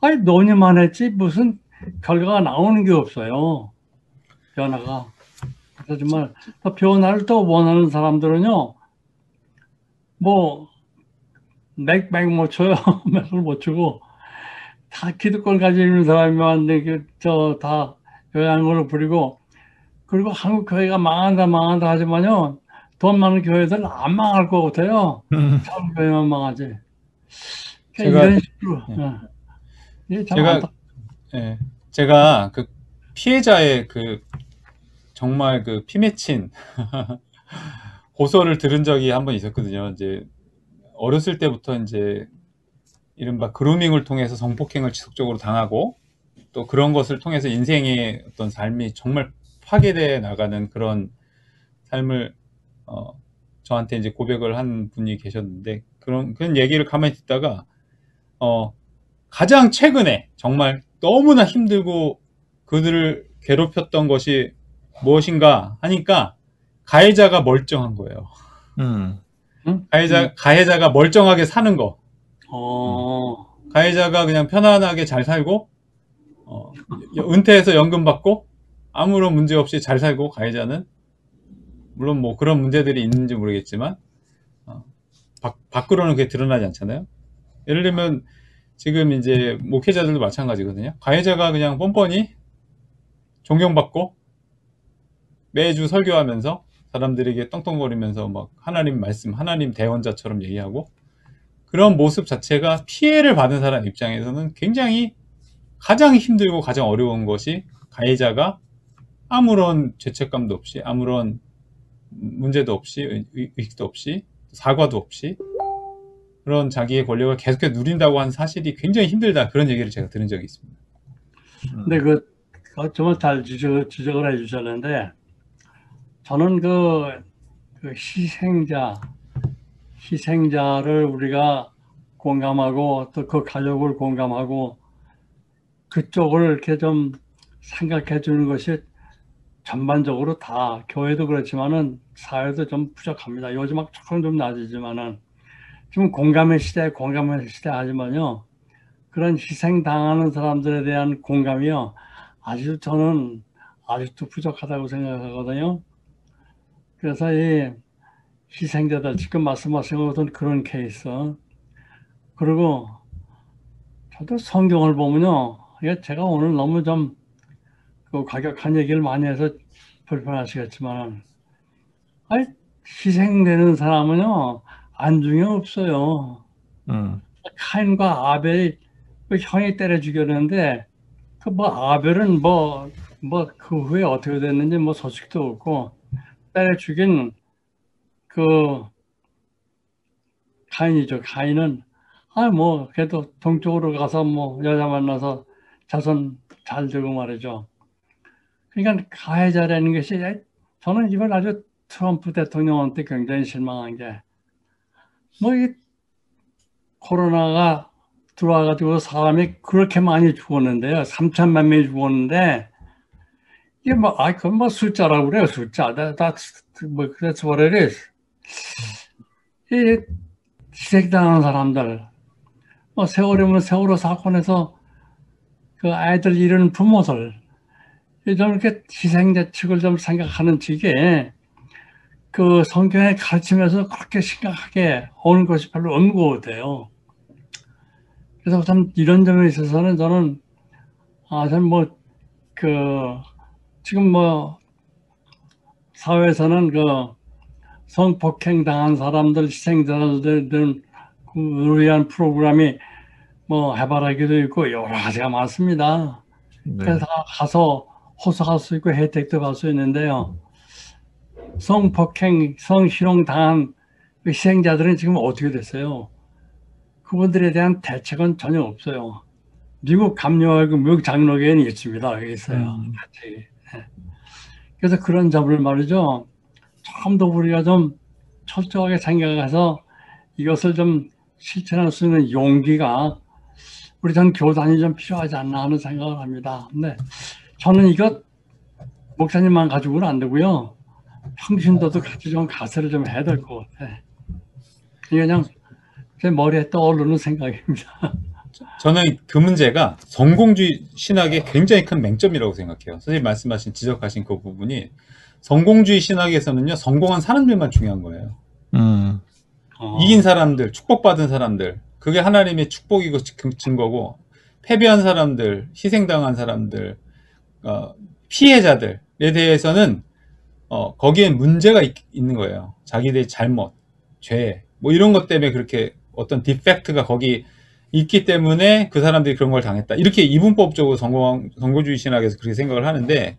아니 0.00 0.16
논의만 0.18 0.78
했지 0.78 1.10
무슨 1.10 1.58
결과가 2.02 2.40
나오는 2.40 2.84
게 2.84 2.92
없어요. 2.92 3.70
변화가. 4.54 5.06
그래서 5.76 6.04
정말 6.04 6.32
또 6.62 6.74
변화를 6.74 7.26
또 7.26 7.46
원하는 7.46 7.90
사람들은요. 7.90 8.74
뭐 10.18 10.68
맥맥 11.74 12.32
못 12.32 12.50
쳐요. 12.50 12.74
맥을 13.12 13.42
못 13.42 13.60
치고 13.60 14.00
다 14.88 15.10
기득권 15.10 15.58
가지고 15.58 15.84
있는 15.84 16.04
사람이만 16.04 16.66
저다 17.18 17.94
요양으로 18.34 18.86
부리고 18.86 19.40
그리고 20.06 20.30
한국 20.30 20.64
교회가 20.64 20.96
망한다 20.96 21.46
망한다 21.46 21.90
하지만요. 21.90 22.58
돈 22.98 23.18
많은 23.18 23.42
교회들은 23.42 23.84
안 23.86 24.14
망할 24.14 24.48
것 24.48 24.62
같아요. 24.62 25.22
참 25.64 25.92
교회만 25.94 26.28
망하지. 26.28 26.74
그러니까 27.94 28.20
제가- 28.20 28.26
이런 28.28 28.40
식으로. 28.40 28.82
네. 28.88 30.16
예. 30.18 30.24
참 30.24 30.36
제가 30.36 30.60
예, 31.34 31.58
제가 31.90 32.50
그 32.52 32.66
피해자의 33.14 33.88
그 33.88 34.20
정말 35.14 35.62
그 35.64 35.84
피맺힌 35.86 36.50
고소를 38.14 38.58
들은 38.58 38.84
적이 38.84 39.10
한 39.10 39.24
번 39.24 39.34
있었거든요. 39.34 39.90
이제 39.90 40.24
어렸을 40.94 41.38
때부터 41.38 41.76
이제 41.76 42.26
이른바 43.16 43.50
그루밍을 43.52 44.04
통해서 44.04 44.36
성폭행을 44.36 44.92
지속적으로 44.92 45.38
당하고 45.38 45.96
또 46.52 46.66
그런 46.66 46.92
것을 46.92 47.18
통해서 47.18 47.48
인생의 47.48 48.24
어떤 48.28 48.48
삶이 48.50 48.94
정말 48.94 49.32
파괴돼 49.66 50.20
나가는 50.20 50.70
그런 50.70 51.10
삶을 51.84 52.34
어, 52.86 53.20
저한테 53.62 53.96
이제 53.96 54.10
고백을 54.10 54.56
한 54.56 54.90
분이 54.90 55.16
계셨는데 55.18 55.82
그런 56.00 56.34
그런 56.34 56.56
얘기를 56.56 56.84
가만히 56.84 57.14
듣다가 57.14 57.64
어, 58.38 58.72
가장 59.28 59.70
최근에 59.70 60.28
정말 60.36 60.82
너무나 61.00 61.44
힘들고 61.44 62.20
그들을 62.64 63.26
괴롭혔던 63.42 64.08
것이 64.08 64.52
무엇인가 65.02 65.76
하니까 65.80 66.34
가해자가 66.84 67.42
멀쩡한 67.42 67.94
거예요. 67.96 68.26
음. 68.78 69.20
가해자 69.90 70.34
가해자가 70.36 70.90
멀쩡하게 70.90 71.44
사는 71.44 71.76
거. 71.76 71.98
어, 72.48 73.56
가해자가 73.72 74.24
그냥 74.26 74.46
편안하게 74.46 75.04
잘 75.04 75.24
살고 75.24 75.68
어, 76.46 76.72
여- 77.16 77.28
은퇴해서 77.32 77.74
연금 77.74 78.04
받고 78.04 78.46
아무런 78.92 79.34
문제 79.34 79.56
없이 79.56 79.80
잘 79.80 79.98
살고 79.98 80.30
가해자는 80.30 80.86
물론 81.96 82.20
뭐 82.20 82.36
그런 82.36 82.60
문제들이 82.60 83.02
있는지 83.02 83.34
모르겠지만 83.34 83.96
어, 84.66 84.84
밖, 85.42 85.58
밖으로는 85.70 86.12
그게 86.12 86.28
드러나지 86.28 86.64
않잖아요. 86.66 87.06
예를 87.68 87.82
들면 87.82 88.24
지금 88.76 89.12
이제 89.12 89.58
목회자들도 89.62 90.20
마찬가지거든요. 90.20 90.94
가해자가 91.00 91.52
그냥 91.52 91.78
뻔뻔히 91.78 92.34
존경받고 93.42 94.14
매주 95.52 95.88
설교하면서 95.88 96.64
사람들에게 96.92 97.48
떵떵거리면서 97.48 98.28
막 98.28 98.50
하나님 98.56 99.00
말씀, 99.00 99.32
하나님 99.32 99.72
대원자처럼 99.72 100.42
얘기하고 100.42 100.88
그런 101.66 101.96
모습 101.96 102.26
자체가 102.26 102.84
피해를 102.86 103.34
받은 103.34 103.60
사람 103.60 103.86
입장에서는 103.86 104.52
굉장히 104.54 105.14
가장 105.78 106.14
힘들고 106.16 106.60
가장 106.60 106.86
어려운 106.86 107.24
것이 107.24 107.64
가해자가 107.90 108.58
아무런 109.28 109.94
죄책감도 109.98 110.54
없이 110.54 110.80
아무런 110.84 111.40
문제도 112.20 112.72
없이 112.72 113.26
의식도 113.34 113.84
없이 113.84 114.24
사과도 114.52 114.96
없이 114.96 115.36
그런 116.44 116.70
자기의 116.70 117.06
권력을 117.06 117.36
계속해서 117.36 117.72
누린다고 117.72 118.20
하는 118.20 118.30
사실이 118.30 118.76
굉장히 118.76 119.08
힘들다 119.08 119.48
그런 119.48 119.68
얘기를 119.68 119.90
제가 119.90 120.08
들은 120.08 120.28
적이 120.28 120.44
있습니다. 120.44 120.78
근데 121.74 121.98
그, 121.98 122.24
그 122.62 122.92
정말 122.94 123.18
잘 123.18 123.42
지적, 123.42 123.90
지적을 123.90 124.32
해 124.32 124.36
주셨는데, 124.36 125.10
저는 126.22 126.60
그, 126.60 127.22
그 127.80 127.88
희생자, 127.90 128.94
희생자를 129.98 131.04
우리가 131.04 131.72
공감하고 132.16 133.10
또 133.12 133.26
그 133.26 133.42
가족을 133.44 133.96
공감하고 133.96 134.78
그쪽을 135.88 136.42
이렇게 136.42 136.78
좀 136.78 137.12
생각해 137.60 138.20
주는 138.20 138.46
것이 138.46 138.82
전반적으로 139.66 140.38
다 140.38 140.84
교회도 140.88 141.26
그렇지만은 141.26 142.00
사회도 142.14 142.68
좀 142.68 142.94
부족합니다. 142.94 143.52
요즘 143.52 143.76
막 143.76 143.92
조금 143.92 144.22
좀 144.22 144.36
낮아지지만은 144.36 145.18
지금 145.90 146.12
공감의 146.12 146.60
시대, 146.60 146.90
공감의 146.92 147.48
시대 147.48 147.68
하지만요. 147.68 148.44
그런 149.10 149.36
희생 149.36 149.82
당하는 149.82 150.30
사람들에 150.30 150.84
대한 150.84 151.20
공감이요. 151.20 151.94
아직도 152.42 152.78
저는 152.78 153.42
아직도 153.88 154.28
부족하다고 154.28 154.86
생각하거든요. 154.86 155.80
그래서 156.98 157.32
이 157.32 157.72
희생자들 158.52 159.16
지금 159.16 159.42
말씀하신 159.42 159.98
것은 159.98 160.26
그런 160.32 160.62
케이스. 160.62 161.08
그리고 162.36 162.88
저도 164.16 164.38
성경을 164.38 164.94
보면요. 164.94 165.58
제가 166.04 166.22
오늘 166.22 166.54
너무 166.54 166.84
좀 166.84 167.16
그 168.24 168.24
과격한 168.24 168.76
얘기를 168.76 169.00
많이 169.02 169.26
해서 169.26 169.50
불편하시겠지만, 170.06 171.22
아니, 172.28 172.46
희생되는 173.04 173.76
사람은요, 173.76 174.62
안중에 174.94 175.42
없어요. 175.42 176.44
음. 176.88 177.20
카인과 177.56 178.32
아벨이 178.34 178.78
그 179.28 179.36
형이 179.38 179.76
때려 179.76 180.00
죽였는데 180.00 180.86
그 181.42 181.50
뭐 181.50 181.68
아벨은 181.92 182.40
뭐 182.42 182.90
뭐 183.22 183.46
그 183.58 183.82
후에 183.82 184.02
어떻게 184.04 184.40
됐는지 184.40 184.78
뭐 184.78 184.92
소식도 184.94 185.42
없고 185.44 185.92
때려 186.54 186.76
죽인 186.76 187.32
그 188.28 188.84
카인이죠. 190.70 191.20
카인은 191.24 191.82
아 192.34 192.50
뭐 192.50 192.88
그래도 192.92 193.32
동쪽으로 193.40 193.92
가서 193.98 194.22
뭐 194.24 194.62
여자 194.64 194.86
만나서 194.86 195.44
자손 195.88 196.38
잘 196.66 196.88
되고 196.88 197.12
말이죠. 197.12 197.66
그러니까 198.76 199.06
가해자라는 199.10 199.92
것이 199.92 200.20
저는 200.80 201.10
이걸 201.10 201.32
아주 201.32 201.64
트럼프 201.88 202.32
대통령한테 202.32 203.04
굉장히 203.04 203.44
실망한 203.44 203.96
게 203.96 204.20
뭐 205.40 205.54
이게 205.54 205.74
코로나가 206.98 207.90
들어와가지고 208.36 208.98
사람이 208.98 209.56
그렇게 209.62 210.00
많이 210.00 210.34
죽었는데요. 210.34 211.02
3천만 211.02 211.66
명이 211.66 211.86
죽었는데, 211.86 212.68
이게 213.84 213.94
뭐, 213.94 214.10
아, 214.18 214.34
그건 214.34 214.54
뭐 214.56 214.68
숫자라고 214.68 215.30
그래요, 215.30 215.46
숫자. 215.46 215.94
That, 215.94 216.16
that's, 216.16 216.62
뭐, 216.88 217.06
that's 217.20 217.44
what 217.44 217.62
it 217.62 217.76
is. 217.76 218.10
이 219.72 220.00
희생당한 220.74 221.40
사람들, 221.40 222.06
뭐, 222.94 223.06
세월이면 223.06 223.60
세월호 223.60 223.96
사건에서 223.96 224.76
그 225.76 225.94
아이들 225.94 226.36
잃은 226.36 226.72
부모들, 226.72 227.34
좀 228.34 228.50
이렇게 228.50 228.82
희생자 228.90 229.50
측을 229.52 229.78
좀 229.78 229.98
생각하는 229.98 230.58
측에 230.58 231.32
그 232.32 232.64
성경의 232.64 233.16
가르침에서 233.16 233.88
그렇게 233.88 234.20
심각하게 234.20 235.08
오는 235.22 235.46
것이 235.46 235.70
별로 235.70 235.94
같아요. 236.30 236.88
그래서 238.42 238.62
참 238.62 238.90
이런 238.96 239.24
점에 239.24 239.46
있어서는 239.46 239.96
저는 239.96 240.40
아, 241.28 241.48
저는 241.48 241.64
뭐, 241.64 241.86
그, 242.54 242.68
지금 243.82 244.12
뭐, 244.12 244.58
사회에서는 245.94 246.70
그 246.70 246.84
성폭행 247.88 248.62
당한 248.62 248.94
사람들, 248.94 249.46
희생자들을 249.46 250.82
위한 251.78 252.06
프로그램이 252.06 252.78
뭐 253.46 253.74
해바라기도 253.76 254.38
있고 254.42 254.70
여러 254.70 254.88
가지가 254.88 255.28
많습니다. 255.28 256.22
네. 256.64 256.76
그래서 256.78 257.06
가서 257.26 257.86
호소할 258.24 258.58
수 258.58 258.76
있고 258.76 258.92
혜택도 258.92 259.40
받을 259.40 259.54
수 259.54 259.68
있는데요. 259.68 260.38
성폭행, 261.58 262.56
성희롱 262.58 263.24
당한 263.24 263.74
그 264.22 264.30
희생자들은 264.30 264.96
지금 264.96 265.16
어떻게 265.16 265.50
됐어요? 265.50 266.08
그분들에 267.02 267.52
대한 267.52 267.80
대책은 267.80 268.38
전혀 268.38 268.60
없어요. 268.62 269.22
미국 269.80 270.14
감염하고 270.16 270.76
미국 270.76 271.04
장로교회는 271.04 271.64
있습니다. 271.66 272.12
여기 272.14 272.32
있어요. 272.32 272.58
음. 272.58 272.92
예. 273.74 273.86
그래서 274.78 274.98
그런 274.98 275.30
점을 275.30 275.56
말이죠. 275.56 276.26
좀더 276.82 277.26
우리가 277.26 277.62
좀 277.62 277.92
철저하게 278.46 278.98
생각해서 278.98 279.78
이것을 280.36 280.74
좀 280.74 281.10
실천할 281.38 281.92
수 281.92 282.04
있는 282.06 282.30
용기가 282.30 283.18
우리 284.02 284.14
전 284.14 284.32
교단이 284.32 284.78
좀 284.78 284.94
필요하지 284.94 285.36
않나 285.36 285.64
하는 285.64 285.78
생각을 285.78 286.18
합니다. 286.18 286.68
근데 286.72 286.96
저는 287.58 287.88
이거 287.88 288.20
목사님만 289.18 289.68
가지고는 289.68 290.06
안 290.06 290.18
되고요. 290.18 290.76
평신도도 291.48 292.00
같이 292.00 292.30
좀 292.30 292.46
가세를 292.46 292.90
좀 292.90 293.06
해야 293.08 293.24
될 293.24 293.40
것 293.42 293.66
같아. 293.70 293.90
이게 295.10 295.20
그냥 295.20 295.44
제 296.20 296.30
머리에 296.30 296.70
떠오르는 296.70 297.18
생각입니다. 297.18 297.90
저는 298.80 299.02
그 299.26 299.38
문제가 299.38 299.96
성공주의 300.00 300.86
신학의 300.94 301.44
굉장히 301.46 301.84
큰 301.84 302.00
맹점이라고 302.00 302.52
생각해요. 302.54 302.98
선생님 303.00 303.22
말씀하신 303.22 303.74
지적하신 303.74 304.24
그 304.24 304.40
부분이 304.40 304.90
성공주의 305.40 306.00
신학에서는요 306.00 306.74
성공한 306.76 307.20
사람들만 307.20 307.70
중요한 307.70 308.02
거예요. 308.02 308.36
음. 308.74 309.20
어, 309.78 309.98
이긴 310.02 310.22
사람들, 310.22 310.72
축복받은 310.72 311.28
사람들, 311.28 311.80
그게 311.98 312.18
하나님의 312.18 312.70
축복이고 312.70 313.18
증- 313.18 313.50
증거고, 313.58 314.18
패배한 314.62 315.02
사람들, 315.02 315.68
희생당한 315.76 316.34
사람들, 316.34 316.96
어, 317.66 317.94
피해자들에 318.28 319.00
대해서는, 319.18 320.02
어, 320.68 320.94
거기에 320.96 321.30
문제가 321.30 321.82
있, 321.82 321.94
는 322.14 322.34
거예요. 322.34 322.74
자기들의 322.84 323.26
잘못, 323.26 323.72
죄, 324.20 324.62
뭐 324.78 324.92
이런 324.92 325.12
것 325.12 325.26
때문에 325.26 325.52
그렇게 325.52 325.94
어떤 326.12 326.42
디펙트가 326.42 327.04
거기 327.04 327.44
있기 327.92 328.24
때문에 328.24 328.88
그 328.90 329.00
사람들이 329.00 329.34
그런 329.34 329.50
걸 329.50 329.62
당했다. 329.62 329.96
이렇게 329.96 330.22
이분법적으로 330.22 330.96
성공, 330.96 331.50
성공주의 331.58 331.98
신학에서 331.98 332.36
그렇게 332.38 332.54
생각을 332.54 332.86
하는데, 332.86 333.36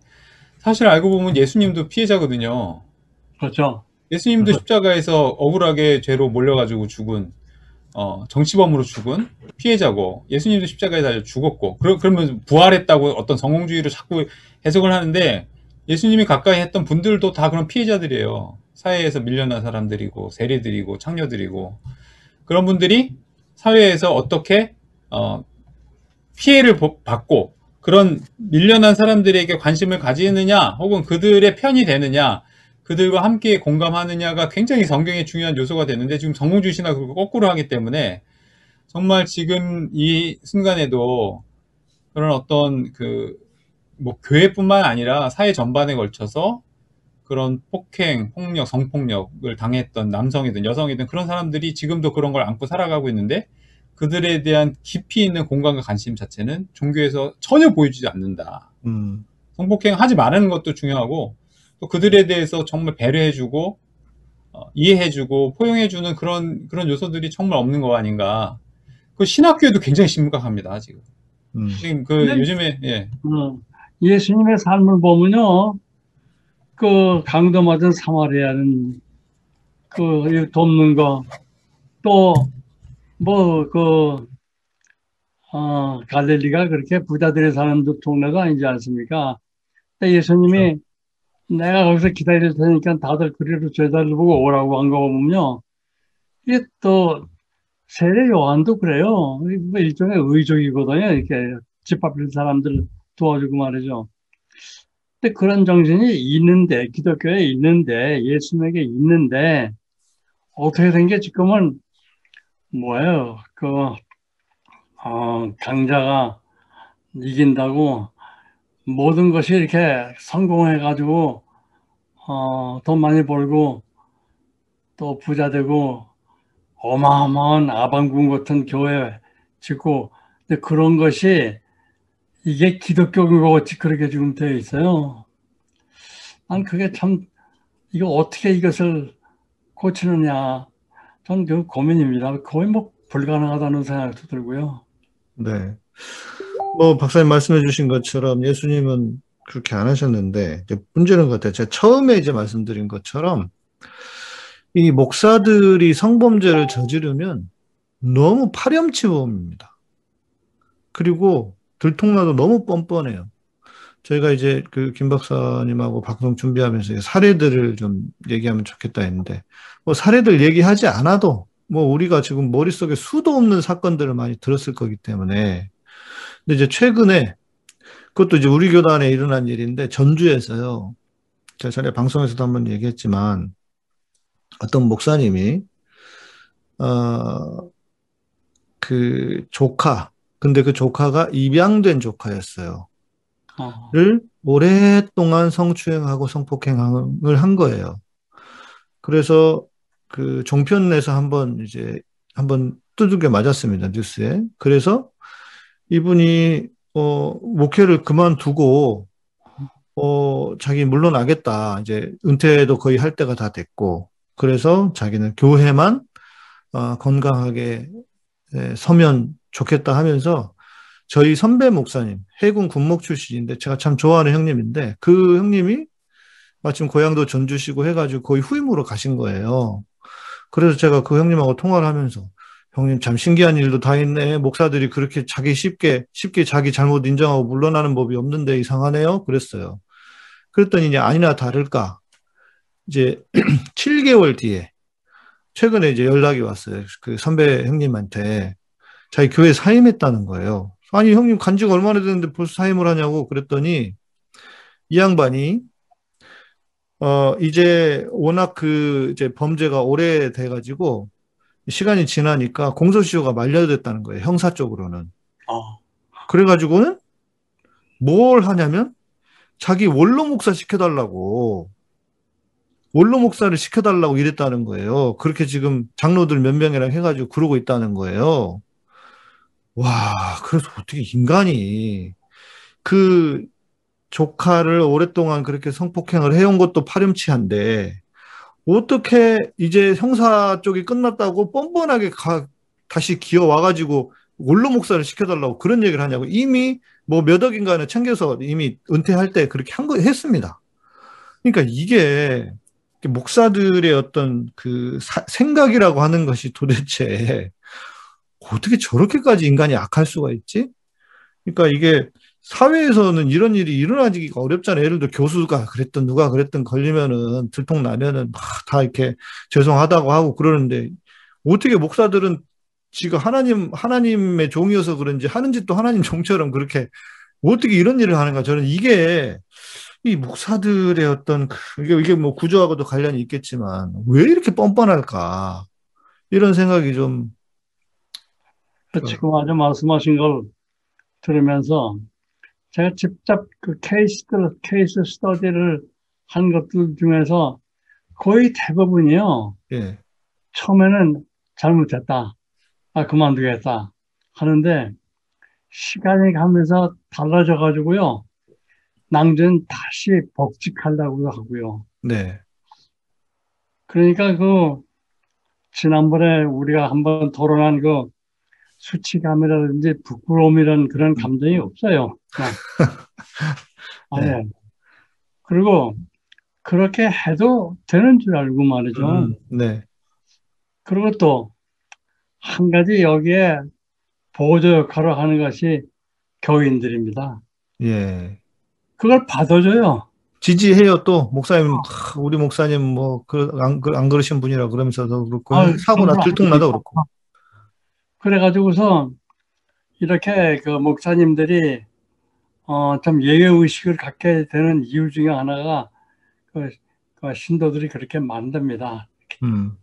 사실 0.60 0.88
알고 0.88 1.10
보면 1.10 1.38
예수님도 1.38 1.88
피해자거든요. 1.88 2.82
그렇죠. 3.40 3.84
예수님도 4.12 4.54
십자가에서 4.54 5.28
억울하게 5.28 6.02
죄로 6.02 6.30
몰려가지고 6.30 6.88
죽은 6.88 7.32
어, 7.96 8.26
정치범으로 8.30 8.84
죽은 8.84 9.30
피해자고 9.58 10.26
예수님도 10.30 10.68
십자가에 10.68 11.02
달려 11.02 11.24
죽었고 11.24 11.78
그러, 11.78 11.98
그러면 11.98 12.42
부활했다고 12.46 13.12
어떤 13.12 13.38
성공주의로 13.38 13.90
자꾸 13.90 14.26
해석을 14.66 14.94
하는데 14.94 15.48
예수님이 15.90 16.26
가까이 16.26 16.60
했던 16.60 16.84
분들도 16.84 17.32
다 17.32 17.50
그런 17.50 17.68
피해자들이에요. 17.68 18.58
사회에서 18.74 19.22
밀려난 19.22 19.62
사람들이고 19.62 20.30
세리들이고 20.30 20.98
창녀들이고 21.00 21.78
그런 22.46 22.66
분들이 22.66 23.12
사회에서 23.56 24.14
어떻게 24.14 24.76
어, 25.10 25.44
피해를 26.38 26.76
보- 26.76 27.02
받고 27.02 27.56
그런 27.82 28.20
밀려난 28.36 28.94
사람들에게 28.96 29.58
관심을 29.58 29.98
가지느냐 30.00 30.76
혹은 30.80 31.04
그들의 31.04 31.56
편이 31.56 31.86
되느냐 31.86 32.44
그들과 32.88 33.24
함께 33.24 33.60
공감하느냐가 33.60 34.50
굉장히 34.50 34.86
성경의 34.86 35.26
중요한 35.26 35.58
요소가 35.58 35.86
되는데 35.86 36.18
지금 36.18 36.34
성공주의 36.34 36.74
신학을 36.74 37.08
거꾸로 37.08 37.50
하기 37.50 37.68
때문에 37.68 38.22
정말 38.88 39.26
지금 39.26 39.90
이 39.94 40.38
순간에도 40.44 41.44
그런 42.14 42.32
어떤 42.32 42.94
그 42.94 43.48
뭐 43.98 44.18
교회뿐만 44.24 44.84
아니라 44.84 45.30
사회 45.30 45.54
전반에 45.54 45.96
걸쳐서 45.96 46.62
그런 47.24 47.62
폭행, 47.72 48.32
폭력, 48.32 48.68
성폭력을 48.68 49.56
당했던 49.58 50.10
남성이든 50.10 50.64
여성이든 50.64 51.08
그런 51.08 51.28
사람들이 51.28 51.74
지금도 51.74 52.14
그런 52.14 52.32
걸 52.32 52.44
안고 52.44 52.68
살아가고 52.68 53.10
있는데 53.10 53.48
그들에 53.96 54.44
대한 54.44 54.76
깊이 54.84 55.26
있는 55.26 55.46
공감과 55.46 55.82
관심 55.82 56.16
자체는 56.16 56.68
종교에서 56.74 57.34
전혀 57.40 57.74
보여주지 57.74 58.08
않는다. 58.08 58.72
음. 58.86 59.26
성폭행 59.54 60.00
하지 60.00 60.16
말라는 60.16 60.50
것도 60.50 60.76
중요하고 60.76 61.36
또 61.80 61.88
그들에 61.88 62.26
대해서 62.28 62.66
정말 62.66 62.96
배려해주고 62.96 63.80
어, 64.54 64.62
이해해주고 64.74 65.54
포용해주는 65.54 66.16
그런 66.16 66.68
그런 66.68 66.90
요소들이 66.90 67.30
정말 67.30 67.60
없는 67.60 67.82
거 67.82 67.96
아닌가. 67.96 68.58
그 69.16 69.26
신학교에도 69.26 69.80
굉장히 69.80 70.08
심각합니다 70.08 70.80
지금. 70.80 71.02
음. 71.56 71.70
지금 71.70 72.04
그 72.04 72.14
네. 72.14 72.40
요즘에 72.40 72.80
예 72.84 73.10
어, 73.24 73.60
예수님의 74.02 74.58
삶을 74.60 75.00
보면요, 75.02 75.76
그 76.76 77.24
강도 77.26 77.62
맞은 77.62 77.92
사마리아는 77.92 79.02
그 79.90 80.50
돕는 80.52 80.96
거, 80.96 81.24
또 82.04 82.34
뭐그 83.18 84.28
어, 85.54 86.00
갈릴리가 86.08 86.68
그렇게 86.68 87.00
부자들이 87.00 87.52
사는 87.52 87.86
동네가 88.04 88.44
아니지 88.44 88.66
않습니까? 88.66 89.38
근데 89.98 90.14
예수님이 90.14 90.78
내가 91.50 91.86
거기서 91.86 92.10
기다릴 92.10 92.54
테니까 92.56 93.00
다들 93.00 93.34
그리로 93.34 93.72
제자를 93.72 94.10
보고 94.16 94.42
오라고 94.44 94.80
한 94.80 94.90
거 94.90 95.00
보면요, 95.00 95.62
이게 96.48 96.66
또 96.82 97.28
세례 97.88 98.28
요한도 98.30 98.78
그래요. 98.80 99.40
뭐 99.40 99.80
일종의 99.80 100.18
의족이거든요. 100.20 101.14
이렇게 101.14 101.36
집합일 101.86 102.32
사람들 102.32 102.88
도와주고 103.18 103.56
말이죠. 103.58 104.10
근데 105.22 105.34
그런 105.34 105.66
정신이 105.66 106.16
있는데, 106.36 106.88
기독교에 106.90 107.44
있는데, 107.46 108.24
예수님에게 108.24 108.82
있는데, 108.84 109.72
어떻게 110.56 110.92
된 110.92 111.08
게 111.08 111.20
지금은 111.20 111.80
뭐예요? 112.72 113.40
그, 113.56 113.68
어, 115.04 115.52
강자가 115.60 116.40
이긴다고 117.16 118.10
모든 118.88 119.32
것이 119.32 119.54
이렇게 119.54 120.16
성공해가지고, 120.18 121.44
어, 122.28 122.82
돈 122.86 123.02
많이 123.02 123.26
벌고, 123.26 123.84
또 124.96 125.18
부자 125.20 125.50
되고, 125.52 126.08
어마어마한 126.78 127.70
아방궁 127.70 128.30
같은 128.30 128.66
교회 128.66 129.20
짓고, 129.60 130.12
근데 130.48 130.62
그런 130.62 130.98
것이 130.98 131.60
이게 132.46 132.78
기독교인 132.78 133.42
것 133.42 133.52
같이 133.52 133.78
그렇게 133.78 134.10
지금 134.10 134.34
되어 134.34 134.54
있어요. 134.54 135.26
난 136.48 136.64
그게 136.64 136.94
참, 136.94 137.26
이거 137.92 138.08
어떻게 138.08 138.52
이것을 138.52 139.14
고치느냐. 139.74 140.68
전그 141.26 141.66
고민입니다. 141.66 142.42
거의 142.44 142.70
뭐 142.70 142.92
불가능하다는 143.10 143.84
생각도 143.84 144.28
들고요. 144.28 144.86
네. 145.36 145.76
뭐 146.78 146.96
박사님 146.96 147.28
말씀해 147.28 147.62
주신 147.62 147.88
것처럼 147.88 148.46
예수님은 148.46 149.20
그렇게 149.48 149.76
안 149.76 149.88
하셨는데 149.88 150.66
문제는 150.94 151.28
것 151.28 151.36
같아요. 151.36 151.54
제가 151.54 151.70
처음에 151.72 152.18
이제 152.18 152.32
말씀드린 152.32 152.88
것처럼 152.88 153.50
이 154.76 154.92
목사들이 154.92 155.96
성범죄를 155.96 156.68
저지르면 156.68 157.50
너무 158.00 158.52
파렴치범입니다. 158.54 159.76
그리고 160.92 161.56
들통나도 161.80 162.36
너무 162.36 162.64
뻔뻔해요. 162.66 163.28
저희가 164.04 164.32
이제 164.32 164.64
그 164.70 164.94
김 164.94 165.10
박사님하고 165.10 166.02
방송 166.02 166.36
준비하면서 166.36 167.02
사례들을 167.02 167.76
좀 167.78 168.04
얘기하면 168.30 168.66
좋겠다 168.66 169.02
했는데 169.02 169.42
뭐 169.84 169.96
사례들 169.96 170.42
얘기하지 170.42 170.86
않아도 170.88 171.48
뭐 171.68 171.86
우리가 171.86 172.22
지금 172.22 172.52
머릿속에 172.52 172.94
수도 172.94 173.36
없는 173.36 173.62
사건들을 173.62 174.14
많이 174.14 174.38
들었을 174.38 174.74
거기 174.74 174.96
때문에 174.96 175.72
근데 176.48 176.56
이제 176.56 176.68
최근에 176.70 177.36
그것도 178.14 178.38
이제 178.38 178.48
우리 178.48 178.72
교단에 178.72 179.10
일어난 179.12 179.48
일인데 179.48 179.90
전주에서요. 179.90 180.96
제가 181.60 181.72
전에 181.72 181.92
방송에서도 181.94 182.42
한번 182.44 182.68
얘기했지만 182.68 183.54
어떤 184.60 184.84
목사님이 184.84 185.62
어 186.80 187.78
그 188.88 189.46
조카 189.52 190.12
근데 190.40 190.64
그 190.64 190.72
조카가 190.72 191.30
입양된 191.34 192.00
조카였어요. 192.00 192.88
어, 193.60 193.90
를 193.92 194.22
오랫동안 194.46 195.50
성추행하고 195.50 196.28
성폭행을 196.28 197.42
한 197.42 197.56
거예요. 197.58 198.00
그래서 199.02 199.66
그 200.08 200.44
종편 200.46 200.90
내서 200.90 201.12
한번 201.12 201.60
이제 201.60 202.00
한번 202.34 202.80
두들겨 202.96 203.30
맞았습니다. 203.30 203.90
뉴스에. 203.90 204.44
그래서 204.58 205.10
이분이 205.90 206.68
어 206.94 207.34
목회를 207.42 208.04
그만두고 208.04 209.08
어 209.96 210.58
자기 210.60 210.86
물러나겠다. 210.86 211.80
이제 211.82 212.12
은퇴도 212.26 212.78
거의 212.78 212.98
할 212.98 213.16
때가 213.16 213.36
다 213.36 213.50
됐고 213.50 214.10
그래서 214.36 214.94
자기는 214.96 215.36
교회만 215.36 216.02
어, 216.74 216.98
건강하게 216.98 217.90
예, 218.56 218.76
서면 218.76 219.38
좋겠다 219.52 219.96
하면서 219.98 220.54
저희 221.08 221.36
선배 221.36 221.70
목사님, 221.70 222.20
해군 222.42 222.68
군목 222.68 223.02
출신인데 223.02 223.58
제가 223.58 223.78
참 223.78 223.98
좋아하는 223.98 224.34
형님인데 224.34 224.98
그 225.00 225.38
형님이 225.38 225.86
마침 226.62 226.88
고향도 226.88 227.26
전주시고 227.26 227.86
해가지고 227.88 228.24
거의 228.24 228.42
후임으로 228.42 228.84
가신 228.84 229.16
거예요. 229.18 229.84
그래서 230.52 230.78
제가 230.78 231.04
그 231.04 231.18
형님하고 231.18 231.56
통화를 231.56 231.88
하면서 231.88 232.28
형님 232.78 233.00
참 233.00 233.18
신기한 233.18 233.58
일도 233.58 233.80
다 233.80 233.96
있네. 233.96 234.38
목사들이 234.38 234.92
그렇게 234.92 235.26
자기 235.28 235.56
쉽게 235.56 236.06
쉽게 236.14 236.44
자기 236.44 236.72
잘못 236.72 237.08
인정하고 237.08 237.44
물러나는 237.44 237.96
법이 237.96 238.16
없는데 238.16 238.60
이상하네요. 238.60 239.26
그랬어요. 239.26 239.80
그랬더니 240.52 240.88
이제 240.88 240.98
아니나 241.00 241.36
다를까 241.36 242.00
이제 242.86 243.20
7개월 243.76 244.38
뒤에 244.38 244.72
최근에 245.56 245.90
이제 245.90 246.06
연락이 246.06 246.42
왔어요. 246.42 246.84
그 247.02 247.18
선배 247.18 247.66
형님한테 247.66 248.56
자기 249.12 249.30
교회 249.30 249.54
사임했다는 249.54 250.26
거예요. 250.26 250.72
아니 250.92 251.14
형님 251.14 251.40
간 251.40 251.58
지가 251.58 251.74
얼마나 251.74 252.00
됐는데 252.00 252.32
벌써 252.32 252.54
사임을 252.54 252.86
하냐고 252.86 253.28
그랬더니 253.28 253.96
이 254.90 255.00
양반이 255.00 255.62
어 257.00 257.36
이제 257.40 258.08
워낙 258.12 258.54
그 258.54 259.10
이제 259.14 259.34
범죄가 259.34 259.82
오래돼 259.82 260.50
가지고 260.50 261.10
시간이 261.70 262.06
지나니까 262.06 262.74
공소시효가 262.74 263.34
만료됐다는 263.34 264.04
거예요. 264.04 264.24
형사 264.24 264.54
쪽으로는. 264.54 265.12
어, 265.48 265.80
그래가지고는 266.28 267.00
뭘 268.00 268.44
하냐면 268.44 268.94
자기 269.60 269.86
원로 269.86 270.26
목사 270.26 270.54
시켜달라고 270.54 271.70
원로 272.94 273.20
목사를 273.20 273.56
시켜달라고 273.56 274.18
이랬다는 274.18 274.66
거예요. 274.66 275.18
그렇게 275.18 275.46
지금 275.46 275.86
장로들 275.96 276.40
몇 276.40 276.56
명이랑 276.56 276.92
해가지고 276.92 277.30
그러고 277.30 277.58
있다는 277.58 277.94
거예요. 277.94 278.62
와, 279.76 280.14
그래서 280.44 280.70
어떻게 280.80 281.02
인간이 281.02 282.14
그 282.82 283.46
조카를 284.10 284.80
오랫동안 284.80 285.44
그렇게 285.44 285.72
성폭행을 285.72 286.34
해온 286.34 286.58
것도 286.58 286.86
파렴치한데 286.86 288.02
어떻게 288.68 289.40
이제 289.58 289.96
형사 289.96 290.62
쪽이 290.64 290.86
끝났다고 290.86 291.52
뻔뻔하게 291.52 292.10
가- 292.12 292.48
다시 292.90 293.20
기어 293.20 293.46
와가지고 293.46 294.14
원로 294.38 294.70
목사를 294.70 295.04
시켜달라고 295.04 295.58
그런 295.60 295.84
얘기를 295.84 296.02
하냐고 296.04 296.26
이미 296.26 296.80
뭐 297.06 297.22
몇 297.24 297.42
억인가는 297.44 297.88
챙겨서 297.88 298.38
이미 298.42 298.78
은퇴할 298.92 299.32
때 299.34 299.48
그렇게 299.48 299.74
한 299.74 299.88
거 299.88 299.98
했습니다. 299.98 300.60
그러니까 301.44 301.64
이게 301.70 302.52
목사들의 303.08 303.94
어떤 303.94 304.50
그 304.56 305.00
사- 305.02 305.26
생각이라고 305.30 306.02
하는 306.02 306.26
것이 306.26 306.52
도대체 306.54 307.52
어떻게 308.40 308.78
저렇게까지 308.78 309.46
인간이 309.48 309.76
악할 309.76 310.06
수가 310.06 310.32
있지? 310.34 310.70
그러니까 311.46 311.68
이게 311.70 312.10
사회에서는 312.50 313.28
이런 313.30 313.56
일이 313.56 313.78
일어나기가 313.78 314.40
어렵잖아요. 314.42 314.86
예를 314.86 315.00
들어 315.00 315.12
교수가 315.12 315.66
그랬던 315.66 316.06
누가 316.08 316.30
그랬던 316.30 316.64
걸리면은 316.64 317.50
들통 317.52 317.84
나면은 317.84 318.32
막 318.32 318.42
다 318.68 318.84
이렇게 318.84 319.16
죄송하다고 319.50 320.12
하고 320.12 320.36
그러는데 320.36 320.90
어떻게 321.46 321.76
목사들은 321.78 322.40
지가 322.92 323.18
하나님 323.18 323.70
하나님의 323.74 324.50
종이어서 324.50 324.96
그런지 324.98 325.28
하는 325.28 325.52
짓도 325.54 325.74
하나님 325.74 326.02
종처럼 326.02 326.52
그렇게 326.52 326.88
어떻게 327.42 327.76
이런 327.76 328.00
일을 328.00 328.18
하는가? 328.18 328.44
저는 328.44 328.66
이게 328.66 329.38
이 330.04 330.16
목사들의 330.16 331.06
어떤 331.06 331.48
그- 331.48 331.84
이게 331.84 332.00
이게 332.00 332.16
뭐 332.16 332.34
구조하고도 332.36 332.84
관련이 332.86 333.20
있겠지만 333.22 333.92
왜 334.08 334.24
이렇게 334.24 334.52
뻔뻔할까? 334.56 335.64
이런 336.30 336.54
생각이 336.54 336.94
좀그 336.94 337.30
지금 339.06 339.36
아주 339.36 339.54
말씀하신 339.54 340.18
걸 340.18 340.42
들으면서 341.22 341.98
제가 342.78 342.92
직접 342.96 343.48
그 343.60 343.80
케이스들, 343.80 344.52
케이스 344.62 345.04
스터디를 345.04 345.82
한 346.28 346.52
것들 346.52 346.96
중에서 347.00 347.60
거의 348.20 348.54
대부분이요. 348.56 349.58
예. 349.74 349.98
처음에는 350.54 351.24
잘못했다. 351.56 352.36
아, 352.94 353.08
그만두겠다. 353.08 353.92
하는데 354.36 354.92
시간이 355.72 356.34
가면서 356.34 356.94
달라져 357.10 357.58
가지고요. 357.58 358.24
낭전 359.10 359.66
다시 359.68 360.22
복직하려고 360.36 361.32
하고요. 361.32 361.84
네. 362.04 362.40
그러니까 363.88 364.38
그 364.38 364.82
지난번에 365.72 366.44
우리가 366.44 366.92
한번 366.92 367.32
토론한 367.32 367.82
그 367.82 368.06
수치감이라든지 368.78 369.96
부끄러움이라는 370.04 370.88
그런 370.90 371.16
감정이 371.16 371.58
없어요. 371.58 372.16
그냥. 372.34 372.52
아예. 374.12 374.44
그리고 375.44 375.96
그렇게 376.62 377.10
해도 377.10 377.78
되는 377.88 378.20
줄 378.20 378.36
알고 378.36 378.64
말이죠. 378.64 379.08
음, 379.08 379.36
네. 379.50 379.84
그리고 380.84 381.12
또 381.12 381.58
한 382.48 382.72
가지 382.72 383.02
여기에 383.02 383.60
보조 384.34 384.70
역할을 384.70 385.18
하는 385.18 385.40
것이 385.40 385.82
교인들입니다. 386.42 387.42
예. 387.84 388.40
그걸 388.96 389.26
받아줘요. 389.28 390.08
지지해요 390.40 391.04
또 391.04 391.30
목사님 391.34 391.72
하, 391.72 392.20
우리 392.20 392.38
목사님 392.38 392.82
뭐그안 392.82 393.82
안 393.96 394.10
그러신 394.10 394.40
분이라 394.40 394.70
그러면서도 394.70 395.26
그렇고 395.26 395.56
아유, 395.56 395.78
사고나 395.80 396.24
들통나도 396.24 396.68
그렇고 396.68 397.04
그래가지고서 398.28 399.12
이렇게 400.02 400.58
그 400.58 400.70
목사님들이 400.70 401.86
어, 402.66 403.00
좀 403.00 403.24
예외의식을 403.24 403.96
갖게 403.96 404.48
되는 404.50 404.84
이유 404.84 405.10
중에 405.10 405.30
하나가 405.30 405.90
그, 406.52 406.70
그 407.16 407.34
신도들이 407.34 407.88
그렇게 407.88 408.20
만듭니다. 408.20 409.08
음, 409.44 409.78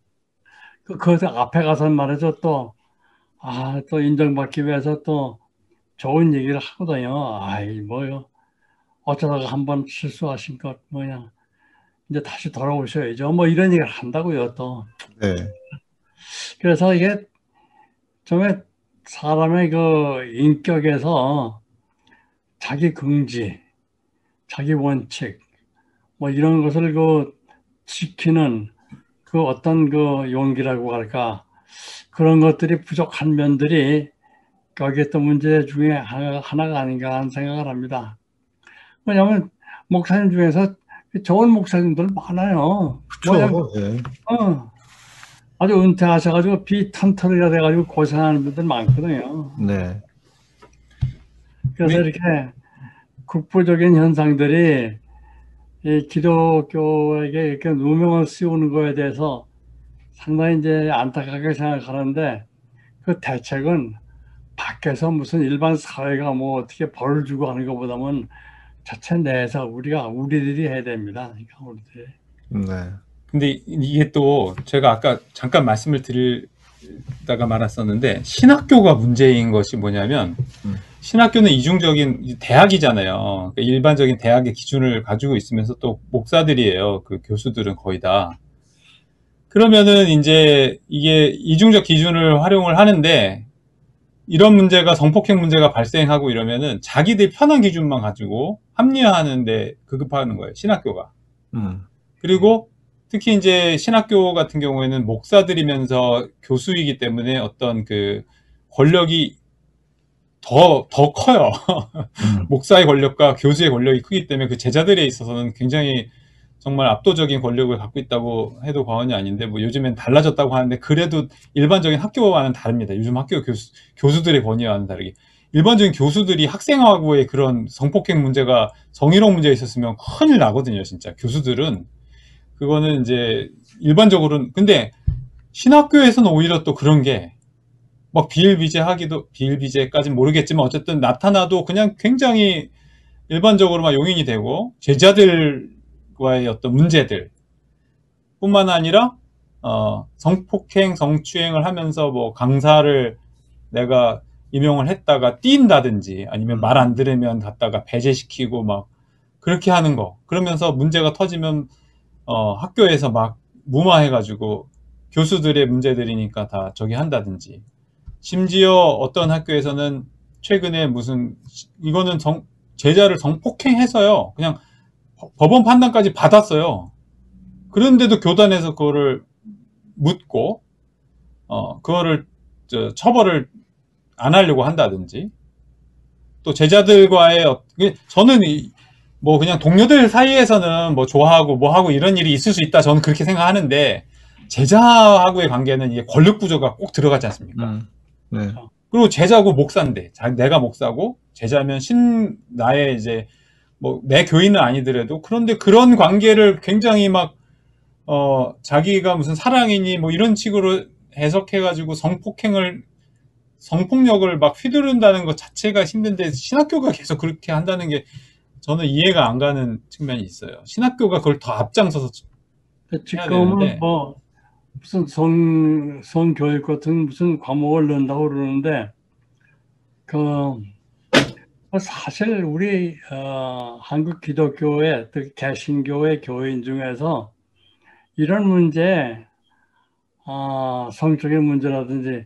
그, 0.83 0.99
그 0.99 1.19
앞에 1.27 1.63
가서 1.63 1.89
말해서 1.89 2.39
또, 2.43 2.75
아, 3.41 3.81
또 3.89 4.03
인정받기 4.03 4.67
위해서 4.67 5.03
또 5.03 5.39
좋은 5.97 6.35
얘기를 6.35 6.59
하거든요. 6.59 7.43
아이, 7.43 7.81
뭐요. 7.81 8.27
어쩌다가 9.05 9.47
한번 9.47 9.87
실수하신 9.89 10.59
것, 10.59 10.81
뭐냐. 10.89 11.33
이제 12.11 12.23
다시 12.23 12.53
돌아오셔야죠. 12.53 13.33
뭐 13.33 13.47
이런 13.47 13.69
얘기를 13.69 13.87
한다고요, 13.87 14.55
또. 14.55 14.85
네. 15.19 15.35
그래서 16.61 16.95
이게 16.95 17.27
정말 18.25 18.65
사람의 19.05 19.71
그 19.71 20.25
인격에서 20.33 21.61
자기 22.59 22.95
긍지, 22.95 23.61
자기 24.49 24.73
원칙, 24.73 25.39
뭐 26.17 26.31
이런 26.31 26.63
것을 26.63 26.95
그 26.95 27.35
지키는 27.87 28.71
그 29.25 29.43
어떤 29.43 29.91
그 29.91 30.31
용기라고 30.33 30.95
할까 30.95 31.45
그런 32.11 32.41
것들이 32.41 32.81
부족한 32.83 33.35
면들이 33.35 34.09
거기에 34.75 35.11
또 35.11 35.21
문제 35.21 35.67
중에 35.67 35.93
하나- 35.93 36.41
하나가 36.41 36.81
아닌가 36.81 37.15
하는 37.15 37.29
생각을 37.31 37.69
합니다. 37.69 38.17
왜냐하면 39.05 39.51
목사님 39.89 40.31
중에서 40.31 40.75
좋은 41.25 41.51
목사님들 41.51 42.09
많아요. 42.15 43.03
그렇죠. 43.23 43.71
예. 43.77 44.03
어, 44.35 44.71
아주 45.59 45.81
은퇴하셔가지고 45.81 46.65
비탄털이라 46.65 47.51
돼가지고 47.51 47.87
고생하는 47.87 48.45
분들 48.45 48.65
많거든요. 48.65 49.53
네. 49.59 50.01
그래서 51.77 51.99
미- 51.99 52.05
이렇게 52.05 52.21
국부적인 53.27 53.97
현상들이 53.97 54.97
이 55.85 56.07
기독교에게 56.09 57.49
이렇게 57.49 57.71
누명을 57.71 58.27
씌우는 58.27 58.71
거에 58.71 58.95
대해서 58.95 59.47
상당히 60.13 60.59
이제 60.59 60.91
안타깝게 60.91 61.55
생각하는데 61.55 62.45
그 63.03 63.19
대책은 63.21 63.95
밖에서 64.57 65.11
무슨 65.11 65.41
일반 65.43 65.77
사회가 65.77 66.33
뭐 66.33 66.61
어떻게 66.61 66.91
벌을 66.91 67.25
주고 67.25 67.51
하는 67.51 67.67
것보다는 67.67 68.29
자체 68.85 69.17
내에서 69.17 69.67
우리가 69.67 70.07
우리들이 70.07 70.67
해야 70.69 70.83
됩니다. 70.83 71.31
그러니까 71.33 71.57
우리들이. 71.61 72.05
네. 72.51 72.91
근데 73.35 73.51
이- 73.51 73.63
이게 73.67 74.13
또 74.13 74.55
제가 74.65 74.93
아까 74.93 75.19
잠깐 75.33 75.65
말씀을 75.65 76.03
드리다가 76.03 77.49
말았었는데 77.49 78.21
신학교가 78.23 78.95
문제인 78.95 79.51
것이 79.51 79.77
뭐냐면 79.77 80.37
음. 80.65 80.77
신학교는 81.01 81.51
이중적인 81.51 82.37
대학이잖아요. 82.39 83.53
그러니까 83.57 83.63
일반적인 83.75 84.19
대학의 84.19 84.53
기준을 84.53 85.03
가지고 85.03 85.35
있으면서 85.35 85.75
또 85.81 85.99
목사들이에요. 86.13 87.03
그 87.03 87.19
교수들은 87.25 87.75
거의 87.75 87.99
다. 87.99 88.39
그러면은 89.49 90.07
이제 90.11 90.79
이게 90.89 91.27
이중적 91.27 91.83
기준을 91.83 92.41
활용을 92.41 92.79
하는데 92.79 93.47
이런 94.29 94.55
문제가 94.55 94.95
성폭행 94.95 95.41
문제가 95.41 95.73
발생하고 95.73 96.31
이러면은 96.31 96.79
자기들 96.83 97.31
편한 97.31 97.63
기준만 97.63 98.01
가지고 98.01 98.61
합리화하는데 98.75 99.75
급급하는 99.87 100.37
거예요. 100.37 100.55
신학교가. 100.55 101.11
음, 101.55 101.83
그리고 102.21 102.69
특히 103.09 103.35
이제 103.35 103.77
신학교 103.77 104.35
같은 104.35 104.61
경우에는 104.61 105.07
목사들이면서 105.07 106.29
교수이기 106.43 106.99
때문에 106.99 107.39
어떤 107.39 107.85
그 107.85 108.23
권력이 108.71 109.37
더, 110.41 110.89
더 110.91 111.13
커요. 111.13 111.53
음, 112.25 112.47
목사의 112.51 112.87
권력과 112.87 113.37
교수의 113.37 113.71
권력이 113.71 114.03
크기 114.03 114.27
때문에 114.27 114.49
그 114.49 114.57
제자들에 114.57 115.05
있어서는 115.05 115.55
굉장히 115.55 116.11
정말 116.59 116.89
압도적인 116.89 117.41
권력을 117.43 117.77
갖고 117.77 117.99
있다고 118.01 118.59
해도 118.65 118.87
과언이 118.87 119.13
아닌데, 119.13 119.47
뭐 119.47 119.61
요즘엔 119.61 119.95
달라졌다고 119.97 120.55
하는데, 120.55 120.79
그래도 120.79 121.29
일반적인 121.53 121.99
학교와는 121.99 122.53
다릅니다. 122.53 122.97
요즘 122.97 123.19
학교 123.19 123.43
교수, 123.43 123.73
교수들의 123.97 124.43
권위와는 124.43 124.87
다르게. 124.87 125.13
일반적인 125.53 125.93
교수들이 125.93 126.47
학생하고의 126.47 127.27
그런 127.27 127.67
성폭행 127.69 128.23
문제가 128.23 128.71
성희롱 128.93 129.35
문제가 129.35 129.53
있었으면 129.53 129.97
큰일 129.97 130.39
나거든요, 130.39 130.83
진짜. 130.83 131.15
교수들은. 131.17 131.85
그거는 132.57 133.01
이제 133.03 133.49
일반적으로는, 133.81 134.53
근데 134.53 134.91
신학교에서는 135.53 136.31
오히려 136.31 136.65
또 136.65 136.75
그런 136.75 137.03
게 137.03 137.35
막 138.15 138.29
비일비재하기도 138.29 139.31
비일비재까지는 139.33 140.15
모르겠지만 140.15 140.65
어쨌든 140.65 141.01
나타나도 141.01 141.65
그냥 141.65 141.97
굉장히 141.99 142.71
일반적으로 143.29 143.83
막 143.83 143.93
용인이 143.93 144.25
되고 144.25 144.73
제자들과의 144.79 146.47
어떤 146.49 146.75
문제들 146.77 147.31
뿐만 148.39 148.69
아니라 148.69 149.15
어, 149.63 150.07
성폭행, 150.17 150.95
성추행을 150.95 151.65
하면서 151.67 152.13
뭐 152.13 152.33
강사를 152.33 153.17
내가 153.71 154.21
임용을 154.53 154.89
했다가 154.89 155.41
뛴다든지 155.41 156.27
아니면 156.31 156.61
말 156.61 156.77
안 156.79 156.95
들으면 156.95 157.41
갖다가 157.41 157.83
배제시키고 157.83 158.63
막 158.63 158.87
그렇게 159.41 159.73
하는 159.73 159.97
거. 159.97 160.19
그러면서 160.27 160.71
문제가 160.71 161.13
터지면 161.15 161.67
어, 162.27 162.55
학교에서 162.55 163.11
막 163.11 163.39
무마해가지고 163.65 164.69
교수들의 165.13 165.67
문제들이니까 165.67 166.49
다 166.49 166.73
저기 166.75 166.95
한다든지. 166.95 167.63
심지어 168.21 168.73
어떤 168.75 169.31
학교에서는 169.31 170.05
최근에 170.41 170.87
무슨 170.89 171.37
이거는 171.83 172.19
정- 172.19 172.47
제자를 172.77 173.19
성폭행해서요. 173.19 174.33
그냥 174.35 174.59
법원 175.37 175.63
판단까지 175.65 176.13
받았어요. 176.13 176.91
그런데도 177.71 178.21
교단에서 178.21 178.71
그거를 178.75 179.23
묻고 179.95 180.63
어 181.47 181.81
그거를 181.81 182.27
저 182.67 182.93
처벌을 182.95 183.49
안 184.17 184.35
하려고 184.35 184.65
한다든지 184.65 185.31
또 186.43 186.53
제자들과의 186.55 187.45
어- 187.45 187.63
그 187.79 187.95
저는 188.09 188.43
이- 188.45 188.71
뭐 189.25 189.39
그냥 189.39 189.59
동료들 189.59 190.09
사이에서는 190.11 190.95
뭐 190.95 191.07
좋아하고 191.07 191.57
뭐 191.57 191.75
하고 191.75 191.91
이런 191.91 192.19
일이 192.19 192.33
있을 192.33 192.53
수 192.53 192.63
있다 192.63 192.83
저는 192.83 193.01
그렇게 193.03 193.25
생각하는데 193.25 194.05
제자하고의 194.49 195.49
관계는 195.49 195.93
이게 195.93 196.05
권력 196.07 196.39
구조가 196.39 196.75
꼭 196.77 196.93
들어가지 196.93 197.27
않습니까? 197.27 197.65
음. 197.65 197.89
네. 198.31 198.53
그리고 198.91 199.09
제자고 199.09 199.55
목사인데 199.55 200.13
자- 200.13 200.29
내가 200.31 200.59
목사고 200.59 201.17
제자면 201.33 201.81
신 201.81 202.37
나의 202.55 202.97
이제 202.97 203.27
뭐 203.79 204.01
내 204.05 204.25
교인은 204.25 204.61
아니더라도 204.61 205.21
그런데 205.23 205.57
그런 205.59 205.97
관계를 205.97 206.61
굉장히 206.61 207.09
막 207.09 207.35
어 208.07 208.53
자기가 208.61 209.17
무슨 209.17 209.35
사랑이니 209.35 209.97
뭐 209.97 210.11
이런 210.11 210.37
식으로 210.37 210.85
해석해가지고 211.17 211.95
성폭행을 211.95 212.83
성폭력을 213.59 214.39
막 214.39 214.55
휘두른다는 214.63 215.25
것 215.25 215.39
자체가 215.39 215.85
힘든데 215.87 216.33
신학교가 216.33 216.93
계속 216.93 217.17
그렇게 217.17 217.51
한다는 217.51 217.89
게 217.89 218.05
저는 218.65 218.87
이해가 218.87 219.29
안 219.29 219.37
가는 219.37 219.79
측면이 219.91 220.23
있어요. 220.23 220.63
신학교가 220.65 221.19
그걸 221.19 221.39
더 221.39 221.53
앞장서서 221.53 222.09
해야 222.93 223.01
지금은. 223.05 223.79
뭐 223.79 224.19
무슨 224.73 225.07
성, 225.07 226.01
성교육 226.03 226.65
같은 226.65 227.05
무슨 227.05 227.39
과목을 227.39 227.89
넣는다고 227.89 228.31
그러는데 228.31 228.91
그뭐 230.07 230.63
사실 231.79 232.43
우리 232.43 232.97
어, 233.13 233.79
한국 233.83 234.23
기독교의 234.23 235.09
특히 235.13 235.35
개신교의 235.35 236.23
교인 236.23 236.63
중에서 236.63 237.33
이런 238.17 238.49
문제 238.49 239.27
아, 240.25 240.89
성적인 240.91 241.45
문제라든지 241.45 242.25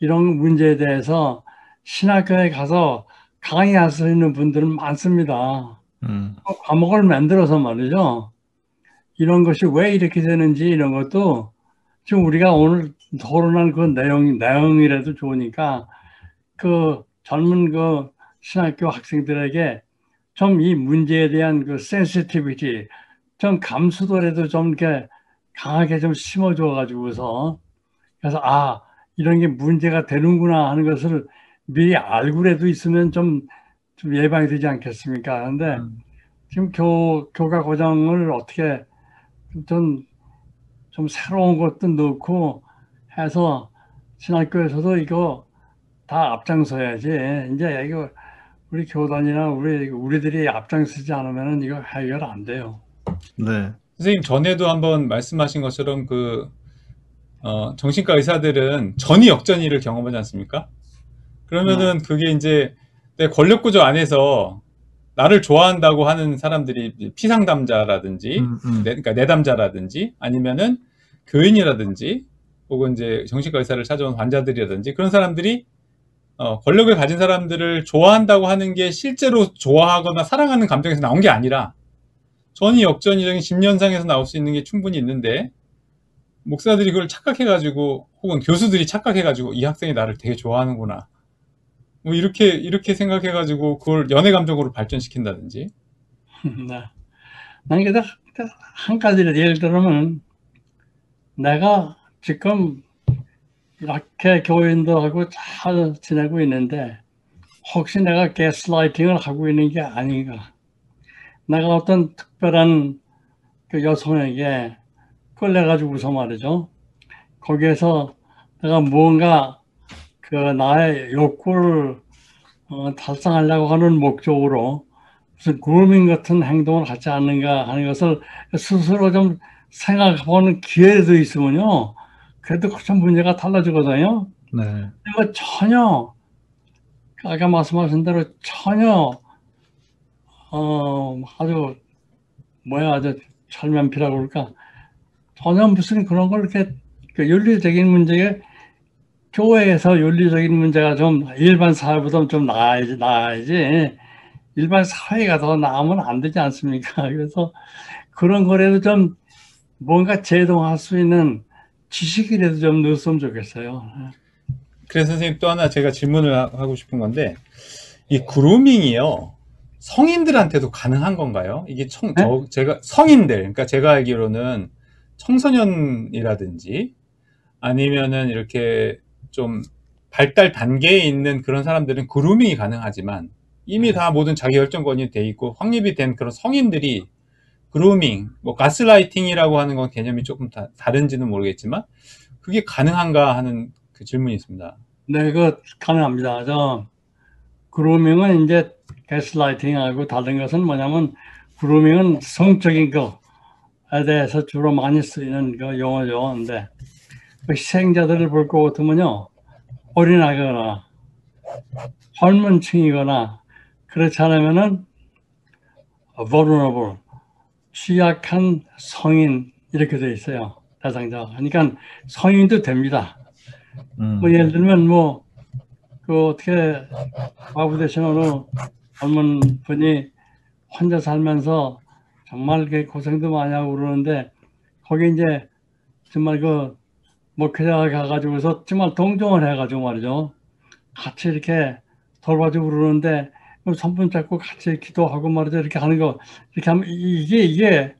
이런 0.00 0.36
문제에 0.36 0.76
대해서 0.76 1.44
신학교에 1.84 2.50
가서 2.50 3.06
강의할 3.40 3.90
수 3.90 4.06
있는 4.06 4.34
분들은 4.34 4.68
많습니다. 4.68 5.77
음. 6.04 6.36
어, 6.44 6.56
과목을 6.62 7.02
만들어서 7.02 7.58
말이죠. 7.58 8.32
이런 9.18 9.42
것이 9.44 9.66
왜 9.72 9.94
이렇게 9.94 10.20
되는지 10.22 10.66
이런 10.68 10.92
것도 10.92 11.52
지금 12.04 12.24
우리가 12.26 12.52
오늘 12.52 12.92
토론한 13.20 13.72
그 13.72 13.80
내용, 13.82 14.38
내용이라도 14.38 15.14
좋으니까 15.14 15.88
그 16.56 17.02
젊은 17.24 17.72
그 17.72 18.10
신학교 18.40 18.88
학생들에게 18.90 19.82
좀 20.34 20.60
이 20.60 20.74
문제에 20.76 21.30
대한 21.30 21.64
그 21.64 21.78
sensitivity, 21.78 22.86
좀 23.38 23.60
감수도라도 23.60 24.48
좀 24.48 24.68
이렇게 24.68 25.08
강하게 25.54 25.98
좀 25.98 26.14
심어줘 26.14 26.66
가지고서 26.66 27.58
그래서 28.20 28.40
아, 28.44 28.82
이런 29.16 29.40
게 29.40 29.48
문제가 29.48 30.06
되는구나 30.06 30.70
하는 30.70 30.84
것을 30.84 31.26
미리 31.66 31.96
알고라도 31.96 32.68
있으면 32.68 33.12
좀, 33.12 33.42
좀 33.98 34.16
예방이 34.16 34.46
되지 34.48 34.66
않겠습니까? 34.66 35.40
그런데 35.40 35.76
음. 35.76 35.98
지금 36.50 36.72
교, 36.72 37.30
교과 37.32 37.62
과정을 37.62 38.32
어떻게 38.32 38.84
좀, 39.66 40.02
좀 40.90 41.08
새로운 41.08 41.58
것도 41.58 41.88
넣고 41.88 42.62
해서 43.18 43.70
신학교에서도 44.18 44.98
이거 44.98 45.46
다 46.06 46.32
앞장서야지. 46.32 47.08
이제 47.54 47.84
이거 47.86 48.08
우리 48.70 48.86
교단이나 48.86 49.48
우리, 49.48 49.90
우리들이 49.90 50.48
앞장서지 50.48 51.12
않으면 51.12 51.62
이거 51.62 51.82
해결 51.82 52.22
안 52.24 52.44
돼요. 52.44 52.80
네. 53.36 53.72
선생님 53.96 54.22
전에도 54.22 54.68
한번 54.68 55.08
말씀하신 55.08 55.60
것처럼 55.60 56.06
그 56.06 56.48
어, 57.40 57.74
정신과 57.76 58.14
의사들은 58.14 58.96
전이 58.96 59.28
역전이를 59.28 59.80
경험하지 59.80 60.16
않습니까? 60.18 60.68
그러면은 61.46 61.98
그게 61.98 62.30
이제 62.30 62.74
내 63.18 63.28
권력 63.28 63.62
구조 63.62 63.82
안에서 63.82 64.62
나를 65.16 65.42
좋아한다고 65.42 66.08
하는 66.08 66.38
사람들이 66.38 67.12
피상담자라든지 67.16 68.38
음, 68.38 68.58
음. 68.64 68.74
내, 68.84 68.90
그러니까 68.94 69.12
내담자라든지 69.12 70.14
아니면은 70.20 70.78
교인이라든지 71.26 72.24
혹은 72.70 72.92
이제 72.92 73.24
정신과 73.28 73.58
의사를 73.58 73.82
찾아온 73.82 74.14
환자들이라든지 74.14 74.94
그런 74.94 75.10
사람들이 75.10 75.66
어, 76.36 76.60
권력을 76.60 76.94
가진 76.94 77.18
사람들을 77.18 77.84
좋아한다고 77.84 78.46
하는 78.46 78.74
게 78.74 78.92
실제로 78.92 79.52
좋아하거나 79.52 80.22
사랑하는 80.22 80.68
감정에서 80.68 81.00
나온 81.00 81.20
게 81.20 81.28
아니라 81.28 81.74
전이 82.54 82.84
역전이적인 82.84 83.40
심리현상에서 83.40 84.04
나올 84.04 84.24
수 84.26 84.36
있는 84.36 84.52
게 84.52 84.62
충분히 84.62 84.98
있는데 84.98 85.50
목사들이 86.44 86.92
그걸 86.92 87.08
착각해가지고 87.08 88.08
혹은 88.22 88.38
교수들이 88.38 88.86
착각해가지고 88.86 89.54
이 89.54 89.64
학생이 89.64 89.94
나를 89.94 90.16
되게 90.16 90.36
좋아하는구나 90.36 91.08
뭐 92.08 92.14
이렇게 92.14 92.48
이렇게 92.48 92.94
생각해 92.94 93.32
가지고 93.32 93.78
그걸 93.78 94.10
연애 94.10 94.32
감정으로 94.32 94.72
발전시킨다든지 94.72 95.68
네. 96.66 96.84
난 97.64 97.84
그래도 97.84 98.00
한 98.74 98.98
가지를 98.98 99.36
예를 99.36 99.58
들면 99.58 100.22
내가 101.34 101.96
지금 102.22 102.82
이렇게 103.78 104.42
교인도 104.42 105.02
하고 105.02 105.28
잘 105.28 105.94
지내고 106.00 106.40
있는데 106.40 106.98
혹시 107.74 108.00
내가 108.00 108.32
게스라이팅을 108.32 109.18
하고 109.18 109.50
있는 109.50 109.68
게 109.68 109.82
아닌가? 109.82 110.54
내가 111.46 111.68
어떤 111.68 112.16
특별한 112.16 113.00
그 113.68 113.84
여성에게 113.84 114.78
끌려가지고서 115.34 116.10
말이죠. 116.10 116.70
거기에서 117.40 118.14
내가 118.62 118.80
뭔가 118.80 119.57
그 120.28 120.34
나의 120.34 121.12
욕구를 121.12 122.02
어, 122.68 122.94
달성하려고 122.96 123.68
하는 123.68 123.98
목적으로 123.98 124.84
무슨 125.36 125.58
그루밍 125.58 126.06
같은 126.06 126.42
행동을 126.42 126.84
하지 126.90 127.08
않는가 127.08 127.66
하는 127.66 127.86
것을 127.86 128.20
스스로 128.54 129.10
좀 129.10 129.38
생각해보는 129.70 130.60
기회도 130.60 131.14
있으면요. 131.14 131.94
그래도 132.42 132.68
참 132.80 132.98
문제가 132.98 133.36
달라지거든요. 133.36 134.26
네. 134.52 134.90
이거 135.08 135.32
전혀 135.32 136.12
아까 137.24 137.48
말씀하신 137.48 138.04
대로 138.04 138.24
전혀 138.42 139.18
어 140.50 141.22
아주 141.38 141.74
뭐야 142.66 142.94
아주 142.94 143.18
철면피라고 143.48 144.14
그럴까 144.14 144.52
전혀 145.36 145.66
무슨 145.68 146.04
그런 146.04 146.28
걸 146.28 146.40
이렇게 146.40 146.74
그 147.14 147.26
윤리적인 147.26 147.86
문제에 147.88 148.40
교회에서 149.32 149.98
윤리적인 149.98 150.52
문제가 150.52 150.94
좀 150.94 151.26
일반 151.36 151.74
사회보다 151.74 152.26
좀 152.28 152.46
나아야지 152.46 152.96
나아야지 152.96 153.96
일반 154.56 154.84
사회가 154.84 155.38
더 155.38 155.56
나으면 155.56 156.00
안 156.00 156.20
되지 156.20 156.38
않습니까? 156.38 157.02
그래서 157.08 157.52
그런 158.10 158.44
거라도 158.44 158.80
좀 158.80 159.16
뭔가 159.78 160.22
제동할 160.22 160.78
수 160.78 160.98
있는 160.98 161.44
지식이라도 161.90 162.58
좀 162.58 162.82
넣었으면 162.82 163.18
좋겠어요. 163.20 163.82
그래서 164.88 165.12
선생님 165.12 165.38
또 165.38 165.48
하나 165.48 165.68
제가 165.68 165.90
질문을 165.90 166.34
하- 166.34 166.50
하고 166.52 166.74
싶은 166.74 166.98
건데 166.98 167.36
이 168.08 168.20
그루밍이요 168.20 169.34
성인들한테도 169.78 170.70
가능한 170.70 171.16
건가요? 171.16 171.64
이게 171.68 171.86
청, 171.86 172.14
저, 172.18 172.46
제가 172.50 172.80
성인들 172.82 173.36
그러니까 173.36 173.66
제가 173.66 173.92
알기로는 173.92 174.70
청소년이라든지 175.18 176.94
아니면은 177.60 178.28
이렇게 178.28 178.98
좀 179.30 179.62
발달 180.10 180.52
단계에 180.52 180.98
있는 180.98 181.42
그런 181.42 181.62
사람들은 181.62 182.08
그루밍이 182.08 182.56
가능하지만 182.56 183.30
이미 183.66 183.92
다 183.92 184.10
모든 184.10 184.34
자기 184.34 184.56
결정권이 184.56 185.10
돼 185.10 185.26
있고 185.28 185.54
확립이 185.58 185.94
된 185.94 186.16
그런 186.16 186.30
성인들이 186.30 187.06
그루밍, 187.70 188.30
뭐 188.40 188.54
가스라이팅이라고 188.54 189.58
하는 189.58 189.76
건 189.76 189.90
개념이 189.90 190.24
조금 190.24 190.48
다, 190.48 190.68
다른지는 190.78 191.28
모르겠지만 191.28 191.82
그게 192.40 192.64
가능한가 192.64 193.36
하는 193.36 193.72
그 193.92 194.04
질문이 194.04 194.34
있습니다. 194.36 194.76
네, 195.10 195.32
그 195.32 195.60
가능합니다. 195.78 196.44
저 196.46 196.86
그루밍은 197.70 198.44
이제 198.44 198.70
게스라이팅하고 199.08 200.06
다른 200.06 200.38
것은 200.38 200.64
뭐냐면 200.64 201.14
그루밍은 201.60 202.20
성적인 202.22 202.90
거에 202.90 204.04
대해서 204.06 204.46
주로 204.46 204.72
많이 204.72 205.02
쓰이는 205.02 205.58
그 205.58 205.78
용어죠. 205.78 206.34
근데 206.34 206.68
그 206.78 206.84
희생자들을 207.54 208.28
볼것 208.28 208.72
같으면요 208.72 209.28
어린아이거나 209.94 210.84
젊은층이거나 212.12 213.42
그렇지 213.86 214.20
않으면은 214.22 214.86
vulnerable 216.28 216.96
취약한 217.72 218.62
성인 218.78 219.52
이렇게 219.72 219.98
돼 219.98 220.12
있어요 220.12 220.56
대상자. 220.82 221.26
그러니까 221.36 221.72
성인도 222.06 222.62
됩니다. 222.62 223.18
음. 224.00 224.20
뭐 224.20 224.32
예를 224.32 224.52
들면 224.52 224.86
뭐 224.86 225.28
그 226.08 226.28
어떻게 226.28 226.86
과부 227.54 227.74
어느 227.74 228.44
젊은 228.98 229.40
분이 229.62 230.10
혼자 230.80 230.98
살면서 231.00 231.80
정말 232.26 232.64
그 232.70 232.86
고생도 232.86 233.30
많이 233.30 233.52
하고 233.52 233.74
그러는데 233.76 234.30
거기 234.86 235.10
이제 235.10 235.46
정말 236.10 236.40
그 236.40 236.78
목회자가 237.42 237.88
가가지고서 237.88 238.64
정말 238.64 238.96
동정을 238.96 239.48
해가지고 239.48 239.80
말이죠. 239.82 240.32
같이 240.96 241.28
이렇게 241.28 241.76
돌봐주고 242.20 242.68
그러는데 242.68 243.30
손분 243.76 244.10
잡고 244.10 244.38
같이 244.38 244.80
기도하고 244.80 245.28
말이죠. 245.28 245.58
이렇게 245.58 245.78
하는 245.78 245.98
거. 245.98 246.18
이렇게 246.54 246.70
하면 246.70 246.84
이- 246.88 247.22
이게 247.22 247.38
이게 247.44 247.94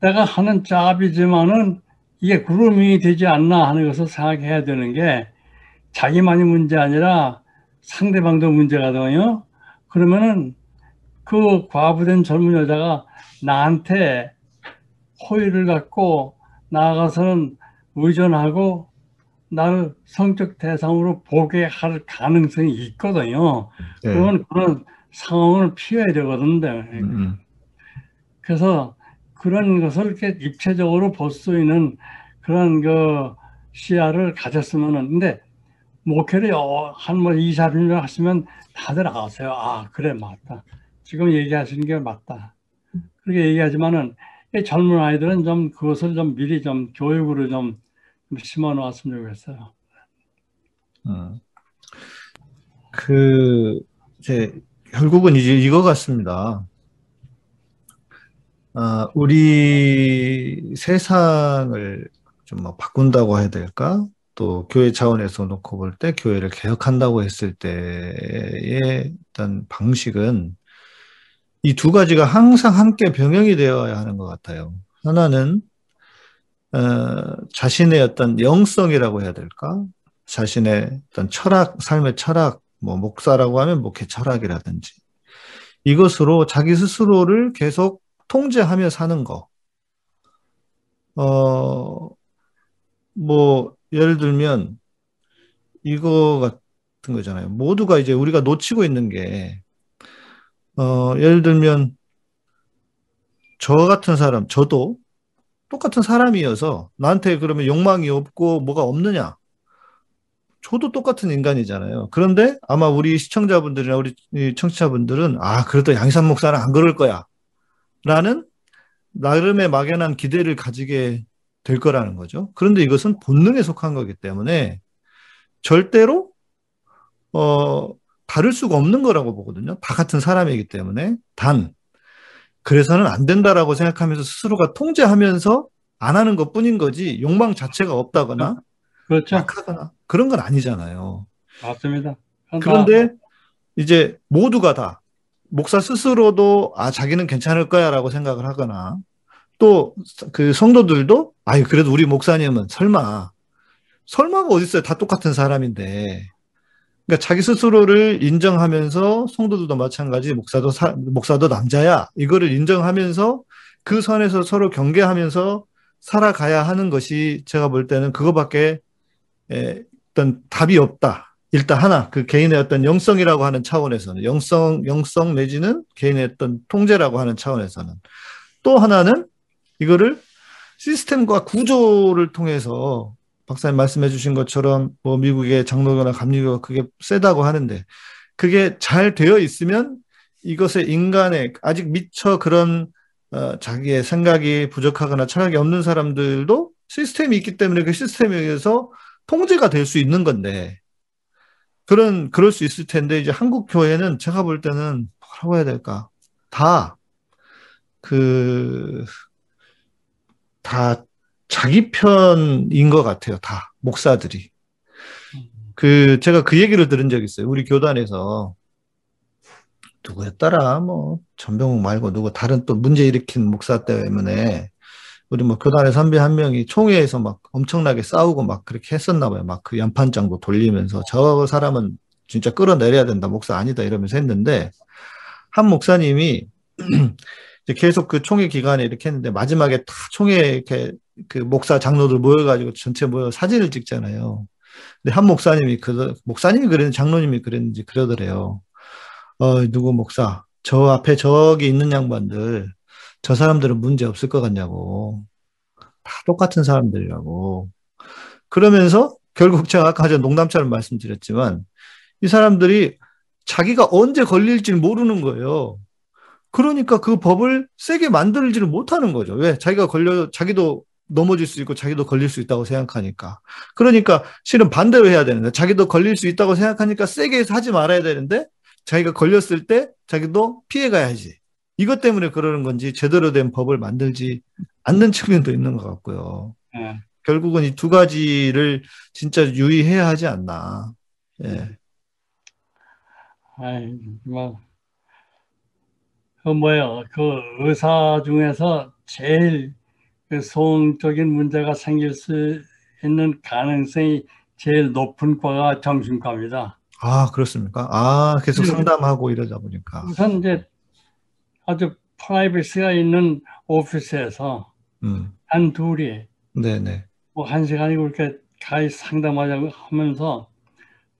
내가 0.00 0.24
하는 0.24 0.62
잡이지만은 0.62 1.80
이게 2.20 2.42
그루밍이 2.42 2.98
되지 2.98 3.26
않나 3.26 3.68
하는 3.68 3.86
것을 3.86 4.06
생각해야 4.06 4.64
되는 4.64 4.92
게 4.92 5.28
자기만이 5.92 6.44
문제 6.44 6.76
아니라 6.76 7.40
상대방도 7.80 8.50
문제거든요. 8.50 9.44
그러면은 9.88 10.54
그 11.24 11.66
과부된 11.68 12.24
젊은 12.24 12.52
여자가 12.60 13.06
나한테 13.42 14.32
호의를 15.30 15.64
갖고 15.66 16.36
나아가서는 16.68 17.56
의존하고 17.94 18.88
나를 19.50 19.94
성적 20.04 20.58
대상으로 20.58 21.22
보게 21.24 21.64
할 21.64 22.02
가능성이 22.06 22.72
있거든요. 22.86 23.70
네. 24.02 24.12
그러면 24.14 24.44
그런 24.48 24.84
상황을 25.10 25.74
피해야 25.74 26.06
되거든요. 26.06 26.70
음, 26.92 27.38
그래서 28.40 28.96
그런 29.34 29.80
것을 29.80 30.06
이렇게 30.06 30.36
입체적으로 30.40 31.12
볼 31.12 31.30
수 31.30 31.58
있는 31.58 31.96
그런 32.40 32.80
그 32.80 33.34
시야를 33.72 34.34
가졌으면은 34.34 35.08
근데 35.10 35.40
목회를 36.04 36.52
한뭐 36.96 37.34
2, 37.34 37.52
30년 37.52 38.00
하시면 38.00 38.46
다들 38.74 39.06
아세요. 39.06 39.52
아, 39.52 39.88
그래, 39.92 40.12
맞다. 40.14 40.64
지금 41.04 41.30
얘기하시는 41.32 41.86
게 41.86 41.98
맞다. 41.98 42.54
그렇게 43.22 43.46
얘기하지만은 43.50 44.08
이 44.08 44.14
젊은 44.64 44.98
아이들은 44.98 45.44
좀 45.44 45.70
그것을 45.70 46.14
좀 46.14 46.34
미리 46.34 46.62
좀 46.62 46.92
교육으로 46.94 47.48
좀 47.48 47.80
심어 48.38 48.74
놓았으면 48.74 49.22
좋겠어요. 49.24 49.74
음. 51.06 51.40
그, 52.92 53.80
이제, 54.20 54.52
결국은 54.92 55.36
이제 55.36 55.56
이거 55.58 55.82
같습니다. 55.82 56.66
아, 58.74 59.08
우리 59.14 60.74
세상을 60.76 62.08
좀 62.44 62.58
뭐 62.62 62.76
바꾼다고 62.76 63.38
해야 63.38 63.48
될까? 63.48 64.06
또 64.34 64.66
교회 64.68 64.92
차원에서 64.92 65.46
놓고 65.46 65.76
볼 65.78 65.96
때 65.98 66.12
교회를 66.12 66.50
개혁한다고 66.50 67.22
했을 67.22 67.54
때의 67.54 69.14
어떤 69.30 69.66
방식은 69.68 70.56
이 71.64 71.74
두 71.74 71.92
가지가 71.92 72.24
항상 72.24 72.76
함께 72.76 73.12
병행이 73.12 73.56
되어야 73.56 73.96
하는 73.98 74.16
것 74.16 74.26
같아요. 74.26 74.74
하나는 75.04 75.62
어, 76.72 76.78
자신의 77.54 78.00
어떤 78.00 78.40
영성이라고 78.40 79.22
해야 79.22 79.32
될까? 79.32 79.84
자신의 80.26 81.00
어떤 81.12 81.28
철학, 81.30 81.80
삶의 81.82 82.16
철학, 82.16 82.60
뭐 82.80 82.96
목사라고 82.96 83.60
하면 83.60 83.82
목회 83.82 84.06
철학이라든지 84.06 84.92
이것으로 85.84 86.46
자기 86.46 86.74
스스로를 86.74 87.52
계속 87.52 88.02
통제하며 88.28 88.90
사는 88.90 89.24
거. 89.24 89.48
어, 91.14 92.08
뭐 93.14 93.76
예를 93.92 94.16
들면 94.18 94.78
이거 95.84 96.40
같은 96.40 97.14
거잖아요. 97.14 97.48
모두가 97.50 97.98
이제 97.98 98.12
우리가 98.12 98.40
놓치고 98.40 98.84
있는 98.84 99.08
게 99.08 99.61
어, 100.76 101.14
예를 101.16 101.42
들면 101.42 101.96
저 103.58 103.76
같은 103.76 104.16
사람, 104.16 104.48
저도 104.48 104.96
똑같은 105.68 106.02
사람이어서 106.02 106.90
나한테 106.96 107.38
그러면 107.38 107.66
욕망이 107.66 108.08
없고 108.10 108.60
뭐가 108.60 108.82
없느냐? 108.82 109.36
저도 110.62 110.92
똑같은 110.92 111.30
인간이잖아요. 111.30 112.08
그런데 112.10 112.56
아마 112.68 112.88
우리 112.88 113.18
시청자분들이나 113.18 113.96
우리 113.96 114.14
이 114.32 114.54
청취자분들은 114.56 115.38
아, 115.40 115.64
그래도 115.64 115.92
양산 115.94 116.24
목사는 116.26 116.58
안 116.58 116.72
그럴 116.72 116.94
거야. 116.94 117.24
라는 118.04 118.44
나름의 119.12 119.68
막연한 119.70 120.16
기대를 120.16 120.56
가지게 120.56 121.24
될 121.64 121.80
거라는 121.80 122.16
거죠. 122.16 122.50
그런데 122.54 122.82
이것은 122.82 123.20
본능에 123.20 123.62
속한 123.62 123.94
거기 123.94 124.14
때문에 124.14 124.80
절대로 125.62 126.30
어, 127.32 127.88
다를 128.32 128.52
수가 128.54 128.76
없는 128.76 129.02
거라고 129.02 129.34
보거든요. 129.34 129.76
다 129.82 129.92
같은 129.94 130.18
사람이기 130.18 130.68
때문에. 130.68 131.16
단, 131.36 131.74
그래서는 132.62 133.06
안 133.06 133.26
된다라고 133.26 133.74
생각하면서 133.74 134.22
스스로가 134.22 134.72
통제하면서 134.72 135.66
안 135.98 136.16
하는 136.16 136.34
것 136.34 136.54
뿐인 136.54 136.78
거지, 136.78 137.20
욕망 137.20 137.54
자체가 137.54 137.92
없다거나, 137.92 138.56
그렇죠. 139.06 139.36
약하거나, 139.36 139.92
그런 140.06 140.30
건 140.30 140.40
아니잖아요. 140.40 141.26
맞습니다. 141.62 142.14
다 142.50 142.58
그런데 142.62 143.10
이제 143.76 144.16
모두가 144.28 144.72
다, 144.72 145.02
목사 145.50 145.78
스스로도, 145.80 146.72
아, 146.74 146.90
자기는 146.90 147.26
괜찮을 147.26 147.68
거야 147.68 147.90
라고 147.90 148.08
생각을 148.08 148.46
하거나, 148.46 148.96
또 149.58 149.94
그 150.32 150.54
성도들도, 150.54 151.34
아유, 151.44 151.64
그래도 151.68 151.92
우리 151.92 152.06
목사님은 152.06 152.68
설마, 152.70 153.30
설마가 154.06 154.48
어딨어요. 154.48 154.82
다 154.82 154.96
똑같은 154.96 155.34
사람인데. 155.34 156.30
그러니까 157.12 157.18
자기 157.18 157.42
스스로를 157.42 158.22
인정하면서 158.22 159.26
성도들도 159.26 159.76
마찬가지 159.76 160.32
목사도 160.32 160.70
사- 160.70 160.94
목사도 160.96 161.48
남자야 161.48 162.08
이거를 162.16 162.50
인정하면서 162.52 163.42
그 163.84 164.00
선에서 164.00 164.42
서로 164.42 164.70
경계하면서 164.70 165.64
살아가야 166.00 166.62
하는 166.62 166.88
것이 166.88 167.42
제가 167.44 167.68
볼 167.68 167.86
때는 167.86 168.12
그거밖에 168.12 168.78
에, 169.50 169.82
어떤 170.12 170.40
답이 170.48 170.78
없다. 170.78 171.36
일단 171.50 171.78
하나 171.78 172.08
그 172.08 172.24
개인의 172.24 172.58
어떤 172.58 172.82
영성이라고 172.82 173.44
하는 173.44 173.62
차원에서는 173.62 174.24
영성 174.24 174.82
영성 174.86 175.34
내지는 175.34 175.84
개인의 175.96 176.30
어떤 176.32 176.60
통제라고 176.68 177.20
하는 177.20 177.36
차원에서는 177.36 177.92
또 178.62 178.78
하나는 178.78 179.26
이거를 179.80 180.18
시스템과 180.78 181.44
구조를 181.44 182.32
통해서 182.32 183.12
박사님 183.52 183.76
말씀해 183.76 184.08
주신 184.08 184.34
것처럼 184.34 184.90
뭐 185.02 185.16
미국의 185.18 185.64
장로교나 185.66 186.12
감리교가 186.12 186.60
그게 186.60 186.84
세다고 187.00 187.44
하는데 187.44 187.84
그게 188.36 188.76
잘 188.78 189.14
되어 189.14 189.38
있으면 189.38 189.98
이것의 190.42 190.90
인간의 190.90 191.54
아직 191.62 191.88
미처 191.90 192.38
그런 192.38 192.88
어, 193.30 193.58
자기의 193.58 194.02
생각이 194.04 194.68
부족하거나 194.70 195.26
철학이 195.26 195.56
없는 195.56 195.82
사람들도 195.82 196.70
시스템이 196.88 197.36
있기 197.38 197.56
때문에 197.56 197.84
그 197.84 197.92
시스템에 197.92 198.36
의해서 198.36 198.90
통제가 199.26 199.70
될 199.70 199.86
수 199.86 199.98
있는 199.98 200.24
건데 200.24 200.80
그런 201.86 202.30
그럴 202.30 202.52
수 202.52 202.64
있을 202.64 202.86
텐데 202.86 203.20
이제 203.20 203.30
한국 203.30 203.66
교회는 203.66 204.18
제가 204.18 204.42
볼 204.42 204.60
때는 204.60 205.08
뭐라고 205.20 205.56
해야 205.56 205.64
될까? 205.64 206.08
다 206.50 206.96
그 208.02 209.04
다 210.62 211.04
자기 211.52 211.90
편인 211.90 212.88
것 212.88 213.02
같아요. 213.02 213.36
다 213.38 213.74
목사들이. 213.80 214.50
그 215.74 216.18
제가 216.20 216.44
그 216.44 216.58
얘기를 216.60 216.88
들은 216.88 217.10
적이 217.10 217.24
있어요. 217.24 217.48
우리 217.48 217.64
교단에서 217.64 218.54
누구였더라? 220.08 220.80
뭐 220.80 221.18
전병욱 221.36 221.80
말고 221.82 222.12
누구 222.12 222.32
다른 222.32 222.64
또 222.66 222.74
문제 222.74 223.06
일으킨 223.06 223.46
목사 223.50 223.84
때문에 223.84 224.70
우리 225.30 225.44
뭐 225.44 225.58
교단의 225.58 225.92
선배 225.92 226.18
한 226.18 226.34
명이 226.36 226.66
총회에서 226.66 227.18
막 227.20 227.40
엄청나게 227.52 228.02
싸우고 228.02 228.42
막 228.44 228.64
그렇게 228.64 228.94
했었나 228.96 229.30
봐요. 229.30 229.44
막 229.44 229.62
그 229.64 229.78
연판장도 229.78 230.40
돌리면서 230.40 231.02
저 231.08 231.46
사람은 231.46 231.98
진짜 232.28 232.50
끌어내려야 232.50 233.04
된다. 233.04 233.28
목사 233.28 233.56
아니다 233.58 233.82
이러면서 233.82 234.16
했는데 234.16 234.70
한 235.50 235.68
목사님이 235.68 236.46
계속 237.68 238.08
그 238.08 238.22
총회 238.22 238.48
기간에 238.48 238.84
이렇게 238.84 239.08
했는데 239.08 239.30
마지막에 239.30 239.78
다 239.84 239.94
총회 240.12 240.34
이렇게 240.34 240.92
그 241.28 241.38
목사 241.38 241.78
장로들 241.78 242.18
모여가지고 242.18 242.72
전체 242.74 243.06
모여 243.06 243.30
사진을 243.30 243.70
찍잖아요. 243.70 244.46
근데 245.02 245.14
한 245.14 245.26
목사님이 245.26 245.78
그 245.78 246.14
목사님이 246.24 246.68
그랬는지 246.68 246.96
장로님이 246.96 247.42
그랬는지 247.42 247.84
그러더래요. 247.84 248.62
어 249.38 249.66
누구 249.68 249.92
목사 249.92 250.44
저 250.62 250.86
앞에 250.88 251.16
저기 251.16 251.68
있는 251.68 251.92
양반들 251.92 252.72
저 253.22 253.34
사람들은 253.34 253.80
문제 253.80 254.04
없을 254.04 254.28
것 254.28 254.40
같냐고 254.40 255.24
다 256.02 256.12
똑같은 256.26 256.64
사람들이라고 256.64 257.68
그러면서 258.48 259.16
결국 259.34 259.68
제가 259.68 259.88
아까 259.88 260.08
전 260.08 260.22
농담처럼 260.22 260.68
말씀드렸지만 260.70 261.64
이 262.22 262.28
사람들이 262.28 262.98
자기가 263.46 263.88
언제 263.90 264.24
걸릴지 264.24 264.74
모르는 264.74 265.20
거예요. 265.22 265.78
그러니까 266.52 266.98
그 267.00 267.18
법을 267.18 267.68
세게 267.78 268.10
만들지를 268.10 268.68
못하는 268.68 269.12
거죠. 269.12 269.34
왜? 269.34 269.58
자기가 269.58 269.86
걸려, 269.88 270.30
자기도 270.30 270.84
넘어질 271.08 271.46
수 271.46 271.60
있고 271.60 271.74
자기도 271.74 272.06
걸릴 272.06 272.28
수 272.28 272.40
있다고 272.40 272.64
생각하니까. 272.64 273.40
그러니까 273.74 274.22
실은 274.44 274.70
반대로 274.70 275.08
해야 275.08 275.24
되는데 275.24 275.50
자기도 275.50 275.88
걸릴 275.88 276.16
수 276.16 276.28
있다고 276.28 276.54
생각하니까 276.54 277.06
세게 277.06 277.44
하지 277.48 277.72
말아야 277.72 278.02
되는데 278.02 278.46
자기가 278.84 279.12
걸렸을 279.12 279.66
때 279.66 279.88
자기도 280.06 280.62
피해 280.68 280.90
가야지. 280.90 281.36
이것 281.78 282.00
때문에 282.00 282.30
그러는 282.30 282.62
건지 282.62 282.92
제대로 282.92 283.32
된 283.32 283.50
법을 283.52 283.78
만들지 283.78 284.42
않는 284.84 285.12
측면도 285.12 285.50
있는 285.52 285.76
것 285.76 285.84
같고요. 285.88 286.54
예. 286.76 287.00
결국은 287.24 287.64
이 287.64 287.74
두 287.74 287.88
가지를 287.88 288.82
진짜 289.12 289.42
유의해야 289.46 290.06
하지 290.06 290.26
않나. 290.26 290.92
예. 291.44 291.76
아이, 293.58 293.94
뭐, 294.24 294.58
그 296.42 296.48
뭐요, 296.48 297.04
그 297.12 297.20
의사 297.60 298.20
중에서 298.24 298.92
제일 299.06 299.74
그 300.28 300.40
소음적인 300.40 301.28
문제가 301.32 301.74
생길 301.74 302.14
수 302.14 302.60
있는 303.04 303.40
가능성이 303.42 304.24
제일 304.56 304.92
높은 304.92 305.38
과가 305.38 305.80
정신과입니다. 305.80 306.78
아, 307.00 307.26
그렇습니까? 307.32 307.88
아, 307.90 308.36
계속 308.44 308.62
네. 308.62 308.68
상담하고 308.70 309.30
이러다 309.30 309.58
보니까. 309.58 310.04
우선 310.08 310.38
이제 310.38 310.64
아주 311.66 311.94
프라이버시가 312.18 312.92
있는 312.92 313.40
오피스에서 313.66 314.72
음, 315.04 315.32
한 315.46 315.72
둘이 315.72 316.26
네네. 316.54 317.04
뭐 317.34 317.44
한 317.46 317.66
시간이고 317.66 318.06
이렇게 318.08 318.36
가히 318.60 318.88
상담하자고 318.88 319.70
하면서 319.70 320.48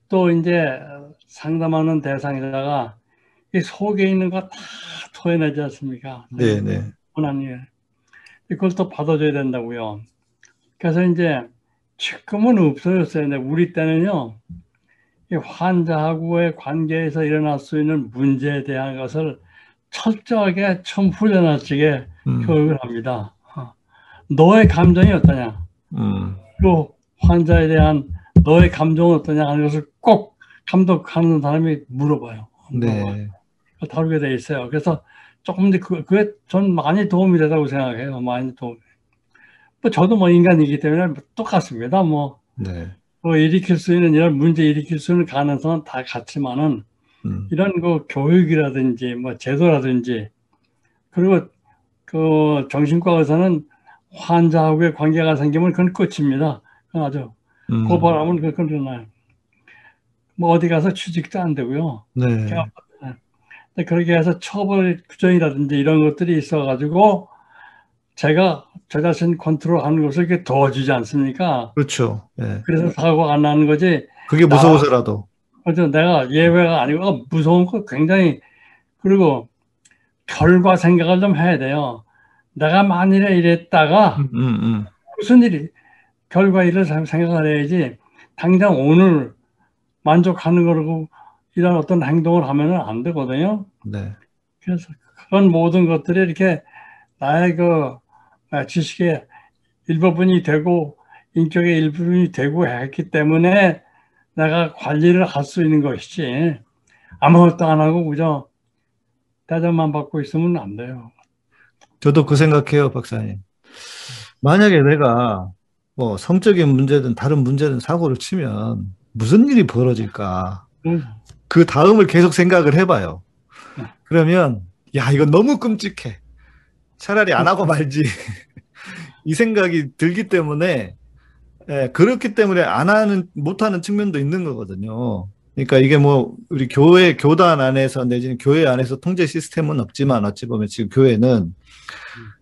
또 0.08 0.30
이제 0.30 0.78
상담하는 1.26 2.00
대상에다가 2.02 2.96
이 3.54 3.60
속에 3.60 4.08
있는 4.08 4.30
거 4.30 4.40
다 4.40 4.48
토해내지 5.22 5.60
않습니까? 5.62 6.26
네네. 6.30 6.92
원하는 7.14 7.42
일. 7.42 7.60
이걸 8.50 8.70
또 8.70 8.88
받아줘야 8.88 9.32
된다고요. 9.32 10.00
그래서 10.78 11.04
이제 11.04 11.42
지금은 11.96 12.58
없어졌어요. 12.58 13.28
근데 13.28 13.36
우리 13.36 13.72
때는요, 13.72 14.34
이 15.30 15.36
환자하고의 15.36 16.56
관계에서 16.56 17.24
일어날 17.24 17.58
수 17.58 17.80
있는 17.80 18.10
문제에 18.10 18.64
대한 18.64 18.96
것을 18.96 19.38
철저하게 19.90 20.80
처음 20.84 21.10
훈련할지게 21.10 22.06
음, 22.26 22.46
교육을 22.46 22.78
합니다. 22.82 23.34
어. 23.54 23.72
너의 24.28 24.66
감정이 24.66 25.12
어떠냐? 25.12 25.62
음, 25.94 26.36
또 26.62 26.96
환자에 27.20 27.68
대한 27.68 28.08
너의 28.42 28.70
감정은 28.70 29.16
어떠냐 29.16 29.46
하는 29.46 29.64
것을 29.64 29.86
꼭 30.00 30.36
감독하는 30.66 31.40
사람이 31.40 31.80
물어봐요. 31.88 32.48
네. 32.72 33.28
다루게 33.86 34.18
돼 34.18 34.34
있어요. 34.34 34.68
그래서 34.68 35.02
조금 35.42 35.68
이제 35.68 35.78
그, 35.78 36.04
그게 36.04 36.30
전 36.48 36.74
많이 36.74 37.08
도움이 37.08 37.38
되다고 37.38 37.66
생각해요. 37.66 38.20
많이 38.20 38.54
도움. 38.54 38.78
뭐 39.80 39.90
저도 39.90 40.16
뭐 40.16 40.30
인간이기 40.30 40.78
때문에 40.78 41.14
똑같습니다. 41.34 42.02
뭐, 42.02 42.40
네. 42.54 42.92
뭐 43.20 43.36
일으킬 43.36 43.78
수 43.78 43.94
있는 43.94 44.14
이런 44.14 44.36
문제 44.36 44.64
일으킬 44.64 44.98
수 44.98 45.12
있는 45.12 45.26
가능성은 45.26 45.84
다 45.84 46.02
같지만은 46.04 46.84
음, 47.24 47.48
이런 47.50 47.80
그 47.80 48.06
교육이라든지 48.08 49.14
뭐 49.14 49.36
제도라든지 49.36 50.28
그리고 51.10 51.46
그 52.04 52.68
정신과 52.70 53.18
의사는 53.18 53.64
환자하고의 54.12 54.94
관계가 54.94 55.36
생기면 55.36 55.72
그건 55.72 55.92
끝입니다. 55.92 56.60
그건 56.88 57.04
아주 57.04 57.32
음, 57.70 57.88
고발하면 57.88 58.40
그건 58.40 58.66
끝나요. 58.66 59.06
뭐 60.34 60.50
어디 60.50 60.68
가서 60.68 60.92
취직도 60.92 61.40
안 61.40 61.54
되고요. 61.54 62.04
네. 62.14 62.26
그렇게 63.86 64.14
해서 64.14 64.38
처벌 64.38 65.02
규정이라든지 65.08 65.76
이런 65.78 66.02
것들이 66.02 66.36
있어가지고 66.38 67.28
제가 68.14 68.66
저 68.88 69.00
자신 69.00 69.38
컨트롤하는 69.38 70.04
것을 70.04 70.26
이렇게 70.26 70.44
도와주지 70.44 70.92
않습니까? 70.92 71.72
그렇죠. 71.74 72.28
예. 72.40 72.60
그래서 72.64 72.90
사고가 72.90 73.32
안 73.32 73.42
나는 73.42 73.66
거지. 73.66 74.06
그게 74.28 74.44
무서워서라도. 74.44 75.26
그래서 75.64 75.86
내가 75.86 76.30
예외가 76.30 76.82
아니고 76.82 77.04
어, 77.04 77.22
무서운 77.30 77.64
거 77.64 77.84
굉장히 77.84 78.40
그리고 79.00 79.48
결과 80.26 80.76
생각을 80.76 81.20
좀 81.20 81.36
해야 81.36 81.58
돼요. 81.58 82.04
내가 82.52 82.82
만일에 82.82 83.36
이랬다가 83.36 84.16
음, 84.18 84.28
음, 84.34 84.86
무슨 85.18 85.42
일이 85.42 85.68
결과 86.28 86.64
일을 86.64 86.84
잘 86.84 87.06
생각을 87.06 87.46
해야지 87.46 87.96
당장 88.36 88.78
오늘 88.78 89.32
만족하는 90.02 90.66
거라고 90.66 91.08
이런 91.56 91.76
어떤 91.76 92.02
행동을 92.02 92.48
하면은 92.48 92.80
안 92.80 93.02
되거든요. 93.02 93.66
네. 93.86 94.14
그래서 94.64 94.88
그런 95.28 95.50
모든 95.50 95.86
것들이 95.86 96.20
이렇게 96.20 96.62
나의 97.18 97.56
그 97.56 97.96
아, 98.50 98.66
지식의 98.66 99.26
일부분이 99.88 100.42
되고 100.42 100.98
인격의 101.34 101.78
일부분이 101.78 102.32
되고 102.32 102.66
했기 102.68 103.10
때문에 103.10 103.82
내가 104.34 104.74
관리를 104.74 105.24
할 105.26 105.44
수 105.44 105.62
있는 105.62 105.82
것이지 105.82 106.58
아무것도 107.20 107.66
안 107.66 107.80
하고 107.80 108.06
그저 108.06 108.48
대접만 109.46 109.92
받고 109.92 110.20
있으면 110.22 110.56
안 110.58 110.76
돼요. 110.76 111.12
저도 112.00 112.26
그 112.26 112.36
생각해요, 112.36 112.90
박사님. 112.90 113.42
만약에 114.40 114.80
내가 114.82 115.50
뭐 115.94 116.16
성적인 116.16 116.68
문제든 116.68 117.14
다른 117.14 117.38
문제든 117.38 117.80
사고를 117.80 118.16
치면 118.16 118.94
무슨 119.12 119.48
일이 119.48 119.66
벌어질까? 119.66 120.66
음, 120.86 121.04
그 121.52 121.66
다음을 121.66 122.06
계속 122.06 122.32
생각을 122.32 122.72
해봐요. 122.76 123.20
네. 123.76 123.84
그러면, 124.04 124.62
야, 124.94 125.10
이건 125.10 125.30
너무 125.30 125.58
끔찍해. 125.58 126.18
차라리 126.96 127.34
안 127.34 127.46
하고 127.46 127.66
말지. 127.66 128.00
이 129.26 129.34
생각이 129.34 129.88
들기 129.98 130.30
때문에, 130.30 130.96
예, 131.68 131.90
그렇기 131.92 132.34
때문에 132.34 132.62
안 132.62 132.88
하는, 132.88 133.28
못 133.34 133.60
하는 133.60 133.82
측면도 133.82 134.18
있는 134.18 134.44
거거든요. 134.44 135.28
그러니까 135.54 135.76
이게 135.76 135.98
뭐, 135.98 136.34
우리 136.48 136.68
교회, 136.68 137.18
교단 137.18 137.60
안에서 137.60 138.06
내지는 138.06 138.38
교회 138.38 138.66
안에서 138.66 138.96
통제 138.96 139.26
시스템은 139.26 139.78
없지만, 139.78 140.24
어찌 140.24 140.46
보면 140.46 140.68
지금 140.68 140.88
교회는. 140.88 141.54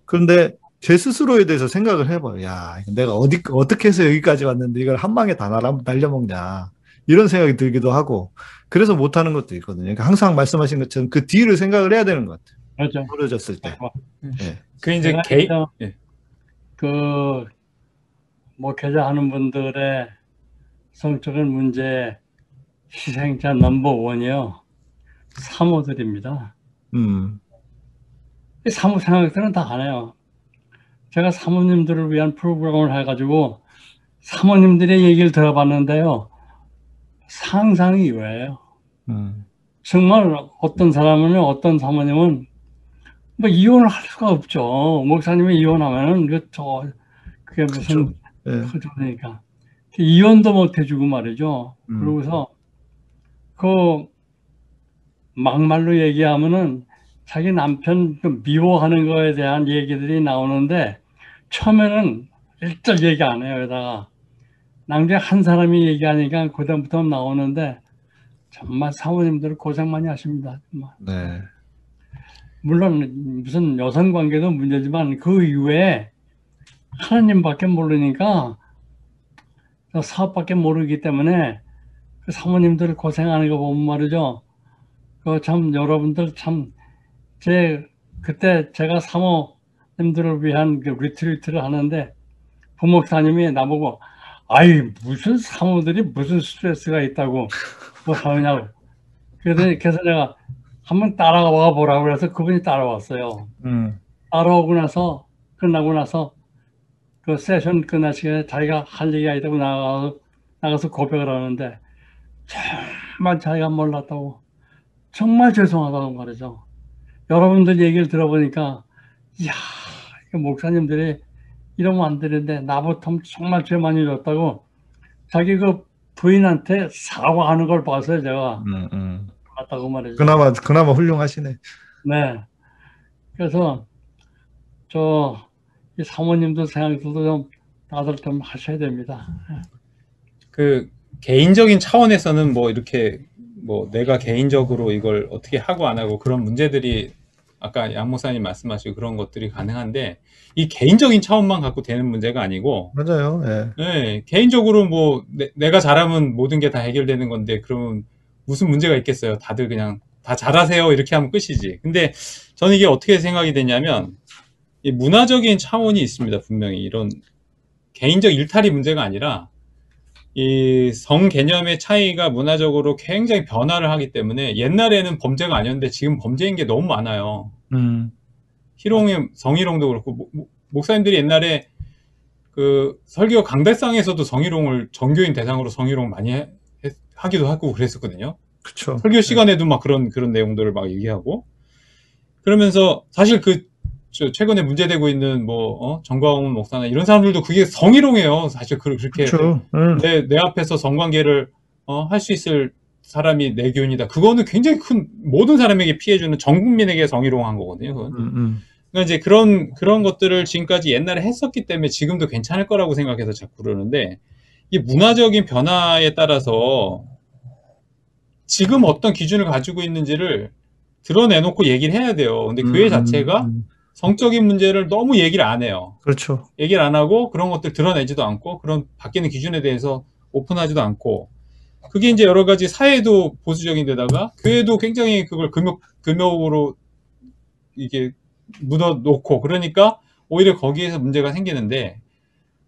그런데 0.04 0.54
제 0.80 0.96
스스로에 0.96 1.46
대해서 1.46 1.66
생각을 1.66 2.08
해봐요. 2.10 2.44
야, 2.44 2.76
내가 2.86 3.16
어디, 3.16 3.42
어떻게 3.50 3.88
해서 3.88 4.04
여기까지 4.06 4.44
왔는데 4.44 4.80
이걸 4.80 4.94
한 4.94 5.16
방에 5.16 5.34
다 5.34 5.48
날아, 5.48 5.78
날려먹냐. 5.84 6.70
이런 7.10 7.26
생각이 7.28 7.56
들기도 7.56 7.90
하고, 7.92 8.32
그래서 8.68 8.94
못하는 8.94 9.32
것도 9.32 9.54
있거든요. 9.56 9.82
그러니까 9.84 10.04
항상 10.06 10.36
말씀하신 10.36 10.78
것처럼 10.78 11.10
그 11.10 11.26
뒤를 11.26 11.56
생각을 11.56 11.92
해야 11.92 12.04
되는 12.04 12.24
것 12.24 12.38
같아요. 12.44 12.60
그렇죠. 12.76 13.06
벌어졌을 13.08 13.56
때. 13.60 13.76
예. 14.42 14.58
그 14.80 14.92
이제 14.92 15.10
저- 15.48 15.70
예. 15.82 15.94
그 16.76 17.44
목회자하는 18.56 19.30
분들의 19.30 20.08
성적인 20.92 21.46
문제 21.46 22.16
희생자 22.92 23.52
넘버 23.54 23.90
원이요 23.90 24.60
사모들입니다. 25.34 26.54
음, 26.94 27.40
이 28.66 28.70
사모 28.70 28.98
생각들은 28.98 29.52
다 29.52 29.62
안 29.62 29.80
해요. 29.80 30.14
제가 31.12 31.30
사모님들을 31.30 32.10
위한 32.12 32.34
프로그램을 32.34 32.96
해가지고 33.00 33.62
사모님들의 34.20 35.02
얘기를 35.02 35.32
들어봤는데요. 35.32 36.29
상상이 37.30 38.06
이외예요. 38.06 38.58
음, 39.08 39.44
정말 39.84 40.36
어떤 40.60 40.90
사람은 40.90 41.38
어떤 41.38 41.78
사모님은 41.78 42.46
뭐 43.36 43.48
이혼을 43.48 43.86
할 43.86 44.02
수가 44.02 44.28
없죠. 44.28 45.04
목사님이 45.06 45.58
이혼하면은 45.60 46.26
그저 46.26 46.86
그게 47.44 47.62
무슨 47.62 48.14
예. 48.46 48.62
그러니까 48.96 49.40
이혼도 49.96 50.52
못 50.52 50.76
해주고 50.76 51.06
말이죠. 51.06 51.76
음. 51.88 52.00
그러고서 52.00 52.48
그 53.54 54.06
막말로 55.34 55.98
얘기하면은 55.98 56.84
자기 57.24 57.52
남편 57.52 58.18
그 58.20 58.40
미워하는 58.42 59.06
거에 59.06 59.34
대한 59.34 59.68
얘기들이 59.68 60.20
나오는데 60.20 60.98
처음에는 61.50 62.28
일절 62.60 63.02
얘기 63.04 63.22
안 63.22 63.44
해요. 63.44 63.60
여기다가 63.60 64.09
나중에 64.90 65.14
한 65.16 65.42
사람이 65.42 65.86
얘기하니까 65.88 66.50
그다음부터 66.52 67.02
나오는데 67.04 67.78
정말 68.50 68.92
사모님들 68.92 69.56
고생 69.56 69.90
많이 69.90 70.08
하십니다. 70.08 70.60
정말. 70.70 70.90
네. 70.98 71.42
물론 72.62 73.42
무슨 73.42 73.78
여성 73.78 74.12
관계도 74.12 74.50
문제지만 74.50 75.18
그 75.18 75.44
이후에 75.44 76.10
하나님밖에 76.98 77.66
모르니까 77.68 78.58
저 79.92 80.02
사업밖에 80.02 80.54
모르기 80.54 81.00
때문에 81.00 81.60
그 82.20 82.32
사모님들 82.32 82.96
고생하는 82.96 83.48
거 83.48 83.56
보면 83.58 83.84
말이죠. 83.86 84.42
그 85.24 85.40
참 85.40 85.74
여러분들 85.74 86.34
참 86.34 86.72
제 87.40 87.86
그때 88.22 88.70
제가 88.72 89.00
사모님들을 89.00 90.44
위한 90.44 90.80
그 90.80 90.90
리트리트를 90.90 91.64
하는데 91.64 92.12
부목사님이 92.78 93.52
나보고 93.52 94.00
아이 94.52 94.82
무슨 95.04 95.38
사모들이 95.38 96.02
무슨 96.02 96.40
스트레스가 96.40 97.00
있다고 97.02 97.46
뭐 98.04 98.14
하느냐고 98.16 98.66
그래서 99.38 99.62
그래서 99.80 100.02
내가 100.02 100.34
한번 100.82 101.14
따라와 101.14 101.72
보라고 101.72 102.10
해서 102.10 102.32
그분이 102.32 102.62
따라왔어요. 102.62 103.46
음. 103.64 104.00
따라오고 104.32 104.74
나서 104.74 105.28
끝나고 105.56 105.92
나서 105.92 106.34
그 107.20 107.36
세션 107.36 107.82
끝날 107.86 108.12
시간에 108.12 108.44
자기가 108.46 108.84
할 108.88 109.14
얘기가 109.14 109.34
있다고 109.34 109.56
나가서 109.56 110.16
나가서 110.60 110.90
고백을 110.90 111.28
하는데 111.28 111.78
정말 112.46 113.38
자기가 113.38 113.68
몰랐다고 113.68 114.40
정말 115.12 115.52
죄송하다고 115.52 116.10
말이죠. 116.12 116.64
여러분들 117.30 117.80
얘기를 117.80 118.08
들어보니까 118.08 118.82
이야 119.38 119.52
이 120.34 120.38
목사님들이 120.38 121.18
이러면 121.76 122.04
안 122.04 122.18
되는데 122.18 122.60
나부터 122.60 123.18
정말 123.24 123.64
죄 123.64 123.76
많이 123.76 124.04
졌다고 124.04 124.64
자기 125.30 125.56
그 125.56 125.84
부인한테 126.14 126.88
사과하는 126.90 127.66
걸 127.66 127.84
봤어요 127.84 128.22
제가 128.22 128.62
음, 128.66 128.88
음. 128.92 129.28
맞다고 129.56 129.88
말이죠. 129.88 130.16
그나마 130.16 130.52
그나마 130.52 130.92
훌륭하시네. 130.92 131.56
네. 132.06 132.44
그래서 133.36 133.86
저 134.88 135.50
이 136.00 136.04
사모님들 136.04 136.66
생각들도 136.66 137.24
좀 137.24 137.50
다들 137.88 138.16
좀 138.16 138.40
하셔야 138.40 138.78
됩니다. 138.78 139.28
그 140.50 140.88
개인적인 141.20 141.78
차원에서는 141.78 142.54
뭐 142.54 142.70
이렇게 142.70 143.20
뭐 143.62 143.90
내가 143.90 144.16
개인적으로 144.18 144.92
이걸 144.92 145.28
어떻게 145.30 145.58
하고 145.58 145.88
안 145.88 145.98
하고 145.98 146.18
그런 146.18 146.42
문제들이 146.42 147.12
아까 147.60 147.92
양 147.94 148.08
목사님 148.10 148.42
말씀하시고 148.42 148.94
그런 148.94 149.16
것들이 149.16 149.50
가능한데 149.50 150.18
이 150.54 150.68
개인적인 150.68 151.20
차원만 151.20 151.60
갖고 151.60 151.82
되는 151.82 152.06
문제가 152.06 152.40
아니고 152.42 152.92
맞아요. 152.94 153.42
예. 153.44 153.82
네, 153.82 154.22
개인적으로 154.26 154.86
뭐 154.86 155.24
내, 155.54 155.70
가 155.70 155.78
잘하면 155.78 156.34
모든 156.34 156.58
게 156.58 156.70
다 156.70 156.78
해결되는 156.78 157.28
건데 157.28 157.60
그러면 157.60 158.04
무슨 158.46 158.70
문제가 158.70 158.96
있겠어요. 158.96 159.38
다들 159.38 159.68
그냥 159.68 160.00
다 160.22 160.34
잘하세요 160.36 160.92
이렇게 160.92 161.14
하면 161.14 161.30
끝이지. 161.30 161.80
근데 161.82 162.12
저는 162.54 162.76
이게 162.76 162.86
어떻게 162.86 163.18
생각이 163.18 163.52
되냐면 163.52 164.16
이 164.82 164.90
문화적인 164.92 165.58
차원이 165.58 166.00
있습니다. 166.00 166.40
분명히 166.40 166.78
이런 166.78 167.10
개인적 167.92 168.32
일탈이 168.32 168.70
문제가 168.70 169.02
아니라 169.02 169.48
이 170.34 170.92
성 170.94 171.28
개념의 171.28 171.78
차이가 171.80 172.30
문화적으로 172.30 172.96
굉장히 172.96 173.44
변화를 173.44 173.90
하기 173.90 174.12
때문에 174.12 174.56
옛날에는 174.56 175.18
범죄가 175.18 175.56
아니었는데 175.56 175.90
지금 175.90 176.18
범죄인 176.18 176.54
게 176.56 176.64
너무 176.64 176.86
많아요. 176.86 177.50
음. 177.72 178.10
희롱의 178.76 179.30
성희롱도 179.34 179.88
그렇고 179.88 180.30
목사님들이 180.68 181.16
옛날에 181.16 181.68
그 182.52 182.98
설교 183.06 183.42
강달상에서도 183.44 184.22
성희롱을 184.22 184.88
전교인 184.92 185.32
대상으로 185.32 185.68
성희롱 185.68 186.10
많이 186.10 186.32
해- 186.32 186.50
했- 186.84 186.96
하기도 187.14 187.48
하고 187.48 187.72
그랬었거든요. 187.72 188.36
그쵸. 188.62 188.98
설교 188.98 189.20
시간에도 189.22 189.64
막 189.66 189.80
그런 189.80 190.10
그런 190.10 190.32
내용들을 190.32 190.72
막 190.72 190.90
얘기하고 190.90 191.44
그러면서 192.42 193.04
사실 193.10 193.40
그저 193.40 193.60
최근에 194.12 194.62
문제되고 194.62 195.08
있는 195.08 195.46
뭐 195.46 195.76
어? 195.80 196.02
정광훈 196.02 196.50
목사나 196.52 196.86
이런 196.86 197.04
사람들도 197.06 197.42
그게 197.42 197.64
성희롱이에요. 197.64 198.48
사실 198.48 198.78
그- 198.78 198.96
그렇게. 198.96 199.24
음. 199.74 199.98
내, 199.98 200.26
내 200.26 200.36
앞에서 200.38 200.76
성관계를 200.76 201.48
어, 201.86 202.04
할 202.04 202.20
수 202.20 202.32
있을 202.32 202.72
사람이 203.02 203.54
내 203.54 203.72
교인이다. 203.72 204.06
그거는 204.08 204.44
굉장히 204.44 204.78
큰 204.78 205.08
모든 205.24 205.56
사람에게 205.56 205.98
피해주는 205.98 206.38
전 206.38 206.60
국민에게 206.62 207.06
성희롱한 207.06 207.56
거거든요. 207.56 207.94
그건. 207.94 208.12
음, 208.12 208.18
음. 208.36 208.62
그러니까 208.92 209.04
이제 209.06 209.18
그런 209.18 209.72
그런 209.74 210.02
것들을 210.02 210.44
지금까지 210.44 210.92
옛날에 210.92 211.22
했었기 211.22 211.64
때문에 211.66 211.88
지금도 211.88 212.26
괜찮을 212.28 212.66
거라고 212.66 212.94
생각해서 212.94 213.32
자꾸 213.32 213.62
그러는데 213.62 214.18
이 214.70 214.78
문화적인 214.78 215.44
변화에 215.46 216.14
따라서 216.14 217.04
지금 218.46 218.84
어떤 218.84 219.12
기준을 219.12 219.44
가지고 219.46 219.82
있는지를 219.82 220.50
드러내놓고 221.04 221.66
얘기를 221.66 221.94
해야 221.94 222.14
돼요. 222.14 222.46
근데 222.46 222.62
교회 222.62 222.84
음, 222.84 222.90
자체가 222.90 223.42
음. 223.42 223.64
성적인 224.00 224.46
문제를 224.46 224.88
너무 224.88 225.18
얘기를 225.18 225.44
안 225.44 225.62
해요. 225.62 225.98
그렇죠. 226.00 226.48
얘기를 226.58 226.82
안 226.82 226.94
하고 226.94 227.28
그런 227.28 227.50
것들 227.50 227.74
드러내지도 227.74 228.24
않고 228.24 228.58
그런 228.60 228.86
바뀌는 228.96 229.28
기준에 229.28 229.60
대해서 229.60 230.04
오픈하지도 230.32 230.80
않고 230.80 231.28
그게 231.90 232.08
이제 232.08 232.24
여러 232.24 232.46
가지 232.46 232.66
사회도 232.66 233.36
보수적인 233.44 233.84
데다가 233.84 234.32
교회도 234.42 234.78
굉장히 234.78 235.26
그걸 235.26 235.50
금욕 235.50 235.82
금욕으로 236.00 236.76
이게 237.76 238.12
묻어 238.62 238.94
놓고 238.94 239.42
그러니까 239.42 240.00
오히려 240.30 240.56
거기에서 240.56 240.98
문제가 240.98 241.32
생기는데 241.32 242.00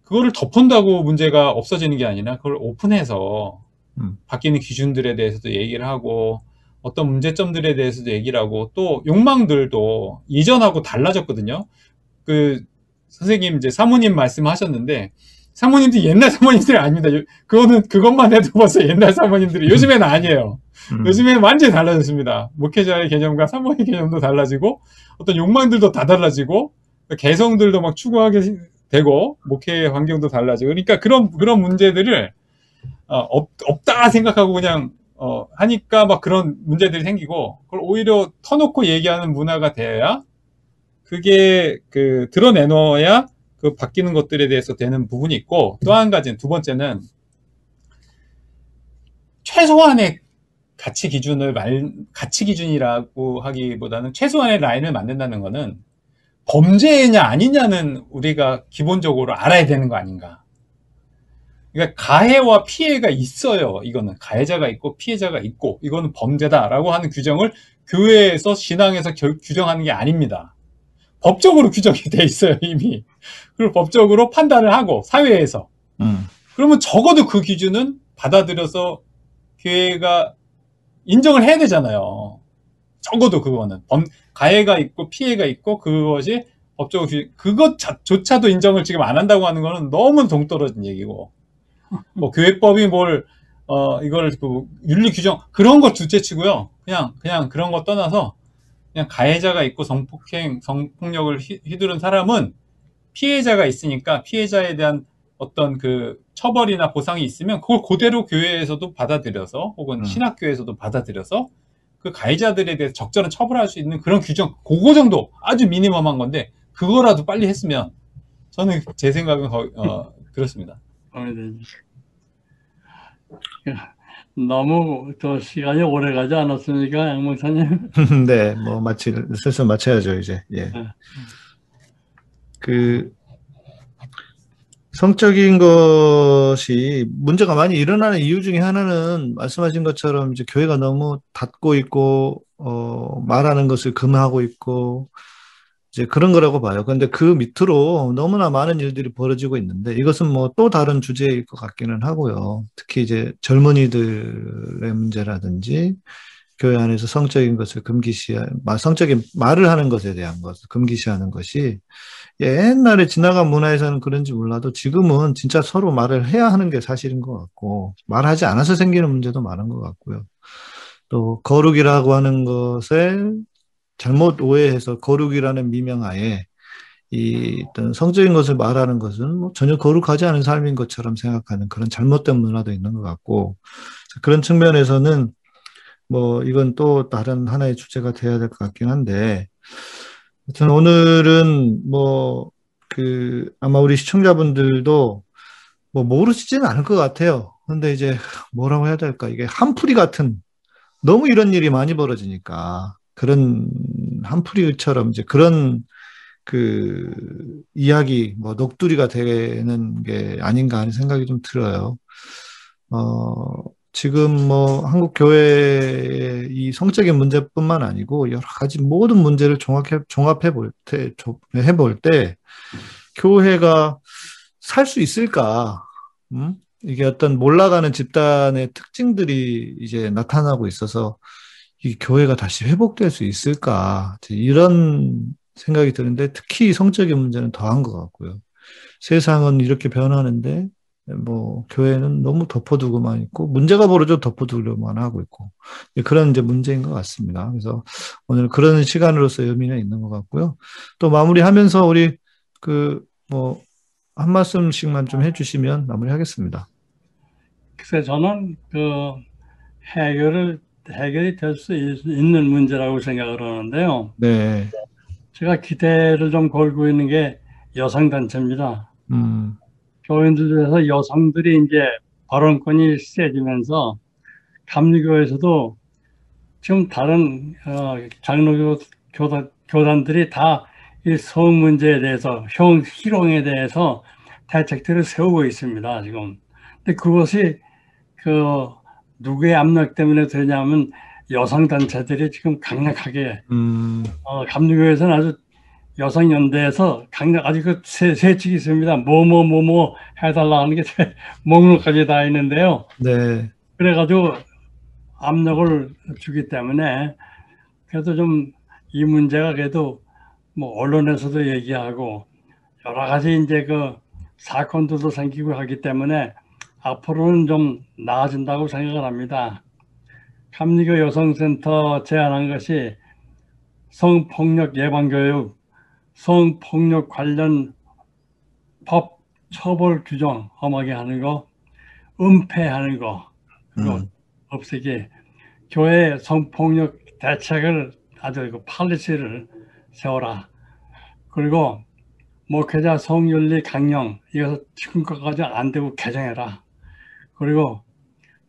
그거를 0.03 0.33
덮은다고 0.33 1.01
문제가 1.01 1.49
없어지는 1.49 1.97
게 1.97 2.05
아니라 2.05 2.37
그걸 2.37 2.57
오픈해서 2.59 3.59
음. 3.99 4.19
바뀌는 4.27 4.59
기준들에 4.59 5.15
대해서도 5.15 5.49
얘기를 5.49 5.87
하고 5.87 6.41
어떤 6.83 7.09
문제점들에 7.09 7.75
대해서도 7.75 8.11
얘기를 8.11 8.39
하고 8.39 8.69
또 8.75 9.01
욕망들도 9.07 10.21
이전하고 10.27 10.83
달라졌거든요. 10.83 11.65
그 12.25 12.61
선생님 13.07 13.57
이제 13.57 13.69
사모님 13.69 14.15
말씀하셨는데 14.15 15.11
사모님들이 15.53 16.05
옛날 16.05 16.29
사모님들이 16.31 16.77
아닙니다. 16.77 17.13
요- 17.15 17.23
그거는 17.47 17.83
그것만 17.87 18.33
해도 18.33 18.49
벌써 18.53 18.81
옛날 18.87 19.13
사모님들이 19.13 19.69
요즘에는 19.69 20.03
아니에요. 20.03 20.59
음. 20.91 21.07
요즘에는 21.07 21.41
완전히 21.41 21.71
달라졌습니다. 21.71 22.49
목회자의 22.55 23.07
개념과 23.09 23.47
사모의 23.47 23.77
개념도 23.85 24.19
달라지고 24.19 24.81
어떤 25.19 25.37
욕망들도 25.37 25.91
다 25.91 26.05
달라지고 26.05 26.73
개성들도 27.17 27.79
막 27.81 27.95
추구하게 27.95 28.41
되고 28.89 29.37
목회 29.47 29.85
환경도 29.85 30.27
달라지고 30.27 30.69
그러니까 30.69 30.99
그런 30.99 31.31
그런 31.31 31.61
문제들을 31.61 32.31
어, 33.07 33.17
없, 33.19 33.49
없다 33.65 34.09
생각하고 34.09 34.53
그냥 34.53 34.91
어, 35.15 35.47
하니까 35.55 36.05
막 36.05 36.21
그런 36.21 36.55
문제들이 36.65 37.03
생기고 37.03 37.59
그걸 37.65 37.79
오히려 37.83 38.31
터놓고 38.41 38.85
얘기하는 38.85 39.33
문화가 39.33 39.73
돼야 39.73 40.21
그게 41.03 41.77
그 41.89 42.29
드러내놓아야 42.31 43.27
그 43.59 43.75
바뀌는 43.75 44.13
것들에 44.13 44.47
대해서 44.47 44.75
되는 44.75 45.07
부분이 45.07 45.33
있고 45.35 45.79
또 45.85 45.93
한 45.93 46.09
가지는 46.09 46.37
두 46.37 46.49
번째는 46.49 47.01
최소한의 49.43 50.19
가치 50.77 51.09
기준을 51.09 51.53
말 51.53 51.91
가치 52.11 52.45
기준이라고 52.45 53.41
하기보다는 53.41 54.13
최소한의 54.13 54.59
라인을 54.59 54.91
만든다는 54.91 55.39
거는 55.39 55.77
범죄냐 56.45 57.21
아니냐는 57.21 58.03
우리가 58.09 58.63
기본적으로 58.69 59.33
알아야 59.33 59.65
되는 59.65 59.87
거 59.87 59.95
아닌가. 59.95 60.42
그러니까 61.73 61.95
가해와 62.01 62.63
피해가 62.65 63.09
있어요. 63.09 63.79
이거는 63.83 64.15
가해자가 64.19 64.67
있고 64.69 64.95
피해자가 64.97 65.39
있고 65.39 65.79
이거는 65.81 66.13
범죄다라고 66.13 66.91
하는 66.91 67.09
규정을 67.09 67.51
교회에서 67.87 68.53
신앙에서 68.55 69.13
겨- 69.15 69.35
규정하는 69.43 69.83
게 69.83 69.91
아닙니다. 69.91 70.55
법적으로 71.19 71.71
규정이 71.71 71.97
돼 72.11 72.23
있어요 72.23 72.57
이미. 72.61 73.03
그리고 73.57 73.73
법적으로 73.73 74.29
판단을 74.29 74.71
하고 74.73 75.01
사회에서 75.03 75.67
음. 76.01 76.27
그러면 76.55 76.79
적어도 76.79 77.25
그 77.25 77.41
기준은 77.41 77.99
받아들여서 78.15 79.01
교회가 79.59 80.35
인정을 81.05 81.43
해야 81.43 81.57
되잖아요. 81.57 82.39
적어도 83.01 83.41
그거는 83.41 83.81
범, 83.87 84.05
가해가 84.33 84.77
있고 84.77 85.09
피해가 85.09 85.45
있고 85.45 85.79
그것이 85.79 86.45
법적으로 86.77 87.07
규- 87.09 87.29
그것조차도 87.35 88.49
인정을 88.49 88.83
지금 88.83 89.01
안 89.01 89.17
한다고 89.17 89.47
하는 89.47 89.61
거는 89.61 89.89
너무 89.89 90.27
동떨어진 90.27 90.85
얘기고 90.85 91.31
뭐 92.13 92.31
교회법이 92.31 92.87
뭘 92.87 93.25
어, 93.65 94.01
이걸 94.03 94.31
그 94.39 94.63
윤리 94.87 95.11
규정 95.11 95.39
그런 95.51 95.79
거 95.81 95.93
둘째치고요. 95.93 96.69
그냥 96.85 97.13
그냥 97.19 97.49
그런 97.49 97.71
거 97.71 97.83
떠나서 97.83 98.35
그냥 98.91 99.07
가해자가 99.09 99.63
있고 99.63 99.83
성폭행 99.83 100.59
성폭력을 100.61 101.37
휘- 101.39 101.61
휘두른 101.65 101.99
사람은 101.99 102.53
피해자가 103.13 103.65
있으니까 103.65 104.23
피해자에 104.23 104.75
대한 104.75 105.05
어떤 105.37 105.77
그 105.77 106.21
처벌이나 106.33 106.91
보상이 106.93 107.23
있으면 107.23 107.61
그걸 107.61 107.81
그대로 107.87 108.25
교회에서도 108.25 108.93
받아들여서 108.93 109.75
혹은 109.77 109.99
음. 109.99 110.03
신학교에서도 110.05 110.75
받아들여서 110.75 111.47
그 111.99 112.11
가해자들에 112.11 112.75
대해서 112.75 112.93
적절한 112.93 113.29
처벌할 113.29 113.67
수 113.67 113.79
있는 113.79 114.01
그런 114.01 114.19
규정 114.19 114.55
그거 114.65 114.93
정도 114.93 115.31
아주 115.41 115.67
미니멈한 115.67 116.17
건데 116.17 116.51
그거라도 116.73 117.25
빨리 117.25 117.47
했으면 117.47 117.91
저는 118.51 118.81
제 118.95 119.11
생각은 119.11 119.49
거의 119.49 119.71
어, 119.75 120.11
그렇습니다. 120.33 120.79
어, 121.13 121.25
네. 121.25 121.53
너무 124.35 125.13
또 125.19 125.39
시간이 125.39 125.83
오래 125.83 126.13
가지 126.13 126.33
않았습니까, 126.33 127.09
양 127.09 127.23
목사님? 127.23 127.89
네, 128.27 128.55
뭐 128.55 128.81
마치 128.81 129.13
슬슬 129.35 129.65
마쳐야죠 129.65 130.15
이제. 130.15 130.43
예. 130.53 130.65
네. 130.65 130.87
그 132.59 133.11
성적인 134.93 135.57
것이 135.57 137.05
문제가 137.09 137.55
많이 137.55 137.75
일어나는 137.75 138.19
이유 138.19 138.41
중에 138.41 138.59
하나는 138.59 139.33
말씀하신 139.35 139.83
것처럼 139.83 140.33
이제 140.33 140.45
교회가 140.47 140.77
너무 140.77 141.19
닫고 141.33 141.75
있고 141.75 142.43
어 142.57 143.19
말하는 143.21 143.67
것을 143.67 143.93
금하고 143.93 144.41
있고 144.41 145.09
이제 145.93 146.05
그런 146.07 146.31
거라고 146.33 146.59
봐요. 146.61 146.85
근데 146.85 147.07
그 147.07 147.23
밑으로 147.23 148.13
너무나 148.15 148.49
많은 148.49 148.79
일들이 148.79 149.13
벌어지고 149.13 149.57
있는데 149.57 149.93
이것은 149.95 150.27
뭐 150.27 150.51
또 150.57 150.69
다른 150.71 151.01
주제일 151.01 151.45
것 151.45 151.57
같기는 151.59 152.03
하고요. 152.03 152.65
특히 152.75 153.03
이제 153.03 153.33
젊은이들의 153.41 154.93
문제라든지 154.93 155.95
교회 156.59 156.77
안에서 156.77 157.07
성적인 157.07 157.57
것을 157.57 157.83
금기시하, 157.83 158.45
마- 158.65 158.77
성적인 158.77 159.23
말을 159.35 159.69
하는 159.69 159.89
것에 159.89 160.13
대한 160.15 160.41
것을 160.41 160.67
금기시하는 160.69 161.31
것이 161.31 161.79
옛날에 162.41 163.07
지나간 163.07 163.49
문화에서는 163.49 163.99
그런지 164.01 164.33
몰라도 164.33 164.73
지금은 164.73 165.35
진짜 165.35 165.61
서로 165.61 165.91
말을 165.93 166.27
해야 166.29 166.47
하는 166.51 166.69
게 166.69 166.81
사실인 166.81 167.21
것 167.21 167.37
같고 167.39 167.95
말하지 168.07 168.45
않아서 168.45 168.75
생기는 168.75 169.09
문제도 169.09 169.41
많은 169.41 169.69
것 169.69 169.81
같고요. 169.81 170.23
또 171.09 171.41
거룩이라고 171.43 172.13
하는 172.13 172.45
것을 172.45 173.37
잘못 174.03 174.41
오해해서 174.41 174.97
거룩이라는 174.99 175.71
미명하에 175.71 176.45
이 177.11 177.63
어떤 177.69 177.93
성적인 177.93 178.33
것을 178.33 178.55
말하는 178.55 178.99
것은 178.99 179.35
뭐 179.37 179.51
전혀 179.55 179.77
거룩하지 179.77 180.25
않은 180.25 180.41
삶인 180.43 180.75
것처럼 180.75 181.15
생각하는 181.15 181.69
그런 181.69 181.89
잘못된 181.89 182.37
문화도 182.37 182.71
있는 182.71 182.93
것 182.93 183.01
같고 183.01 183.57
그런 184.23 184.41
측면에서는 184.41 185.31
뭐 186.09 186.43
이건 186.43 186.75
또 186.75 187.09
다른 187.09 187.47
하나의 187.47 187.75
주제가 187.77 188.13
돼야 188.13 188.39
될 188.39 188.49
것 188.49 188.59
같긴 188.59 188.89
한데 188.89 189.47
하여튼 190.47 190.69
오늘은 190.71 191.89
뭐 191.89 192.51
그 192.93 193.51
아마 193.59 193.79
우리 193.79 193.97
시청자분들도 193.97 195.23
뭐 195.93 196.03
모르시지는 196.03 196.65
않을 196.65 196.83
것 196.83 196.95
같아요. 196.95 197.53
근데 197.67 197.93
이제 197.93 198.17
뭐라고 198.51 198.87
해야 198.87 198.97
될까? 198.97 199.29
이게 199.29 199.45
한풀이 199.45 199.93
같은 199.95 200.41
너무 201.03 201.27
이런 201.27 201.53
일이 201.53 201.69
많이 201.69 201.95
벌어지니까 201.95 202.95
그런 203.15 203.69
한풀이처럼 204.23 205.09
이제 205.09 205.23
그런 205.23 205.83
그 206.45 207.11
이야기 207.73 208.35
뭐 208.37 208.53
녹두리가 208.55 209.07
되는 209.07 210.03
게 210.03 210.37
아닌가 210.41 210.79
하는 210.79 210.91
생각이 210.91 211.25
좀 211.25 211.41
들어요. 211.43 211.97
어, 212.89 213.63
지금 213.93 214.47
뭐 214.47 214.85
한국 214.85 215.13
교회의 215.15 216.49
이 216.51 216.71
성적인 216.71 217.15
문제뿐만 217.17 217.83
아니고 217.83 218.29
여러 218.31 218.41
가지 218.41 218.81
모든 218.81 219.17
문제를 219.17 219.57
종합해 219.59 220.01
종합해 220.07 220.51
볼 220.53 220.71
때, 220.85 221.13
해볼 221.55 221.99
때 222.01 222.35
교회가 223.15 223.99
살 224.61 224.85
수 224.85 225.01
있을까? 225.01 225.83
음? 226.33 226.55
이게 226.83 227.05
어떤 227.05 227.37
몰라가는 227.39 227.93
집단의 227.93 228.71
특징들이 228.73 229.75
이제 229.79 230.09
나타나고 230.09 230.67
있어서 230.67 231.17
이 231.83 231.95
교회가 231.99 232.35
다시 232.35 232.65
회복될 232.65 233.11
수 233.11 233.23
있을까? 233.23 234.17
이런 234.29 235.35
생각이 235.55 235.93
드는데 235.93 236.33
특히 236.33 236.73
성적인 236.73 237.17
문제는 237.17 237.51
더한 237.51 237.83
것 237.83 237.93
같고요. 237.97 238.39
세상은 239.01 239.59
이렇게 239.59 239.89
변하는데 239.89 240.67
뭐 241.25 241.65
교회는 241.69 242.21
너무 242.21 242.47
덮어두고만 242.47 243.21
있고 243.23 243.47
문제가 243.47 243.87
벌어져 243.87 244.19
덮어두려고만 244.21 244.97
하고 244.97 245.21
있고 245.21 245.51
그런 246.05 246.29
이제 246.31 246.41
문제인 246.41 246.81
것 246.81 246.91
같습니다. 246.91 247.51
그래서 247.51 247.83
오늘 248.27 248.47
그런 248.47 248.83
시간으로서 248.83 249.43
의미는 249.43 249.79
있는 249.79 249.99
것 250.01 250.09
같고요. 250.09 250.55
또 250.99 251.09
마무리하면서 251.09 251.85
우리 251.85 252.17
그 252.61 253.05
뭐 253.29 253.61
한 254.15 254.31
말씀씩만 254.31 255.07
좀 255.07 255.23
해주시면 255.23 255.87
마무리하겠습니다. 255.87 256.67
글쎄 257.75 258.03
저는 258.03 258.55
그 258.71 258.79
해결을 259.95 260.61
해결이 260.91 261.35
될 261.37 261.55
수 261.55 261.73
있는 261.73 262.45
문제라고 262.45 262.99
생각을 262.99 263.41
하는데요. 263.41 264.13
네. 264.17 264.67
제가 265.33 265.61
기대를 265.61 266.31
좀 266.31 266.49
걸고 266.49 266.87
있는 266.87 267.07
게 267.07 267.39
여성 267.75 268.09
단체입니다. 268.09 268.91
음, 269.11 269.55
교인들 270.05 270.47
중에서 270.49 270.87
여성들이 270.87 271.63
이제 271.65 271.85
발언권이 272.27 272.97
세지면서 272.99 273.97
감리교에서도 274.67 275.77
지금 276.61 276.87
다른 276.87 277.55
어, 277.65 277.97
장로교 278.21 278.79
교단, 279.13 279.49
교단들이 279.67 280.29
다이성 280.29 281.59
문제에 281.59 281.99
대해서 281.99 282.45
형 282.51 282.81
희롱에 282.85 283.43
대해서 283.43 284.03
대책들을 284.47 285.03
세우고 285.03 285.45
있습니다 285.45 286.03
지금. 286.03 286.37
근데 286.83 286.95
그것이 286.95 287.59
그 288.17 288.69
누구의 289.23 289.55
압력 289.55 289.95
때문에 289.95 290.27
되냐면 290.27 290.91
여성 291.31 291.67
단체들이 291.67 292.31
지금 292.31 292.59
강력하게 292.59 293.41
음, 293.51 294.03
어, 294.23 294.45
감리교에서는 294.45 295.13
아주 295.15 295.37
여성 295.99 296.31
연대에서 296.31 297.05
강력 297.11 297.45
아주 297.45 297.63
그 297.63 297.81
세, 297.85 298.13
세칙이 298.15 298.55
있습니다. 298.55 298.97
뭐 298.97 299.25
뭐 299.25 299.43
뭐 299.43 299.61
뭐 299.63 299.95
해달라 300.21 300.61
하는 300.61 300.75
게 300.75 300.83
목록까지 301.45 302.05
다 302.05 302.23
있는데요. 302.25 302.85
네. 302.99 303.49
그래가지고 303.77 304.33
압력을 305.19 305.89
주기 306.19 306.47
때문에 306.49 307.15
그래도 307.87 308.15
좀 308.15 308.51
이 308.93 309.03
문제가 309.05 309.53
그래도 309.53 310.01
뭐 310.55 310.69
언론에서도 310.79 311.47
얘기하고 311.49 312.27
여러 312.85 313.07
가지 313.07 313.35
이제 313.43 313.65
그 313.65 313.95
사건들도 314.37 315.09
생기고 315.09 315.55
하기 315.55 315.81
때문에 315.81 316.33
앞으로는 316.83 317.47
좀 317.47 317.85
나아진다고 317.97 318.67
생각을 318.67 319.03
합니다. 319.03 319.63
감리교 320.51 320.99
여성센터 320.99 322.03
제안한 322.03 322.49
것이 322.49 322.95
성폭력 323.89 324.75
예방교육, 324.75 325.57
성폭력 326.13 327.09
관련 327.09 327.73
법 328.85 329.19
처벌 329.49 330.03
규정 330.03 330.49
엄하게 330.59 330.91
하는 330.91 331.21
거, 331.21 331.47
은폐하는 332.19 332.99
거, 332.99 333.31
그거 333.69 333.97
음, 333.97 334.09
없애기, 334.49 335.05
교회 335.71 336.17
성폭력 336.17 336.99
대책을 337.19 337.93
아주 338.19 338.51
그 338.51 338.63
팔리시를 338.65 339.47
세워라. 339.91 340.49
그리고 341.29 341.81
목회자 342.49 342.97
성윤리 342.97 343.63
강령 343.63 344.19
이것을 344.35 344.65
지금까지 344.75 345.43
안 345.43 345.71
되고 345.71 345.95
개정해라. 345.95 346.62
그리고 347.45 347.83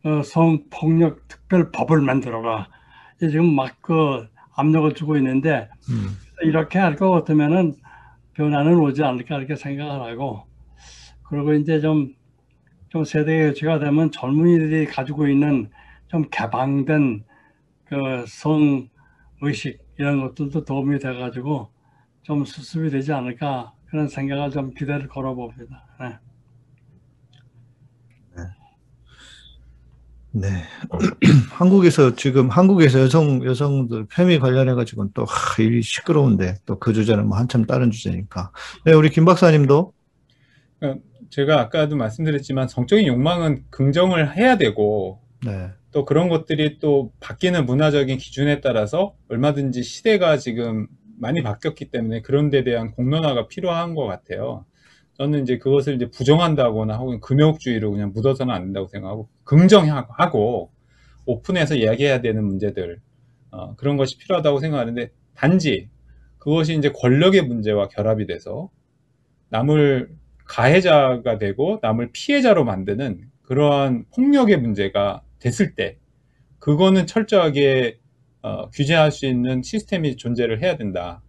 어, 0.03 0.21
성폭력 0.23 1.27
특별법을 1.27 2.01
만들어라. 2.01 2.69
이제 3.17 3.29
지금 3.29 3.55
막 3.55 3.81
그 3.81 4.27
압력을 4.57 4.93
주고 4.95 5.17
있는데 5.17 5.69
음, 5.89 6.17
이렇게 6.43 6.79
할 6.79 6.95
것 6.95 7.11
같으면은 7.11 7.75
변화는 8.33 8.79
오지 8.79 9.03
않을까 9.03 9.37
이렇게 9.37 9.55
생각을 9.55 10.01
하고 10.13 10.43
그리고 11.23 11.53
이제 11.53 11.81
좀, 11.81 12.13
좀 12.89 13.03
세대 13.05 13.47
교체가 13.47 13.79
되면 13.79 14.11
젊은이들이 14.11 14.87
가지고 14.87 15.27
있는 15.27 15.69
좀 16.07 16.25
개방된 16.31 17.23
그 17.85 18.25
성 18.27 18.89
의식 19.41 19.79
이런 19.99 20.21
것들도 20.21 20.65
도움이 20.65 20.99
돼 20.99 21.13
가지고 21.17 21.71
좀 22.23 22.45
수습이 22.45 22.89
되지 22.91 23.13
않을까 23.13 23.73
그런 23.87 24.07
생각을 24.07 24.51
좀 24.51 24.73
기대를 24.73 25.07
걸어봅니다. 25.09 25.84
네. 30.35 30.49
네. 30.49 30.63
한국에서 31.51 32.15
지금 32.15 32.49
한국에서 32.49 32.99
여성 32.99 33.43
여성들 33.45 34.07
페미 34.13 34.39
관련해 34.39 34.73
가지고는 34.73 35.11
또 35.13 35.23
하, 35.23 35.63
일이 35.63 35.81
시끄러운데 35.81 36.55
또 36.65 36.77
그 36.77 36.93
주제는 36.93 37.27
뭐 37.27 37.37
한참 37.37 37.65
다른 37.65 37.89
주제니까. 37.89 38.51
네, 38.85 38.93
우리 38.93 39.09
김 39.09 39.23
박사님도 39.23 39.93
제가 41.29 41.59
아까도 41.61 41.95
말씀드렸지만 41.95 42.67
성적인 42.67 43.07
욕망은 43.07 43.63
긍정을 43.69 44.35
해야 44.35 44.57
되고 44.57 45.21
네. 45.45 45.69
또 45.91 46.03
그런 46.05 46.27
것들이 46.27 46.79
또 46.79 47.13
바뀌는 47.21 47.65
문화적인 47.65 48.17
기준에 48.17 48.59
따라서 48.59 49.15
얼마든지 49.29 49.83
시대가 49.83 50.37
지금 50.37 50.87
많이 51.17 51.41
바뀌었기 51.43 51.85
때문에 51.91 52.21
그런 52.21 52.49
데 52.49 52.63
대한 52.63 52.91
공론화가 52.91 53.47
필요한 53.47 53.95
것 53.95 54.05
같아요. 54.05 54.65
저는 55.17 55.43
이제 55.43 55.57
그것을 55.57 55.95
이제 55.95 56.09
부정한다거나 56.09 56.97
혹은 56.97 57.19
금욕주의로 57.21 57.91
그냥 57.91 58.11
묻어서는 58.13 58.53
안 58.53 58.63
된다고 58.63 58.87
생각하고 58.87 59.29
긍정하고 59.43 60.71
오픈해서 61.25 61.75
이야기해야 61.75 62.21
되는 62.21 62.43
문제들 62.43 62.99
어, 63.51 63.75
그런 63.75 63.95
것이 63.97 64.17
필요하다고 64.17 64.59
생각하는데 64.59 65.11
단지 65.33 65.89
그것이 66.37 66.75
이제 66.75 66.91
권력의 66.91 67.43
문제와 67.43 67.87
결합이 67.87 68.27
돼서 68.27 68.69
남을 69.49 70.09
가해자가 70.45 71.37
되고 71.37 71.79
남을 71.81 72.11
피해자로 72.11 72.65
만드는 72.65 73.29
그러한 73.43 74.05
폭력의 74.13 74.57
문제가 74.57 75.23
됐을 75.39 75.75
때 75.75 75.97
그거는 76.59 77.07
철저하게 77.07 77.99
어, 78.41 78.69
규제할 78.69 79.11
수 79.11 79.25
있는 79.25 79.63
시스템이 79.63 80.17
존재를 80.17 80.61
해야 80.61 80.77
된다. 80.77 81.21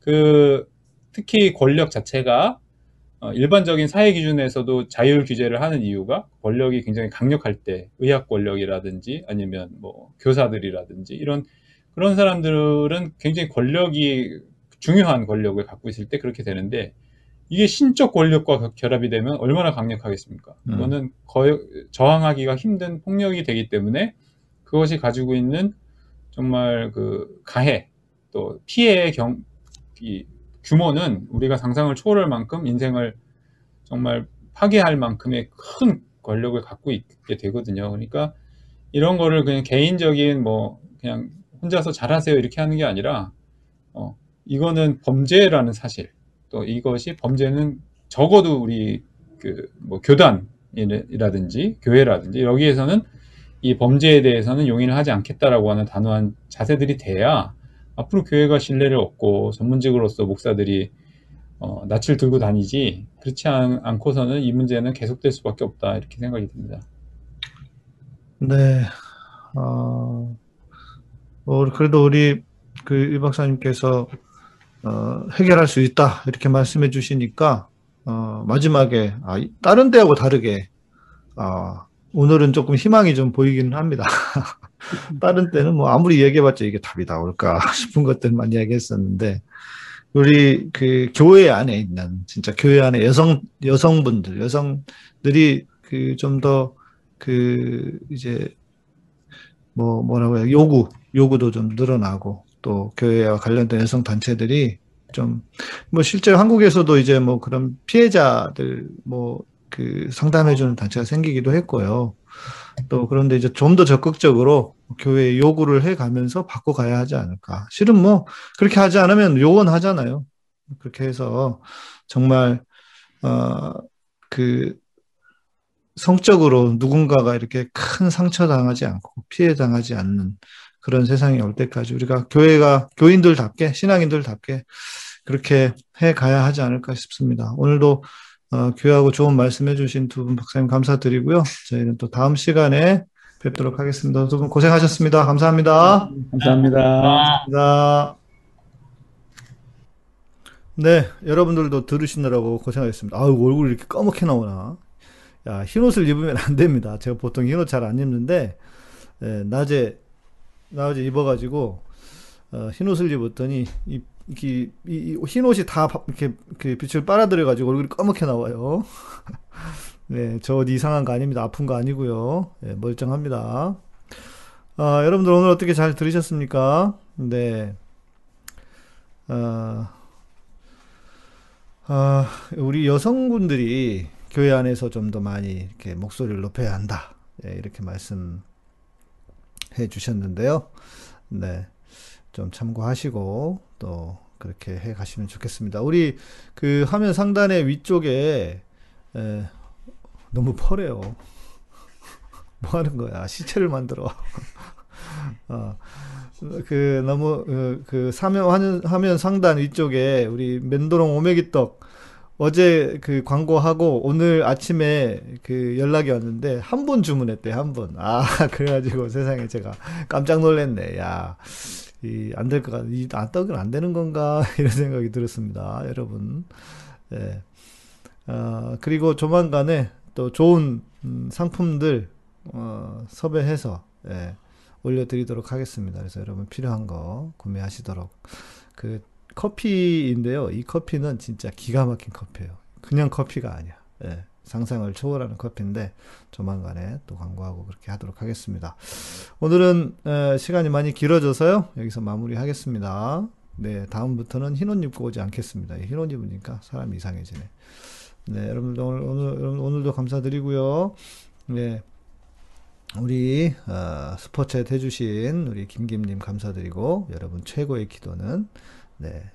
그 0.00 0.68
특히 1.12 1.54
권력 1.54 1.90
자체가 1.90 2.58
어, 2.58 2.63
일반적인 3.32 3.88
사회 3.88 4.12
기준에서도 4.12 4.88
자율 4.88 5.24
규제를 5.24 5.62
하는 5.62 5.82
이유가 5.82 6.26
권력이 6.42 6.82
굉장히 6.82 7.10
강력할 7.10 7.54
때 7.54 7.88
의학 7.98 8.28
권력이라든지 8.28 9.24
아니면 9.28 9.70
뭐 9.80 10.12
교사들이라든지 10.20 11.14
이런 11.14 11.44
그런 11.94 12.16
사람들은 12.16 13.12
굉장히 13.18 13.48
권력이 13.48 14.40
중요한 14.80 15.26
권력을 15.26 15.64
갖고 15.64 15.88
있을 15.88 16.08
때 16.08 16.18
그렇게 16.18 16.42
되는데 16.42 16.92
이게 17.48 17.66
신적 17.66 18.12
권력과 18.12 18.72
결합이 18.74 19.08
되면 19.10 19.36
얼마나 19.36 19.72
강력하겠습니까? 19.72 20.54
음. 20.68 20.74
이거는 20.74 21.10
거의 21.26 21.58
저항하기가 21.92 22.56
힘든 22.56 23.00
폭력이 23.00 23.44
되기 23.44 23.68
때문에 23.68 24.14
그것이 24.64 24.96
가지고 24.96 25.34
있는 25.34 25.72
정말 26.30 26.90
그 26.90 27.40
가해 27.44 27.88
또 28.32 28.60
피해의 28.66 29.12
경, 29.12 29.44
이 30.00 30.26
규모는 30.64 31.26
우리가 31.30 31.56
상상을 31.56 31.94
초월할 31.94 32.28
만큼 32.28 32.66
인생을 32.66 33.14
정말 33.84 34.26
파괴할 34.54 34.96
만큼의 34.96 35.50
큰 35.50 36.02
권력을 36.22 36.60
갖고 36.62 36.90
있게 36.92 37.36
되거든요. 37.36 37.90
그러니까 37.90 38.32
이런 38.92 39.18
거를 39.18 39.44
그냥 39.44 39.62
개인적인 39.62 40.42
뭐 40.42 40.80
그냥 41.00 41.30
혼자서 41.62 41.92
잘하세요 41.92 42.36
이렇게 42.36 42.60
하는 42.60 42.76
게 42.76 42.84
아니라 42.84 43.32
어 43.92 44.16
이거는 44.46 44.98
범죄라는 45.04 45.72
사실 45.72 46.10
또 46.50 46.64
이것이 46.64 47.16
범죄는 47.16 47.80
적어도 48.08 48.60
우리 48.62 49.02
그 49.40 49.68
뭐 49.78 50.00
교단이라든지 50.00 51.76
교회라든지 51.82 52.42
여기에서는 52.42 53.02
이 53.62 53.76
범죄에 53.76 54.22
대해서는 54.22 54.66
용인을 54.68 54.94
하지 54.94 55.10
않겠다라고 55.10 55.70
하는 55.70 55.84
단호한 55.84 56.36
자세들이 56.48 56.96
돼야 56.98 57.54
앞으로 57.96 58.24
교회가 58.24 58.58
신뢰를 58.58 58.96
얻고 58.96 59.52
전문직으로서 59.52 60.24
목사들이 60.26 60.90
어, 61.60 61.84
낯을 61.86 62.16
들고 62.18 62.38
다니지 62.38 63.06
그렇지 63.20 63.48
않, 63.48 63.80
않고서는 63.84 64.42
이 64.42 64.52
문제는 64.52 64.92
계속될 64.92 65.32
수밖에 65.32 65.64
없다 65.64 65.96
이렇게 65.96 66.18
생각이 66.18 66.48
듭니다. 66.48 66.80
네. 68.38 68.82
어, 69.54 70.36
어, 71.46 71.70
그래도 71.72 72.04
우리 72.04 72.42
그이 72.84 73.18
박사님께서 73.18 74.08
어, 74.82 75.26
해결할 75.38 75.66
수 75.68 75.80
있다 75.80 76.22
이렇게 76.26 76.48
말씀해 76.48 76.90
주시니까 76.90 77.68
어, 78.04 78.44
마지막에 78.46 79.14
아, 79.24 79.38
이- 79.38 79.50
다른 79.62 79.90
때하고 79.90 80.14
다르게 80.14 80.68
아, 81.36 81.86
오늘은 82.12 82.52
조금 82.52 82.74
희망이 82.74 83.14
좀 83.14 83.32
보이기는 83.32 83.72
합니다. 83.76 84.04
다른 85.20 85.50
때는 85.50 85.74
뭐 85.74 85.88
아무리 85.88 86.22
얘기해봤자 86.22 86.64
이게 86.64 86.78
답이 86.80 87.04
나올까 87.06 87.60
싶은 87.74 88.02
것들만 88.04 88.52
이야기했었는데 88.52 89.42
우리 90.12 90.70
그 90.72 91.10
교회 91.14 91.50
안에 91.50 91.78
있는 91.78 92.20
진짜 92.26 92.52
교회 92.56 92.80
안에 92.80 93.04
여성 93.04 93.42
여성분들 93.64 94.40
여성들이 94.40 95.66
그 95.82 96.16
좀 96.18 96.40
더 96.40 96.74
그 97.18 97.98
이제 98.10 98.54
뭐 99.72 100.02
뭐라고 100.02 100.38
해요 100.38 100.50
요구 100.50 100.88
요구도 101.14 101.50
좀 101.50 101.70
늘어나고 101.74 102.44
또 102.62 102.92
교회와 102.96 103.38
관련된 103.38 103.80
여성 103.80 104.04
단체들이 104.04 104.78
좀 105.12 105.42
뭐 105.90 106.02
실제 106.02 106.32
한국에서도 106.32 106.98
이제 106.98 107.18
뭐 107.20 107.40
그런 107.40 107.78
피해자들 107.86 108.88
뭐 109.04 109.44
그 109.70 110.08
상담해주는 110.12 110.76
단체가 110.76 111.04
생기기도 111.04 111.52
했고요. 111.52 112.14
또 112.88 113.08
그런데 113.08 113.36
이제 113.36 113.52
좀 113.52 113.76
더 113.76 113.84
적극적으로 113.84 114.76
교회에 114.98 115.38
요구를 115.38 115.82
해 115.84 115.94
가면서 115.96 116.46
바꿔가야 116.46 116.98
하지 116.98 117.14
않을까. 117.16 117.66
실은 117.70 117.96
뭐 118.00 118.26
그렇게 118.58 118.80
하지 118.80 118.98
않으면 118.98 119.38
요원 119.40 119.68
하잖아요. 119.68 120.24
그렇게 120.78 121.04
해서 121.04 121.60
정말 122.06 122.62
어그 123.22 124.76
성적으로 125.96 126.76
누군가가 126.78 127.34
이렇게 127.36 127.66
큰 127.72 128.10
상처 128.10 128.48
당하지 128.48 128.84
않고 128.86 129.24
피해 129.28 129.54
당하지 129.54 129.94
않는 129.94 130.36
그런 130.80 131.06
세상이 131.06 131.40
올 131.40 131.54
때까지 131.54 131.94
우리가 131.94 132.26
교회가 132.28 132.88
교인들답게 132.96 133.72
신앙인들답게 133.72 134.64
그렇게 135.24 135.72
해 136.02 136.14
가야 136.14 136.44
하지 136.44 136.60
않을까 136.62 136.94
싶습니다. 136.94 137.52
오늘도 137.56 138.02
어, 138.54 138.70
교회하고 138.76 139.10
좋은 139.10 139.34
말씀 139.36 139.66
해 139.68 139.74
주신 139.74 140.08
두 140.08 140.24
분 140.24 140.36
박사님 140.36 140.68
감사드리고요. 140.68 141.42
저희는 141.70 141.98
또 141.98 142.08
다음 142.10 142.36
시간에 142.36 143.04
뵙도록 143.42 143.80
하겠습니다. 143.80 144.28
두 144.28 144.38
분 144.38 144.48
고생하셨습니다. 144.48 145.26
감사합니다. 145.26 146.08
감사합니다. 146.30 146.80
감사합니다. 147.50 148.16
네, 150.76 151.06
여러분들도 151.26 151.86
들으시느라고 151.86 152.58
고생하셨습니다. 152.58 153.16
아유, 153.18 153.30
얼굴이 153.32 153.70
이렇게 153.70 153.84
까맣게 153.88 154.26
나오나. 154.26 154.76
야, 155.48 155.64
흰 155.64 155.82
옷을 155.84 156.08
입으면 156.08 156.36
안 156.38 156.56
됩니다. 156.56 156.98
제가 156.98 157.16
보통 157.18 157.46
흰 157.46 157.58
옷 157.58 157.68
잘 157.68 157.84
안 157.84 157.98
입는데, 157.98 158.56
예, 159.22 159.42
낮에, 159.46 159.98
낮에 160.70 161.04
입어가지고, 161.04 161.82
어, 162.52 162.70
흰 162.74 162.88
옷을 162.88 163.10
입었더니, 163.12 163.66
이, 163.86 164.00
이, 164.28 164.70
이, 164.86 165.18
흰 165.28 165.44
옷이 165.44 165.66
다 165.66 165.86
바- 165.86 166.02
이렇게, 166.08 166.34
그 166.58 166.76
빛을 166.76 167.04
빨아들여 167.04 167.44
가지고 167.44 167.70
얼굴이 167.70 167.88
까맣게 167.90 168.24
나와요. 168.26 168.84
네, 170.06 170.38
저 170.42 170.56
어디 170.56 170.74
이상한 170.74 171.04
거 171.04 171.12
아닙니다. 171.12 171.42
아픈 171.42 171.66
거 171.66 171.76
아니고요. 171.76 172.50
예, 172.66 172.74
멀쩡합니다. 172.74 173.76
아, 174.76 175.04
여러분들 175.04 175.32
오늘 175.32 175.48
어떻게 175.50 175.74
잘 175.74 175.94
들으셨습니까? 175.94 176.98
네. 177.16 177.76
아, 179.28 179.92
아, 181.86 182.28
우리 182.56 182.86
여성분들이 182.86 184.08
교회 184.30 184.50
안에서 184.52 184.90
좀 184.90 185.10
더 185.10 185.20
많이 185.20 185.52
이렇게 185.52 185.94
목소리를 185.94 186.40
높여야 186.40 186.72
한다. 186.74 187.14
예, 187.46 187.52
이렇게 187.52 187.82
말씀해 187.82 188.40
주셨는데요. 189.90 190.68
네. 191.28 191.66
좀 192.32 192.50
참고하시고 192.50 193.60
또 193.84 194.16
그렇게 194.38 194.72
해 194.78 194.94
가시면 194.94 195.28
좋겠습니다. 195.28 195.82
우리 195.82 196.16
그 196.54 196.86
화면 196.88 197.12
상단의 197.12 197.66
위쪽에 197.66 198.62
에, 199.14 199.44
너무 200.30 200.54
펄해요. 200.56 201.00
뭐 202.60 202.70
하는 202.72 202.96
거야? 202.96 203.26
시체를 203.26 203.68
만들어. 203.68 204.08
어, 205.48 205.76
그 206.66 207.02
너무 207.06 207.44
그, 207.44 207.84
그 207.86 208.12
사면 208.12 208.50
화면, 208.50 208.80
화면 208.84 209.18
상단 209.18 209.58
위쪽에 209.58 210.26
우리 210.26 210.60
맨도롱 210.60 211.16
오메기떡 211.16 211.80
어제 212.38 212.98
그 213.02 213.22
광고하고 213.24 214.06
오늘 214.06 214.44
아침에 214.44 215.20
그 215.42 215.76
연락이 215.78 216.10
왔는데 216.10 216.58
한 216.58 216.86
분 216.86 217.02
주문했대 217.02 217.50
한 217.52 217.72
분. 217.74 217.94
아 217.98 218.24
그래가지고 218.50 219.08
세상에 219.10 219.46
제가 219.46 219.72
깜짝 220.08 220.40
놀랐네. 220.40 220.98
야. 220.98 221.36
이, 222.04 222.32
안될 222.36 222.62
것 222.62 222.72
같, 222.72 222.86
이, 222.88 223.08
아, 223.12 223.30
떡은 223.30 223.56
안 223.56 223.70
되는 223.70 223.92
건가? 223.92 224.42
이런 224.58 224.70
생각이 224.70 225.10
들었습니다. 225.10 225.82
여러분. 225.86 226.44
예. 227.12 227.42
어, 228.26 228.76
그리고 228.80 229.16
조만간에 229.16 229.90
또 230.14 230.32
좋은 230.32 230.82
음, 231.04 231.28
상품들, 231.32 232.08
어, 232.46 233.04
섭외해서, 233.08 233.84
예, 234.08 234.36
올려드리도록 234.82 235.52
하겠습니다. 235.52 235.98
그래서 235.98 236.20
여러분 236.20 236.46
필요한 236.46 236.86
거 236.86 237.32
구매하시도록. 237.36 238.10
그, 238.76 239.02
커피인데요. 239.34 240.50
이 240.50 240.62
커피는 240.62 241.18
진짜 241.18 241.50
기가 241.50 241.86
막힌 241.86 242.12
커피예요. 242.12 242.56
그냥 242.80 243.10
커피가 243.10 243.54
아니야. 243.56 243.74
예. 244.04 244.24
상상을 244.44 244.92
초월하는 244.92 245.36
커피인데 245.36 245.92
조만간에 246.30 247.00
또 247.06 247.16
광고하고 247.16 247.66
그렇게 247.66 247.90
하도록 247.90 248.20
하겠습니다. 248.20 248.76
오늘은 249.40 249.96
에, 250.06 250.38
시간이 250.38 250.68
많이 250.68 250.92
길어져서요. 250.92 251.70
여기서 251.76 252.00
마무리하겠습니다. 252.00 253.28
네, 253.56 253.86
다음부터는 253.86 254.56
흰 254.56 254.68
옷 254.68 254.82
입고 254.82 255.04
오지 255.04 255.20
않겠습니다. 255.20 255.76
흰 255.78 255.98
옷 255.98 256.12
입으니까 256.12 256.60
사람이 256.62 256.96
이상해지네. 256.96 257.48
네, 258.26 258.48
여러분들 258.48 258.82
오늘, 258.82 259.02
오늘 259.02 259.58
오늘도 259.58 259.92
감사드리고요. 259.92 260.94
네. 261.46 261.82
우리 263.00 263.52
어, 263.66 264.16
스포츠에 264.18 264.64
해주신 264.70 265.48
우리 265.48 265.66
김김님 265.66 266.20
감사드리고 266.20 267.08
여러분 267.12 267.44
최고의 267.44 267.88
기도는 267.88 268.48
네 268.98 269.30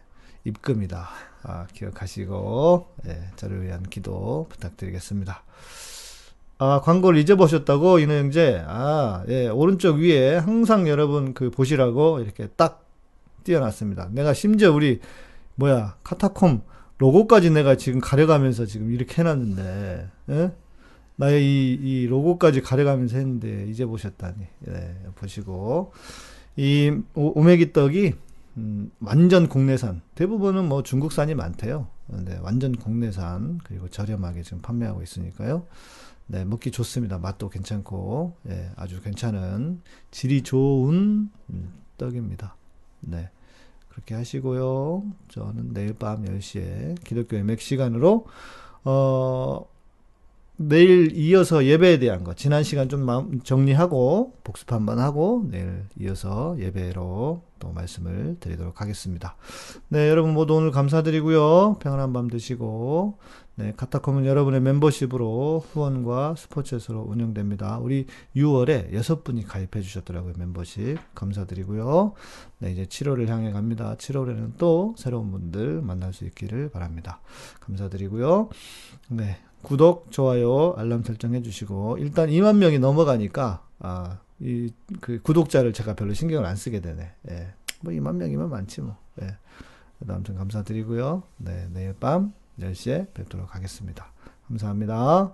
입금이다 0.46 1.10
아, 1.44 1.68
기억하시고 1.74 2.88
예, 3.08 3.30
저를 3.36 3.64
위한 3.64 3.84
기도 3.84 4.48
부탁드리겠습니다. 4.50 5.44
아 6.62 6.82
광고를 6.84 7.20
잊어보셨다고 7.20 8.00
이노 8.00 8.14
형제 8.14 8.62
아 8.68 9.24
예, 9.30 9.48
오른쪽 9.48 9.98
위에 9.98 10.36
항상 10.36 10.88
여러분 10.90 11.34
그 11.34 11.50
보시라고 11.50 12.20
이렇게 12.20 12.48
딱 12.56 12.86
띄어놨습니다. 13.46 14.10
내가 14.12 14.34
심지어 14.34 14.74
우리 14.74 15.00
뭐야 15.56 15.96
카타콤 16.04 16.62
로고까지 16.98 17.52
내가 17.52 17.76
지금 17.76 18.02
가려가면서 18.02 18.66
지금 18.66 18.92
이렇게 18.92 19.22
해놨는데 19.22 20.10
예? 20.32 20.52
나의 21.16 21.44
이, 21.44 21.80
이 21.82 22.08
로고까지 22.08 22.62
가려가면서 22.62 23.18
했는데 23.18 23.66
이제 23.70 23.86
보셨다니. 23.86 24.36
예, 24.70 24.96
보시고 25.16 25.94
이 26.58 26.92
오- 27.14 27.40
오메기 27.40 27.72
떡이 27.72 28.14
음, 28.60 28.92
완전 29.00 29.48
국내산. 29.48 30.02
대부분은 30.16 30.68
뭐 30.68 30.84
중국산이 30.84 31.34
많대요. 31.34 31.88
근데 32.08 32.38
완전 32.42 32.76
국내산 32.76 33.60
그리고 33.64 33.88
저렴하게 33.88 34.44
지금 34.44 34.60
판매하고 34.60 35.02
있으니까요. 35.02 35.66
네, 36.28 36.46
먹기 36.46 36.72
좋습니다. 36.72 37.18
맛도 37.18 37.50
괜찮고, 37.50 38.36
예, 38.50 38.70
아주 38.76 39.02
괜찮은 39.02 39.82
질이 40.12 40.44
좋은 40.44 41.30
음, 41.50 41.74
떡입니다. 41.98 42.56
네. 43.00 43.30
그렇게 43.88 44.14
하시고요. 44.14 45.04
저는 45.30 45.74
내일 45.74 45.94
밤 45.94 46.24
10시에 46.24 47.04
기독교 47.04 47.36
예맥 47.38 47.60
시간으로, 47.60 48.28
어, 48.84 49.66
내일 50.58 51.16
이어서 51.16 51.66
예배에 51.66 52.00
대한 52.00 52.24
거, 52.24 52.36
지난 52.36 52.64
시간 52.64 52.90
좀 52.90 53.42
정리하고, 53.44 54.34
복습 54.44 54.72
한번 54.72 55.00
하고, 55.00 55.48
내일 55.50 55.86
이어서 56.00 56.56
예배로 56.60 57.49
또 57.60 57.72
말씀을 57.72 58.38
드리도록 58.40 58.82
하겠습니다. 58.82 59.36
네, 59.90 60.10
여러분 60.10 60.34
모두 60.34 60.56
오늘 60.56 60.72
감사드리고요. 60.72 61.78
평안한 61.80 62.14
밤 62.14 62.30
되시고, 62.30 63.18
네, 63.56 63.74
카타콤은 63.76 64.26
여러분의 64.26 64.62
멤버십으로 64.62 65.66
후원과 65.72 66.36
스포츠에서로 66.38 67.02
운영됩니다. 67.02 67.78
우리 67.80 68.06
6월에 68.36 68.94
여섯 68.94 69.24
분이 69.26 69.44
가입해 69.44 69.82
주셨더라고요, 69.82 70.34
멤버십. 70.38 70.98
감사드리고요. 71.14 72.14
네, 72.60 72.72
이제 72.72 72.86
7월을 72.86 73.28
향해 73.28 73.52
갑니다. 73.52 73.96
7월에는 73.98 74.54
또 74.58 74.96
새로운 74.98 75.32
분들 75.32 75.82
만날 75.82 76.14
수 76.14 76.24
있기를 76.26 76.70
바랍니다. 76.70 77.20
감사드리고요. 77.60 78.50
네, 79.10 79.38
구독, 79.62 80.10
좋아요, 80.10 80.74
알람 80.78 81.04
설정해 81.04 81.42
주시고, 81.42 81.98
일단 82.00 82.30
2만 82.30 82.58
명이 82.58 82.80
넘어가니까, 82.80 83.66
아, 83.80 84.20
이, 84.40 84.72
그 85.02 85.22
구독자를 85.22 85.74
제가 85.74 85.96
별로 85.96 86.14
신경을 86.14 86.46
안 86.46 86.56
쓰게 86.56 86.80
되네. 86.80 87.12
예. 87.30 87.54
뭐 87.82 87.94
2만 87.94 88.16
명이면 88.16 88.50
많지 88.50 88.82
뭐. 88.82 88.98
예. 89.22 89.38
아무튼 90.08 90.36
감사드리고요. 90.36 91.24
네, 91.38 91.68
내일 91.74 91.94
밤 91.94 92.34
10시에 92.60 93.14
뵙도록 93.14 93.56
하겠습니다. 93.56 94.12
감사합니다. 94.48 95.34